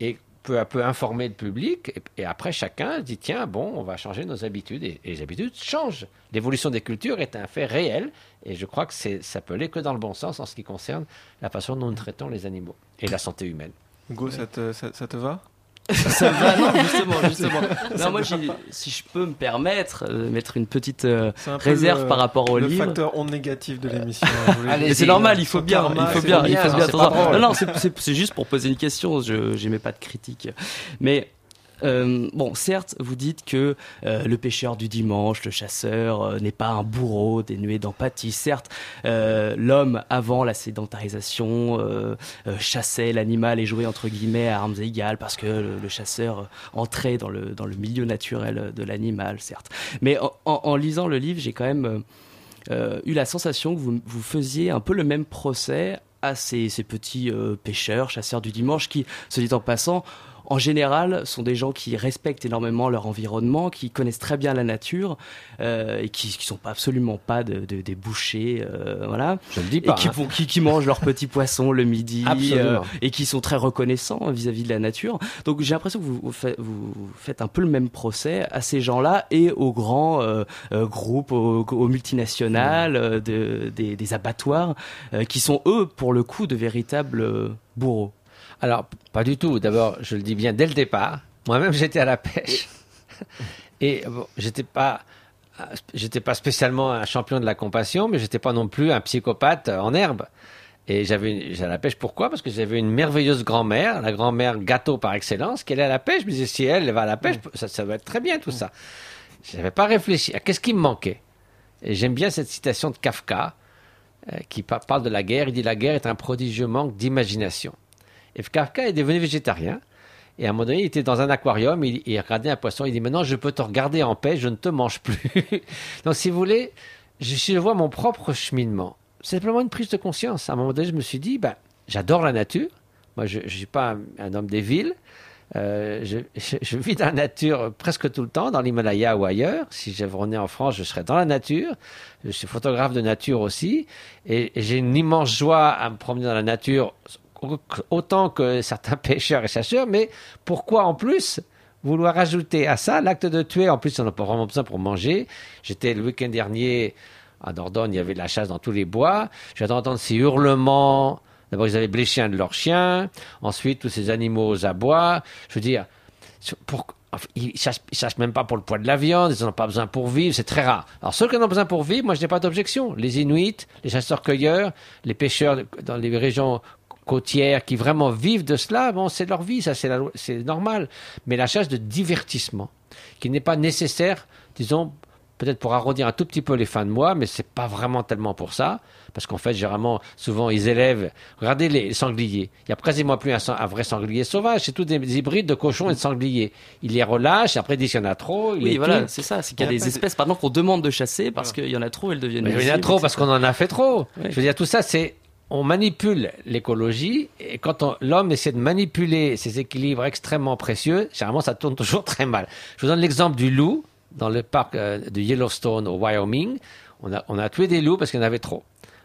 et 0.00 0.18
peu 0.42 0.58
à 0.58 0.64
peu 0.64 0.84
informer 0.84 1.28
le 1.28 1.34
public. 1.34 1.92
Et, 2.16 2.24
après, 2.24 2.52
chacun 2.52 3.00
dit 3.00 3.18
tiens, 3.18 3.46
bon, 3.46 3.72
on 3.76 3.82
va 3.82 3.96
changer 3.96 4.24
nos 4.24 4.44
habitudes. 4.44 4.82
Et, 4.84 5.00
les 5.04 5.22
habitudes 5.22 5.54
changent. 5.54 6.06
L'évolution 6.32 6.70
des 6.70 6.80
cultures 6.80 7.20
est 7.20 7.36
un 7.36 7.46
fait 7.46 7.66
réel. 7.66 8.10
Et 8.44 8.54
je 8.54 8.66
crois 8.66 8.86
que 8.86 8.94
c'est, 8.94 9.22
ça 9.22 9.40
peut 9.40 9.54
aller 9.54 9.68
que 9.68 9.80
dans 9.80 9.92
le 9.92 9.98
bon 9.98 10.14
sens 10.14 10.40
en 10.40 10.46
ce 10.46 10.54
qui 10.54 10.64
concerne 10.64 11.04
la 11.42 11.50
façon 11.50 11.76
dont 11.76 11.86
nous 11.86 11.94
traitons 11.94 12.28
les 12.28 12.46
animaux 12.46 12.76
et 13.00 13.06
la 13.06 13.18
santé 13.18 13.46
humaine. 13.46 13.72
Hugo, 14.08 14.30
ça 14.30 14.46
te, 14.46 14.72
ça 14.72 14.90
te 14.90 15.16
va? 15.16 15.42
Ça 15.90 16.30
va, 16.30 16.56
non, 16.56 16.72
justement, 16.82 17.14
justement. 17.28 17.60
Non, 17.98 18.10
moi, 18.10 18.22
j'ai- 18.22 18.50
si 18.70 18.90
je 18.90 19.02
peux 19.12 19.26
me 19.26 19.32
permettre 19.32 20.06
de 20.08 20.28
mettre 20.28 20.56
une 20.56 20.66
petite 20.66 21.04
euh, 21.04 21.32
C'est 21.36 21.50
un 21.50 21.56
réserve 21.56 22.02
le- 22.02 22.06
par 22.08 22.18
rapport 22.18 22.48
au 22.50 22.58
le 22.58 22.66
livre. 22.68 22.84
facteur 22.84 23.16
onde 23.16 23.30
négatif 23.30 23.80
de 23.80 23.88
l'émission. 23.88 24.26
je 24.46 24.52
voulais 24.52 24.78
Mais 24.78 24.94
c'est 24.94 25.06
normal, 25.06 25.38
il 25.40 25.46
faut 25.46 25.60
bien, 25.62 25.82
karma, 25.82 26.02
il 26.02 26.06
faut 26.12 26.20
c'est 26.20 26.26
bien, 26.26 26.46
il 26.46 26.56
faut 26.56 26.76
bien. 26.76 26.86
Non, 27.32 27.38
non, 27.40 27.54
c'est- 27.54 27.76
c'est 27.76 27.98
c'est 27.98 28.14
juste 28.14 28.34
pour 28.34 28.46
poser 28.46 28.68
une 28.68 28.76
question. 28.76 29.20
Je 29.20 29.56
j'aimais 29.56 29.78
pas 29.80 29.92
de 29.92 29.98
critique, 29.98 30.48
mais. 31.00 31.28
Euh, 31.82 32.28
bon, 32.32 32.54
certes, 32.54 32.94
vous 32.98 33.16
dites 33.16 33.44
que 33.44 33.76
euh, 34.04 34.24
le 34.24 34.38
pêcheur 34.38 34.76
du 34.76 34.88
dimanche, 34.88 35.44
le 35.44 35.50
chasseur, 35.50 36.22
euh, 36.22 36.38
n'est 36.38 36.52
pas 36.52 36.68
un 36.68 36.82
bourreau 36.82 37.42
dénué 37.42 37.78
d'empathie. 37.78 38.32
Certes, 38.32 38.70
l'homme, 39.04 40.02
avant 40.10 40.44
la 40.44 40.54
sédentarisation, 40.54 41.78
chassait 42.58 43.12
l'animal 43.12 43.60
et 43.60 43.66
jouait 43.66 43.86
entre 43.86 44.08
guillemets 44.08 44.48
à 44.48 44.60
armes 44.60 44.74
égales 44.80 45.18
parce 45.18 45.36
que 45.36 45.46
le, 45.46 45.88
chasseur 45.88 46.48
entrait 46.72 47.18
dans 47.18 47.28
le, 47.28 47.46
dans 47.50 47.66
le 47.66 47.76
milieu 47.76 48.04
naturel 48.04 48.72
de 48.74 48.82
l'animal, 48.84 49.40
certes. 49.40 49.68
Mais 50.00 50.18
en, 50.44 50.76
lisant 50.76 51.08
le 51.08 51.18
livre, 51.18 51.40
j'ai 51.40 51.52
quand 51.52 51.64
même 51.64 52.02
eu 52.70 53.12
la 53.12 53.24
sensation 53.24 53.74
que 53.74 53.80
vous, 53.80 54.00
vous 54.04 54.22
faisiez 54.22 54.70
un 54.70 54.80
peu 54.80 54.94
le 54.94 55.04
même 55.04 55.24
procès 55.24 56.00
à 56.22 56.34
ces, 56.34 56.68
petits 56.86 57.32
pêcheurs, 57.62 58.10
chasseurs 58.10 58.40
du 58.40 58.52
dimanche, 58.52 58.88
qui, 58.88 59.06
se 59.28 59.40
dit 59.40 59.52
en 59.52 59.60
passant, 59.60 60.04
en 60.50 60.58
général, 60.58 61.24
sont 61.24 61.42
des 61.42 61.54
gens 61.54 61.72
qui 61.72 61.96
respectent 61.96 62.44
énormément 62.44 62.90
leur 62.90 63.06
environnement, 63.06 63.70
qui 63.70 63.88
connaissent 63.90 64.18
très 64.18 64.36
bien 64.36 64.52
la 64.52 64.64
nature 64.64 65.16
euh, 65.60 66.02
et 66.02 66.08
qui 66.10 66.26
ne 66.36 66.42
sont 66.42 66.56
pas 66.56 66.70
absolument 66.70 67.18
pas 67.24 67.42
de, 67.44 67.60
de- 67.64 67.80
des 67.80 67.94
bouchers, 67.94 68.62
euh, 68.68 69.06
voilà. 69.06 69.38
Je 69.52 69.60
le 69.60 69.68
dis 69.68 69.80
pas, 69.80 69.92
Et 69.92 69.94
qui, 69.94 70.08
hein. 70.08 70.12
font- 70.12 70.26
qui, 70.26 70.46
qui 70.46 70.60
mangent 70.60 70.86
leurs 70.86 71.00
petits 71.00 71.26
poissons 71.28 71.72
le 71.72 71.84
midi 71.84 72.24
euh, 72.56 72.80
et 73.00 73.10
qui 73.10 73.24
sont 73.26 73.40
très 73.40 73.56
reconnaissants 73.56 74.30
vis-à-vis 74.30 74.64
de 74.64 74.68
la 74.68 74.78
nature. 74.78 75.18
Donc 75.46 75.60
j'ai 75.62 75.72
l'impression 75.74 75.98
que 76.00 76.04
vous, 76.04 76.20
vous 76.22 76.32
faites, 76.32 76.58
vous 76.58 76.92
faites 77.16 77.40
un 77.42 77.48
peu 77.48 77.60
le 77.62 77.68
même 77.68 77.88
procès 77.88 78.44
à 78.50 78.60
ces 78.60 78.80
gens-là 78.80 79.26
et 79.30 79.52
aux 79.52 79.72
grands 79.72 80.20
groupes, 80.72 81.32
aux, 81.32 81.64
aux 81.70 81.88
multinationales, 81.88 83.22
de- 83.22 83.70
des, 83.74 83.96
des 83.96 84.14
abattoirs, 84.14 84.74
qui 85.28 85.40
sont 85.40 85.62
eux, 85.66 85.86
pour 85.86 86.12
le 86.12 86.22
coup, 86.22 86.46
de 86.46 86.56
véritables 86.56 87.52
bourreaux. 87.76 88.12
Alors, 88.60 88.86
pas 89.12 89.24
du 89.24 89.36
tout. 89.36 89.58
D'abord, 89.58 89.96
je 90.00 90.16
le 90.16 90.22
dis 90.22 90.34
bien 90.34 90.52
dès 90.52 90.66
le 90.66 90.74
départ. 90.74 91.20
Moi-même, 91.48 91.72
j'étais 91.72 92.00
à 92.00 92.04
la 92.04 92.16
pêche. 92.16 92.68
Et 93.80 94.02
bon, 94.06 94.26
j'étais 94.36 94.62
pas, 94.62 95.00
j'étais 95.94 96.20
pas 96.20 96.34
spécialement 96.34 96.92
un 96.92 97.06
champion 97.06 97.40
de 97.40 97.46
la 97.46 97.54
compassion, 97.54 98.08
mais 98.08 98.18
j'étais 98.18 98.38
pas 98.38 98.52
non 98.52 98.68
plus 98.68 98.92
un 98.92 99.00
psychopathe 99.00 99.68
en 99.68 99.94
herbe. 99.94 100.26
Et 100.88 101.04
j'avais, 101.04 101.54
j'allais 101.54 101.66
à 101.70 101.74
la 101.74 101.78
pêche. 101.78 101.94
Pourquoi? 101.96 102.28
Parce 102.30 102.42
que 102.42 102.50
j'avais 102.50 102.78
une 102.78 102.90
merveilleuse 102.90 103.44
grand-mère, 103.44 104.02
la 104.02 104.12
grand-mère 104.12 104.58
gâteau 104.58 104.98
par 104.98 105.14
excellence, 105.14 105.62
qui 105.64 105.72
allait 105.72 105.84
à 105.84 105.88
la 105.88 105.98
pêche. 105.98 106.22
Je 106.22 106.26
me 106.26 106.30
disais, 106.32 106.46
si 106.46 106.64
elle, 106.64 106.90
va 106.90 107.02
à 107.02 107.06
la 107.06 107.16
pêche, 107.16 107.36
ça, 107.54 107.68
ça 107.68 107.84
va 107.84 107.94
être 107.94 108.04
très 108.04 108.20
bien 108.20 108.38
tout 108.38 108.50
ça. 108.50 108.70
J'avais 109.52 109.70
pas 109.70 109.86
réfléchi 109.86 110.34
à 110.34 110.40
qu'est-ce 110.40 110.60
qui 110.60 110.74
me 110.74 110.80
manquait. 110.80 111.20
Et 111.82 111.94
j'aime 111.94 112.12
bien 112.14 112.28
cette 112.28 112.48
citation 112.48 112.90
de 112.90 112.96
Kafka, 112.98 113.54
euh, 114.32 114.36
qui 114.48 114.62
par- 114.62 114.80
parle 114.80 115.02
de 115.02 115.08
la 115.08 115.22
guerre. 115.22 115.48
Il 115.48 115.54
dit 115.54 115.62
la 115.62 115.76
guerre 115.76 115.94
est 115.94 116.06
un 116.06 116.14
prodigieux 116.14 116.66
manque 116.66 116.96
d'imagination. 116.96 117.74
Et 118.36 118.42
Kafka 118.42 118.88
est 118.88 118.92
devenu 118.92 119.18
végétarien. 119.18 119.80
Et 120.38 120.46
à 120.46 120.50
un 120.50 120.52
moment 120.52 120.64
donné, 120.64 120.80
il 120.80 120.86
était 120.86 121.02
dans 121.02 121.20
un 121.20 121.28
aquarium, 121.28 121.84
il, 121.84 122.18
regardait 122.18 122.48
un 122.48 122.56
poisson, 122.56 122.86
il 122.86 122.92
dit 122.92 123.00
maintenant 123.00 123.24
je 123.24 123.36
peux 123.36 123.52
te 123.52 123.60
regarder 123.60 124.02
en 124.02 124.14
paix, 124.14 124.38
je 124.38 124.48
ne 124.48 124.56
te 124.56 124.70
mange 124.70 125.00
plus. 125.00 125.20
Donc 126.04 126.14
si 126.14 126.30
vous 126.30 126.38
voulez, 126.38 126.72
je, 127.20 127.58
vois 127.58 127.74
mon 127.74 127.90
propre 127.90 128.32
cheminement. 128.32 128.96
C'est 129.20 129.36
simplement 129.36 129.60
une 129.60 129.68
prise 129.68 129.90
de 129.90 129.98
conscience. 129.98 130.48
À 130.48 130.54
un 130.54 130.56
moment 130.56 130.72
donné, 130.72 130.88
je 130.88 130.94
me 130.94 131.02
suis 131.02 131.18
dit, 131.18 131.36
ben, 131.36 131.56
j'adore 131.88 132.22
la 132.22 132.32
nature. 132.32 132.68
Moi, 133.16 133.26
je 133.26 133.40
ne 133.40 133.48
suis 133.48 133.66
pas 133.66 133.96
un, 134.18 134.34
homme 134.34 134.46
des 134.46 134.62
villes. 134.62 134.94
Euh, 135.56 136.04
je, 136.04 136.78
vis 136.78 136.94
dans 136.94 137.06
la 137.06 137.12
nature 137.12 137.74
presque 137.76 138.10
tout 138.10 138.22
le 138.22 138.28
temps, 138.28 138.50
dans 138.50 138.62
l'Himalaya 138.62 139.16
ou 139.18 139.26
ailleurs. 139.26 139.66
Si 139.68 139.92
je 139.92 140.06
revenais 140.06 140.38
en 140.38 140.46
France, 140.46 140.76
je 140.76 140.84
serais 140.84 141.04
dans 141.04 141.16
la 141.16 141.26
nature. 141.26 141.74
Je 142.24 142.30
suis 142.30 142.46
photographe 142.46 142.94
de 142.94 143.02
nature 143.02 143.42
aussi. 143.42 143.86
Et 144.24 144.52
j'ai 144.56 144.78
une 144.78 144.96
immense 144.96 145.36
joie 145.36 145.68
à 145.68 145.90
me 145.90 145.96
promener 145.96 146.24
dans 146.24 146.34
la 146.34 146.42
nature, 146.42 146.94
autant 147.90 148.30
que 148.30 148.62
certains 148.62 148.96
pêcheurs 149.08 149.44
et 149.44 149.48
chasseurs. 149.48 149.86
Mais 149.86 150.10
pourquoi 150.44 150.84
en 150.84 150.94
plus 150.94 151.40
vouloir 151.82 152.18
ajouter 152.18 152.66
à 152.66 152.76
ça 152.76 153.00
l'acte 153.00 153.26
de 153.26 153.42
tuer? 153.42 153.68
En 153.68 153.78
plus, 153.78 153.98
on 153.98 154.04
n'a 154.04 154.12
pas 154.12 154.24
vraiment 154.24 154.46
besoin 154.46 154.64
pour 154.64 154.78
manger. 154.78 155.26
J'étais 155.62 155.94
le 155.94 156.02
week-end 156.02 156.28
dernier 156.28 156.94
à 157.42 157.52
Dordogne, 157.52 157.94
il 157.94 157.96
y 157.96 158.00
avait 158.00 158.14
de 158.14 158.18
la 158.18 158.28
chasse 158.28 158.48
dans 158.48 158.58
tous 158.58 158.72
les 158.72 158.84
bois. 158.84 159.28
J'ai 159.54 159.70
entendu 159.70 159.98
ces 159.98 160.14
hurlements. 160.14 161.20
D'abord, 161.50 161.66
ils 161.66 161.76
avaient 161.76 161.88
blessé 161.88 162.20
un 162.20 162.28
de 162.28 162.36
leurs 162.36 162.54
chiens. 162.54 163.10
Ensuite, 163.42 163.80
tous 163.80 163.88
ces 163.88 164.10
animaux 164.10 164.48
aux 164.48 164.66
abois. 164.66 165.22
Je 165.48 165.54
veux 165.54 165.60
dire, 165.60 165.86
pour, 166.66 166.86
ils 167.34 167.52
ils 167.54 167.96
chassent 167.96 168.18
même 168.18 168.32
pas 168.32 168.44
pour 168.44 168.56
le 168.56 168.62
poids 168.62 168.78
de 168.78 168.86
la 168.86 168.96
viande. 168.96 169.34
Ils 169.36 169.42
n'en 169.42 169.50
ont 169.50 169.52
pas 169.52 169.66
besoin 169.66 169.86
pour 169.86 170.08
vivre. 170.08 170.34
C'est 170.34 170.44
très 170.44 170.62
rare. 170.62 170.86
Alors, 171.02 171.14
ceux 171.14 171.28
qui 171.28 171.36
en 171.36 171.42
ont 171.42 171.48
besoin 171.48 171.64
pour 171.64 171.82
vivre, 171.82 172.04
moi, 172.04 172.14
je 172.14 172.20
n'ai 172.20 172.28
pas 172.28 172.40
d'objection. 172.40 172.94
Les 172.94 173.20
Inuits, 173.20 173.56
les 173.82 173.90
chasseurs-cueilleurs, 173.90 174.72
les 175.04 175.14
pêcheurs 175.14 175.58
dans 175.82 175.96
les 175.96 176.16
régions 176.16 176.60
côtières 177.10 177.64
qui 177.64 177.74
vraiment 177.74 178.10
vivent 178.10 178.44
de 178.44 178.54
cela, 178.54 178.92
bon, 178.92 179.08
c'est 179.08 179.28
leur 179.28 179.42
vie, 179.42 179.62
ça, 179.62 179.74
c'est 179.74 179.88
la 179.88 179.98
loi- 179.98 180.12
c'est 180.14 180.44
normal. 180.44 180.88
Mais 181.26 181.36
la 181.36 181.48
chasse 181.48 181.66
de 181.66 181.76
divertissement, 181.76 182.70
qui 183.18 183.30
n'est 183.30 183.40
pas 183.40 183.56
nécessaire, 183.56 184.28
disons, 184.54 184.92
peut-être 185.36 185.58
pour 185.58 185.74
arrondir 185.74 186.06
un 186.06 186.12
tout 186.12 186.24
petit 186.24 186.40
peu 186.40 186.54
les 186.54 186.66
fins 186.66 186.86
de 186.86 186.90
mois, 186.90 187.16
mais 187.16 187.26
c'est 187.26 187.46
pas 187.46 187.66
vraiment 187.66 188.04
tellement 188.04 188.32
pour 188.32 188.52
ça. 188.52 188.78
Parce 189.12 189.26
qu'en 189.26 189.38
fait, 189.38 189.54
généralement, 189.54 190.00
souvent, 190.16 190.50
ils 190.50 190.68
élèvent. 190.68 191.10
Regardez 191.38 191.68
les 191.68 191.94
sangliers. 191.94 192.48
Il 192.66 192.68
y 192.68 192.72
a 192.72 192.76
quasiment 192.76 193.16
plus 193.16 193.32
un, 193.32 193.66
vrai 193.66 193.82
sanglier 193.82 194.22
sauvage. 194.22 194.60
C'est 194.60 194.70
tous 194.70 194.84
des 194.84 195.18
hybrides 195.18 195.46
de 195.46 195.54
cochons 195.54 195.90
et 195.90 195.94
de 195.94 195.98
sangliers. 195.98 196.52
Ils 196.82 196.92
les 196.92 197.02
relâchent. 197.02 197.56
Après, 197.56 197.74
ils 197.74 197.78
disent 197.78 197.90
qu'il 197.90 198.00
y 198.00 198.06
en 198.06 198.08
a 198.08 198.14
trop. 198.14 198.54
Ils 198.54 198.62
Oui, 198.62 198.70
les 198.70 198.78
voilà, 198.78 199.08
c'est 199.08 199.22
ça. 199.22 199.42
C'est 199.42 199.56
qu'il 199.56 199.66
y 199.66 199.68
a 199.68 199.72
des 199.72 199.88
espèces, 199.88 200.14
par 200.14 200.26
exemple, 200.26 200.42
qu'on 200.42 200.50
demande 200.50 200.82
de 200.82 200.90
chasser 200.90 201.32
parce 201.32 201.50
qu'il 201.52 201.66
y 201.68 201.76
en 201.76 201.82
a 201.82 201.90
trop, 201.90 202.12
elles 202.12 202.20
deviennent 202.20 202.44
Mais 202.44 202.54
il 202.62 202.68
y 202.68 202.70
en 202.70 202.76
a 202.76 202.78
trop 202.78 203.00
parce 203.00 203.16
qu'on 203.16 203.28
en 203.28 203.42
a 203.42 203.52
fait 203.52 203.66
trop. 203.66 204.06
Je 204.22 204.30
veux 204.36 204.42
dire, 204.42 204.54
tout 204.54 204.66
ça, 204.66 204.82
c'est 204.82 205.16
on 205.50 205.64
manipule 205.64 206.32
l'écologie 206.46 207.28
et 207.40 207.58
quand 207.58 207.96
l'homme 208.00 208.30
essaie 208.32 208.52
de 208.52 208.58
manipuler 208.58 209.36
ces 209.36 209.58
équilibres 209.58 210.04
extrêmement 210.04 210.56
précieux, 210.56 211.08
généralement 211.12 211.40
ça 211.40 211.54
tourne 211.54 211.74
toujours 211.76 212.04
très 212.04 212.26
mal. 212.26 212.48
Je 212.76 212.86
vous 212.86 212.92
donne 212.92 213.00
l'exemple 213.00 213.36
du 213.36 213.50
loup 213.50 213.84
dans 214.12 214.28
le 214.28 214.42
parc 214.42 214.74
euh, 214.74 214.98
de 214.98 215.20
Yellowstone 215.20 215.88
au 215.88 215.96
Wyoming. 215.96 216.58
On 217.02 217.12
a, 217.12 217.24
on 217.28 217.38
a 217.38 217.48
tué 217.48 217.66
des 217.66 217.80
loups 217.80 217.96
parce 217.96 218.10
qu'il 218.10 218.20
y 218.20 218.22
en 218.22 218.26
avait 218.26 218.38
trop. 218.38 218.62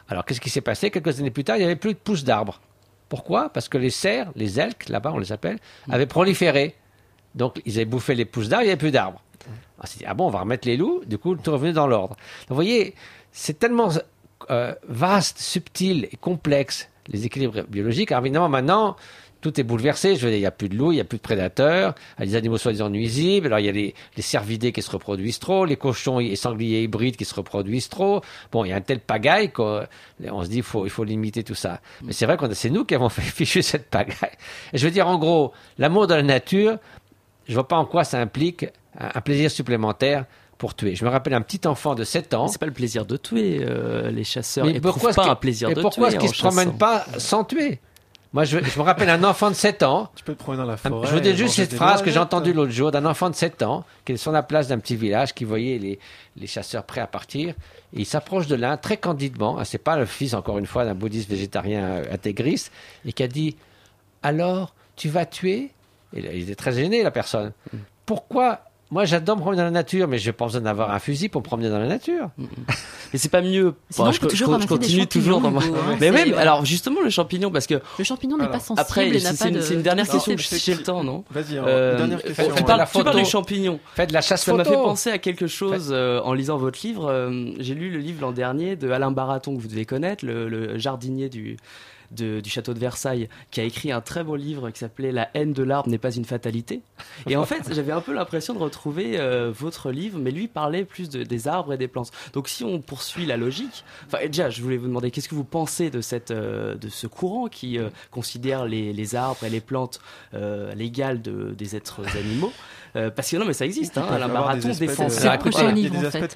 Alors 0.07 0.23
qu'est-ce 0.23 0.41
qui 0.41 0.49
s'est 0.49 0.61
passé? 0.61 0.91
Quelques 0.91 1.19
années 1.19 1.31
plus 1.31 1.43
tard, 1.43 1.57
il 1.57 1.59
n'y 1.59 1.65
avait 1.65 1.75
plus 1.75 1.93
de 1.93 1.99
pousses 1.99 2.23
d'arbres. 2.23 2.61
Pourquoi? 3.09 3.49
Parce 3.49 3.67
que 3.67 3.77
les 3.77 3.89
cerfs, 3.89 4.31
les 4.35 4.59
elks, 4.59 4.89
là-bas 4.89 5.11
on 5.13 5.17
les 5.17 5.31
appelle, 5.31 5.57
avaient 5.89 6.05
proliféré. 6.05 6.75
Donc 7.33 7.61
ils 7.65 7.75
avaient 7.75 7.85
bouffé 7.85 8.13
les 8.13 8.25
pousses 8.25 8.49
d'arbres, 8.49 8.63
il 8.63 8.67
n'y 8.67 8.71
avait 8.71 8.79
plus 8.79 8.91
d'arbres. 8.91 9.21
On 9.81 9.85
s'est 9.85 9.99
dit, 9.99 10.05
ah 10.07 10.13
bon, 10.13 10.27
on 10.27 10.29
va 10.29 10.39
remettre 10.39 10.67
les 10.67 10.77
loups, 10.77 11.03
du 11.05 11.17
coup, 11.17 11.35
tout 11.35 11.51
revenu 11.51 11.73
dans 11.73 11.85
l'ordre. 11.85 12.15
Vous 12.47 12.55
voyez, 12.55 12.95
c'est 13.31 13.59
tellement 13.59 13.89
euh, 14.49 14.73
vaste, 14.87 15.39
subtil 15.39 16.07
et 16.11 16.17
complexe, 16.17 16.89
les 17.07 17.25
équilibres 17.25 17.63
biologiques. 17.67 18.11
Alors, 18.11 18.25
évidemment, 18.25 18.49
maintenant, 18.49 18.95
tout 19.41 19.59
est 19.59 19.63
bouleversé. 19.63 20.15
Je 20.15 20.25
veux 20.25 20.29
dire, 20.29 20.37
il 20.37 20.41
n'y 20.41 20.45
a 20.47 20.51
plus 20.51 20.69
de 20.69 20.75
loups, 20.75 20.91
il 20.91 20.95
n'y 20.95 21.01
a 21.01 21.05
plus 21.05 21.17
de 21.17 21.21
prédateurs, 21.21 21.93
il 22.17 22.21
y 22.21 22.23
a 22.23 22.31
des 22.31 22.35
animaux 22.35 22.57
soi-disant 22.57 22.89
nuisibles. 22.89 23.47
Alors, 23.47 23.59
il 23.59 23.65
y 23.65 23.69
a 23.69 23.71
les, 23.71 23.93
cervidés 24.17 24.71
qui 24.71 24.81
se 24.81 24.89
reproduisent 24.89 25.39
trop, 25.39 25.65
les 25.65 25.77
cochons 25.77 26.19
et 26.19 26.35
sangliers 26.35 26.83
hybrides 26.83 27.15
qui 27.15 27.25
se 27.25 27.35
reproduisent 27.35 27.89
trop. 27.89 28.21
Bon, 28.51 28.65
il 28.65 28.69
y 28.69 28.73
a 28.73 28.75
un 28.75 28.81
tel 28.81 28.99
pagaille 28.99 29.51
qu'on 29.51 29.83
on 30.23 30.43
se 30.43 30.49
dit, 30.49 30.61
faut, 30.61 30.87
faut 30.89 31.03
limiter 31.03 31.43
tout 31.43 31.55
ça. 31.55 31.79
Mais 32.03 32.13
c'est 32.13 32.25
vrai 32.25 32.37
que 32.37 32.51
c'est 32.53 32.71
nous 32.71 32.85
qui 32.85 32.95
avons 32.95 33.09
fait 33.09 33.21
fichu 33.21 33.61
cette 33.61 33.89
pagaille. 33.89 34.35
Et 34.73 34.77
je 34.77 34.85
veux 34.85 34.91
dire, 34.91 35.07
en 35.07 35.17
gros, 35.17 35.53
l'amour 35.77 36.07
de 36.07 36.15
la 36.15 36.23
nature, 36.23 36.77
je 37.47 37.53
vois 37.53 37.67
pas 37.67 37.77
en 37.77 37.85
quoi 37.85 38.03
ça 38.03 38.19
implique 38.19 38.65
un 38.97 39.21
plaisir 39.21 39.51
supplémentaire 39.51 40.25
pour 40.57 40.75
tuer. 40.75 40.95
Je 40.95 41.03
me 41.05 41.09
rappelle 41.09 41.33
un 41.33 41.41
petit 41.41 41.67
enfant 41.67 41.95
de 41.95 42.03
7 42.03 42.33
ans. 42.33 42.47
C'est 42.47 42.59
pas 42.59 42.65
le 42.65 42.71
plaisir 42.71 43.05
de 43.05 43.17
tuer. 43.17 43.59
euh, 43.61 44.09
les 44.11 44.23
chasseurs 44.23 44.65
Mais 44.65 44.79
pourquoi 44.79 45.09
est-ce 45.09 45.15
pas 45.17 45.25
que- 45.25 45.29
un 45.31 45.35
plaisir 45.35 45.67
mais 45.69 45.75
de 45.75 45.81
pourquoi 45.81 46.07
tuer. 46.09 46.15
est-ce 46.17 46.25
qu'ils 46.27 46.35
se 46.35 46.41
promènent 46.41 46.77
pas 46.77 47.05
sans 47.17 47.43
tuer? 47.43 47.79
Moi, 48.33 48.43
je, 48.43 48.57
je 48.61 48.79
me 48.79 48.83
rappelle 48.83 49.09
un 49.09 49.23
enfant 49.23 49.49
de 49.49 49.55
7 49.55 49.81
ans. 49.83 50.09
Tu 50.15 50.23
peux 50.25 50.33
te 50.33 50.39
promener 50.39 50.61
dans 50.63 50.67
la 50.69 50.75
forêt. 50.75 51.07
Je 51.07 51.13
vous 51.13 51.21
dis 51.21 51.29
et 51.29 51.35
juste 51.37 51.55
cette 51.55 51.73
phrase 51.73 52.01
que 52.01 52.11
j'ai 52.11 52.19
entendue 52.19 52.51
l'autre 52.51 52.71
jour 52.73 52.91
d'un 52.91 53.05
enfant 53.05 53.29
de 53.29 53.35
7 53.35 53.63
ans 53.63 53.85
qui 54.03 54.11
est 54.13 54.17
sur 54.17 54.33
la 54.33 54.43
place 54.43 54.67
d'un 54.67 54.77
petit 54.79 54.97
village 54.97 55.33
qui 55.33 55.45
voyait 55.45 55.77
les, 55.77 55.99
les 56.35 56.47
chasseurs 56.47 56.83
prêts 56.83 56.99
à 56.99 57.07
partir. 57.07 57.51
Et 57.93 58.01
il 58.01 58.05
s'approche 58.05 58.47
de 58.47 58.55
l'un 58.55 58.75
très 58.75 58.97
candidement. 58.97 59.55
Ah, 59.57 59.63
C'est 59.63 59.77
pas 59.77 59.95
le 59.95 60.05
fils, 60.05 60.33
encore 60.33 60.57
une 60.57 60.65
fois, 60.65 60.83
d'un 60.83 60.95
bouddhiste 60.95 61.29
végétarien 61.29 61.81
euh, 61.83 62.03
intégriste 62.11 62.73
et 63.05 63.13
qui 63.13 63.23
a 63.23 63.27
dit 63.29 63.55
Alors, 64.21 64.73
tu 64.97 65.07
vas 65.07 65.25
tuer? 65.25 65.71
Et 66.13 66.21
là, 66.21 66.33
Il 66.33 66.41
était 66.43 66.55
très 66.55 66.73
gêné, 66.73 67.03
la 67.03 67.11
personne. 67.11 67.53
Pourquoi 68.05 68.59
Moi, 68.91 69.03
j'adore 69.05 69.35
me 69.35 69.41
promener 69.41 69.57
dans 69.57 69.63
la 69.65 69.71
nature, 69.71 70.07
mais 70.07 70.19
je 70.19 70.27
n'ai 70.27 70.33
pas 70.33 70.45
besoin 70.45 70.61
d'avoir 70.61 70.91
un 70.91 70.99
fusil 70.99 71.27
pour 71.27 71.41
me 71.41 71.45
promener 71.45 71.69
dans 71.69 71.79
la 71.79 71.87
nature. 71.87 72.29
Mais 73.13 73.19
c'est 73.19 73.29
pas 73.29 73.41
mieux. 73.41 73.73
Sinon, 73.89 74.07
on 74.07 74.11
je, 74.11 74.19
je- 74.29 74.35
je 74.35 74.67
continue 74.67 75.07
toujours 75.07 75.39
dans 75.39 75.55
hein, 75.57 75.61
Mais 76.01 76.09
voilà. 76.11 76.39
alors 76.39 76.65
justement 76.65 77.01
le 77.01 77.09
champignon 77.09 77.49
parce 77.49 77.65
que 77.65 77.75
Le 77.97 78.03
champignon 78.03 78.37
n'est 78.37 78.47
pas 78.49 78.59
sensible 78.59 78.81
après 78.81 79.07
et 79.07 79.21
n'a 79.21 79.31
c'est 79.31 79.37
pas 79.43 79.47
une, 79.49 79.55
de. 79.55 79.61
c'est 79.61 79.73
une 79.75 79.81
dernière 79.83 80.05
de- 80.05 80.11
question. 80.11 80.33
de- 80.35 80.39
Si 80.41 80.59
j'ai 80.59 80.75
le 80.75 80.83
temps, 80.83 81.03
non 81.03 81.23
Vas-y, 81.31 81.57
Euh, 81.57 81.97
dernière 81.97 82.21
question. 82.21 82.45
Tu 82.47 82.51
Faites 82.53 82.65
parles, 82.65 82.79
la 82.79 82.85
tu 82.85 82.91
parles 82.93 83.05
photo. 83.05 83.17
des 83.19 83.25
champignons. 83.25 83.79
Faites 83.95 84.09
de 84.09 84.13
la 84.13 84.21
chasse 84.21 84.43
Ça 84.43 84.53
m'a 84.53 84.65
fait 84.65 84.73
penser 84.73 85.09
à 85.11 85.17
quelque 85.17 85.47
chose 85.47 85.89
euh, 85.91 86.19
en 86.21 86.33
lisant 86.33 86.57
votre 86.57 86.79
livre. 86.83 87.07
Euh, 87.09 87.51
J'ai 87.59 87.73
lu 87.75 87.89
le 87.89 87.99
livre 87.99 88.21
l'an 88.21 88.31
dernier 88.33 88.75
de 88.75 88.89
Alain 88.91 89.11
Baraton 89.11 89.55
que 89.55 89.61
vous 89.61 89.67
devez 89.69 89.85
connaître, 89.85 90.25
le, 90.25 90.49
le 90.49 90.77
jardinier 90.77 91.29
du 91.29 91.57
du 92.11 92.49
château 92.49 92.73
de 92.73 92.79
Versailles, 92.79 93.29
qui 93.51 93.61
a 93.61 93.63
écrit 93.63 93.91
un 93.91 94.01
très 94.01 94.23
beau 94.23 94.35
livre 94.35 94.69
qui 94.69 94.79
s'appelait 94.79 95.11
La 95.11 95.29
haine 95.33 95.53
de 95.53 95.63
l'arbre 95.63 95.89
n'est 95.89 95.97
pas 95.97 96.11
une 96.15 96.25
fatalité. 96.25 96.81
Et 97.27 97.35
en 97.35 97.45
fait, 97.45 97.73
j'avais 97.73 97.91
un 97.91 98.01
peu 98.01 98.13
l'impression 98.13 98.53
de 98.53 98.59
retrouver 98.59 99.19
euh, 99.19 99.51
votre 99.51 99.91
livre, 99.91 100.19
mais 100.19 100.31
lui 100.31 100.47
parlait 100.47 100.85
plus 100.85 101.09
de- 101.09 101.23
des 101.23 101.47
arbres 101.47 101.73
et 101.73 101.77
des 101.77 101.87
plantes. 101.87 102.11
Donc 102.33 102.47
si 102.49 102.63
on 102.63 102.81
poursuit 102.81 103.25
la 103.25 103.37
logique, 103.37 103.83
déjà, 104.27 104.49
je 104.49 104.61
voulais 104.61 104.77
vous 104.77 104.87
demander 104.87 105.11
qu'est-ce 105.11 105.29
que 105.29 105.35
vous 105.35 105.43
pensez 105.43 105.89
de 105.89 106.01
cette 106.01 106.31
euh, 106.31 106.75
de 106.75 106.89
ce 106.89 107.07
courant 107.07 107.47
qui 107.47 107.77
euh, 107.77 107.89
considère 108.11 108.65
les, 108.65 108.93
les 108.93 109.15
arbres 109.15 109.43
et 109.43 109.49
les 109.49 109.61
plantes 109.61 109.99
l'égal 110.75 111.21
de, 111.21 111.51
des 111.57 111.75
êtres 111.75 112.01
animaux? 112.17 112.51
Euh, 112.95 113.09
Parce 113.09 113.29
que 113.29 113.35
non, 113.37 113.45
mais 113.45 113.53
ça 113.53 113.65
existe. 113.65 113.97
Hein, 113.97 114.05
défend 114.79 115.05
de- 115.05 115.09
ça. 115.09 115.19
C'est 115.21 115.27
prochain 115.37 115.71
livre, 115.71 115.77
Il 115.77 115.83
y 115.83 115.97
a 115.97 115.99
des 115.99 116.05
en 116.05 116.07
aspects 116.07 116.19
fait, 116.21 116.35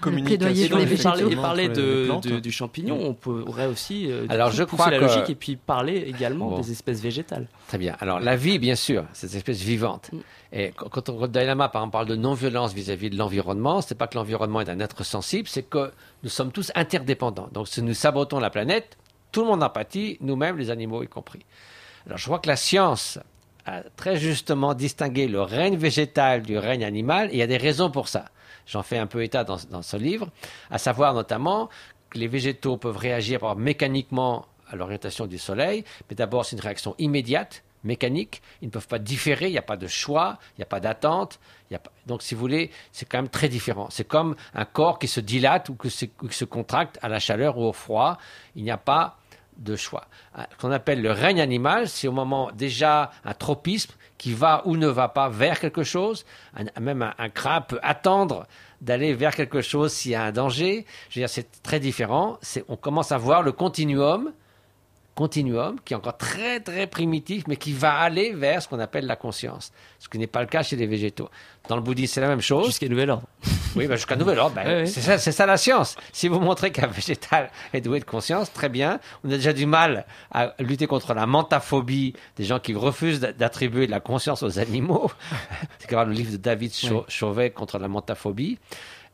Et 1.31 1.35
parler, 1.35 1.35
parler 1.35 1.69
de, 1.69 2.29
de- 2.29 2.39
du 2.39 2.51
champignon, 2.51 2.99
on 3.01 3.13
pourrait 3.13 3.67
aussi 3.67 4.11
euh, 4.11 4.25
du 4.27 4.33
Alors, 4.33 4.51
je 4.51 4.63
crois 4.63 4.89
la 4.91 4.97
que- 4.97 5.03
logique 5.03 5.29
et 5.29 5.35
puis 5.35 5.55
parler 5.55 5.97
également 6.07 6.49
Bon. 6.49 6.59
des 6.59 6.71
espèces 6.71 6.99
végétales. 7.01 7.47
Très 7.69 7.77
bien. 7.77 7.95
Alors, 7.99 8.19
la 8.19 8.35
vie, 8.35 8.59
bien 8.59 8.75
sûr, 8.75 9.05
cette 9.13 9.33
espèce 9.35 9.61
vivante. 9.61 10.11
Et 10.51 10.71
quand 10.75 11.07
on, 11.09 11.17
quand 11.19 11.27
Dalai 11.31 11.45
Lama, 11.45 11.69
par 11.69 11.81
exemple, 11.83 11.93
parle 11.93 12.07
de 12.07 12.15
non-violence 12.15 12.73
vis-à-vis 12.73 13.09
de 13.09 13.17
l'environnement, 13.17 13.81
c'est 13.81 13.95
pas 13.95 14.07
que 14.07 14.17
l'environnement 14.17 14.59
est 14.59 14.69
un 14.69 14.79
être 14.79 15.05
sensible, 15.05 15.47
c'est 15.47 15.63
que 15.63 15.91
nous 16.23 16.29
sommes 16.29 16.51
tous 16.51 16.71
interdépendants. 16.75 17.49
Donc, 17.53 17.67
si 17.69 17.81
nous 17.81 17.93
sabotons 17.93 18.39
la 18.39 18.49
planète, 18.49 18.97
tout 19.31 19.41
le 19.41 19.47
monde 19.47 19.63
en 19.63 19.69
pâtit, 19.69 20.17
nous-mêmes, 20.21 20.57
les 20.57 20.71
animaux 20.71 21.03
y 21.03 21.07
compris. 21.07 21.45
Alors, 22.05 22.17
je 22.17 22.25
crois 22.25 22.39
que 22.39 22.47
la 22.49 22.55
science 22.55 23.19
très 23.95 24.17
justement 24.17 24.73
distingué 24.73 25.27
le 25.27 25.41
règne 25.41 25.77
végétal 25.77 26.41
du 26.41 26.57
règne 26.57 26.83
animal, 26.83 27.29
et 27.29 27.33
il 27.33 27.39
y 27.39 27.43
a 27.43 27.47
des 27.47 27.57
raisons 27.57 27.91
pour 27.91 28.07
ça. 28.07 28.25
J'en 28.65 28.83
fais 28.83 28.97
un 28.97 29.07
peu 29.07 29.23
état 29.23 29.43
dans, 29.43 29.81
ce 29.81 29.97
livre, 29.97 30.29
à 30.69 30.77
savoir 30.77 31.13
notamment 31.13 31.69
que 32.09 32.19
les 32.19 32.27
végétaux 32.27 32.77
peuvent 32.77 32.97
réagir 32.97 33.39
par 33.39 33.55
mécaniquement 33.55 34.45
à 34.69 34.75
l'orientation 34.75 35.25
du 35.25 35.37
soleil, 35.37 35.83
mais 36.09 36.15
d'abord 36.15 36.45
c'est 36.45 36.55
une 36.55 36.61
réaction 36.61 36.95
immédiate, 36.99 37.63
mécanique, 37.83 38.41
ils 38.61 38.65
ne 38.65 38.71
peuvent 38.71 38.87
pas 38.87 38.99
différer, 38.99 39.47
il 39.47 39.51
n'y 39.51 39.57
a 39.57 39.63
pas 39.63 39.77
de 39.77 39.87
choix, 39.87 40.37
il 40.57 40.59
n'y 40.59 40.63
a 40.63 40.67
pas 40.67 40.79
d'attente, 40.79 41.39
donc 42.05 42.21
si 42.21 42.35
vous 42.35 42.41
voulez, 42.41 42.71
c'est 42.91 43.07
quand 43.07 43.19
même 43.19 43.29
très 43.29 43.49
différent. 43.49 43.87
C'est 43.89 44.07
comme 44.07 44.35
un 44.53 44.65
corps 44.65 44.99
qui 44.99 45.07
se 45.07 45.19
dilate 45.19 45.69
ou 45.69 45.75
qui 45.75 45.89
se 45.89 46.45
contracte 46.45 46.99
à 47.01 47.09
la 47.09 47.19
chaleur 47.19 47.57
ou 47.57 47.63
au 47.65 47.73
froid, 47.73 48.17
il 48.55 48.63
n'y 48.63 48.71
a 48.71 48.77
pas 48.77 49.18
de 49.59 49.75
choix. 49.75 50.05
Ah, 50.33 50.47
Ce 50.51 50.57
qu'on 50.57 50.71
appelle 50.71 51.01
le 51.01 51.11
règne 51.11 51.41
animal, 51.41 51.87
c'est 51.87 52.07
au 52.07 52.11
moment 52.11 52.49
déjà 52.53 53.11
un 53.23 53.33
tropisme 53.33 53.93
qui 54.17 54.33
va 54.33 54.63
ou 54.65 54.75
ne 54.75 54.87
va 54.87 55.07
pas 55.07 55.29
vers 55.29 55.59
quelque 55.59 55.83
chose. 55.83 56.25
Même 56.79 57.01
un, 57.01 57.13
un 57.17 57.29
crabe 57.29 57.67
peut 57.67 57.79
attendre 57.81 58.47
d'aller 58.81 59.13
vers 59.13 59.35
quelque 59.35 59.61
chose 59.61 59.93
s'il 59.93 60.11
y 60.11 60.15
a 60.15 60.23
un 60.23 60.31
danger. 60.31 60.85
Je 61.09 61.19
veux 61.19 61.21
dire, 61.21 61.29
c'est 61.29 61.61
très 61.61 61.79
différent. 61.79 62.37
On 62.67 62.75
commence 62.75 63.11
à 63.11 63.17
voir 63.17 63.43
le 63.43 63.51
continuum, 63.51 64.31
continuum 65.19 65.75
qui 65.83 65.93
est 65.93 65.97
encore 65.97 66.17
très 66.17 66.61
très 66.61 66.87
primitif, 66.87 67.43
mais 67.47 67.57
qui 67.57 67.73
va 67.73 67.93
aller 67.99 68.31
vers 68.33 68.61
ce 68.61 68.69
qu'on 68.69 68.79
appelle 68.79 69.05
la 69.05 69.17
conscience, 69.17 69.73
ce 69.99 70.07
qui 70.07 70.17
n'est 70.17 70.27
pas 70.27 70.39
le 70.39 70.47
cas 70.47 70.63
chez 70.63 70.77
les 70.77 70.87
végétaux. 70.87 71.29
Dans 71.67 71.75
le 71.75 71.81
bouddhisme, 71.81 72.13
c'est 72.13 72.21
la 72.21 72.29
même 72.29 72.39
chose. 72.39 72.67
Jusqu'à 72.67 72.87
nouvel 72.87 73.09
ordre. 73.09 73.27
Oui, 73.75 73.85
bah, 73.85 73.97
jusqu'à 73.97 74.15
nouvel 74.15 74.39
ordre. 74.39 74.55
ben. 74.55 74.85
C'est 74.87 75.01
ça, 75.01 75.19
c'est 75.19 75.31
ça 75.31 75.45
la 75.45 75.55
science. 75.55 75.95
Si 76.11 76.27
vous 76.27 76.39
montrez 76.39 76.71
qu'un 76.71 76.87
végétal 76.99 77.51
est 77.71 77.81
doué 77.81 77.99
de 77.99 78.03
conscience, 78.05 78.51
très 78.51 78.67
bien. 78.67 78.99
On 79.23 79.27
a 79.29 79.35
déjà 79.35 79.53
du 79.53 79.67
mal 79.67 80.05
à 80.31 80.55
lutter 80.57 80.87
contre 80.87 81.13
la 81.13 81.27
mentaphobie 81.27 82.13
des 82.37 82.45
gens 82.45 82.59
qui 82.59 82.73
refusent 82.73 83.19
d'a- 83.19 83.31
d'attribuer 83.31 83.85
de 83.85 83.91
la 83.91 83.99
conscience 83.99 84.41
aux 84.41 84.57
animaux. 84.57 85.11
c'est 85.77 85.91
le 85.91 86.11
livre 86.11 86.31
de 86.31 86.37
David 86.37 86.73
Chau- 86.73 87.05
Chauvet 87.07 87.51
contre 87.51 87.77
la 87.77 87.87
mentaphobie. 87.87 88.57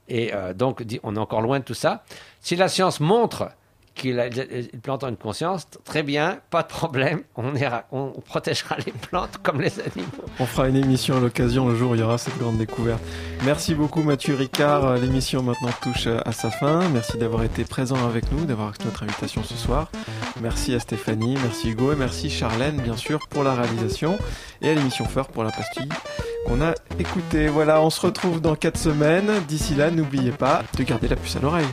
Et 0.08 0.34
euh, 0.34 0.54
donc, 0.54 0.84
on 1.04 1.16
est 1.18 1.20
encore 1.20 1.42
loin 1.42 1.60
de 1.60 1.66
tout 1.66 1.74
ça. 1.74 2.06
Si 2.40 2.56
la 2.56 2.70
science 2.70 3.02
montre 3.02 3.50
qu'il 3.96 4.24
plantes 4.84 5.04
ont 5.04 5.10
une 5.10 5.18
conscience, 5.18 5.68
très 5.84 6.04
bien, 6.04 6.40
pas 6.50 6.62
de 6.62 6.68
problème. 6.68 7.24
On, 7.36 8.12
protégera 8.26 8.76
les 8.86 8.92
plantes 8.92 9.38
comme 9.42 9.62
les 9.62 9.80
animaux. 9.80 10.26
On 10.40 10.46
fera 10.46 10.68
une 10.68 10.76
émission 10.76 11.18
à 11.18 11.20
l'occasion 11.20 11.68
le 11.68 11.76
jour 11.76 11.92
où 11.92 11.96
il 11.96 12.02
y 12.02 12.04
aura 12.04 12.18
cette 12.18 12.38
grande 12.38 12.58
découverte. 12.58 13.02
Merci 13.46 13.74
beaucoup 13.74 14.04
Mathieu 14.04 14.36
Ricard. 14.36 14.96
L'émission 14.98 15.42
maintenant 15.42 15.72
touche 15.82 16.08
à 16.08 16.32
sa 16.32 16.52
fin. 16.52 16.88
Merci 16.90 17.18
d'avoir 17.18 17.44
été 17.44 17.64
présent 17.64 18.06
avec 18.06 18.32
nous, 18.32 18.46
d'avoir 18.46 18.70
accepté 18.70 18.86
notre 18.86 19.04
invitation 19.04 19.44
ce 19.44 19.56
soir. 19.56 19.90
Merci 20.42 20.76
à 20.76 20.80
Stéphanie, 20.80 21.38
merci 21.42 21.72
Hugo 21.72 21.94
et 21.94 21.96
merci 21.96 22.30
Charlène 22.30 22.82
bien 22.82 22.98
sûr 22.98 23.28
pour 23.30 23.44
la 23.44 23.54
réalisation 23.54 24.18
et 24.62 24.70
à 24.70 24.74
l'émission 24.74 25.06
Phare 25.06 25.30
pour 25.30 25.44
la 25.44 25.52
pastille 25.52 25.90
qu'on 26.46 26.62
a 26.62 26.74
écoutée. 27.00 27.48
Voilà, 27.48 27.82
on 27.82 27.90
se 27.90 28.02
retrouve 28.02 28.42
dans 28.42 28.56
4 28.56 28.78
semaines. 28.78 29.32
D'ici 29.48 29.76
là, 29.76 29.92
n'oubliez 29.92 30.32
pas 30.32 30.64
de 30.78 30.84
garder 30.84 31.08
la 31.08 31.16
puce 31.16 31.36
à 31.36 31.40
l'oreille. 31.40 31.66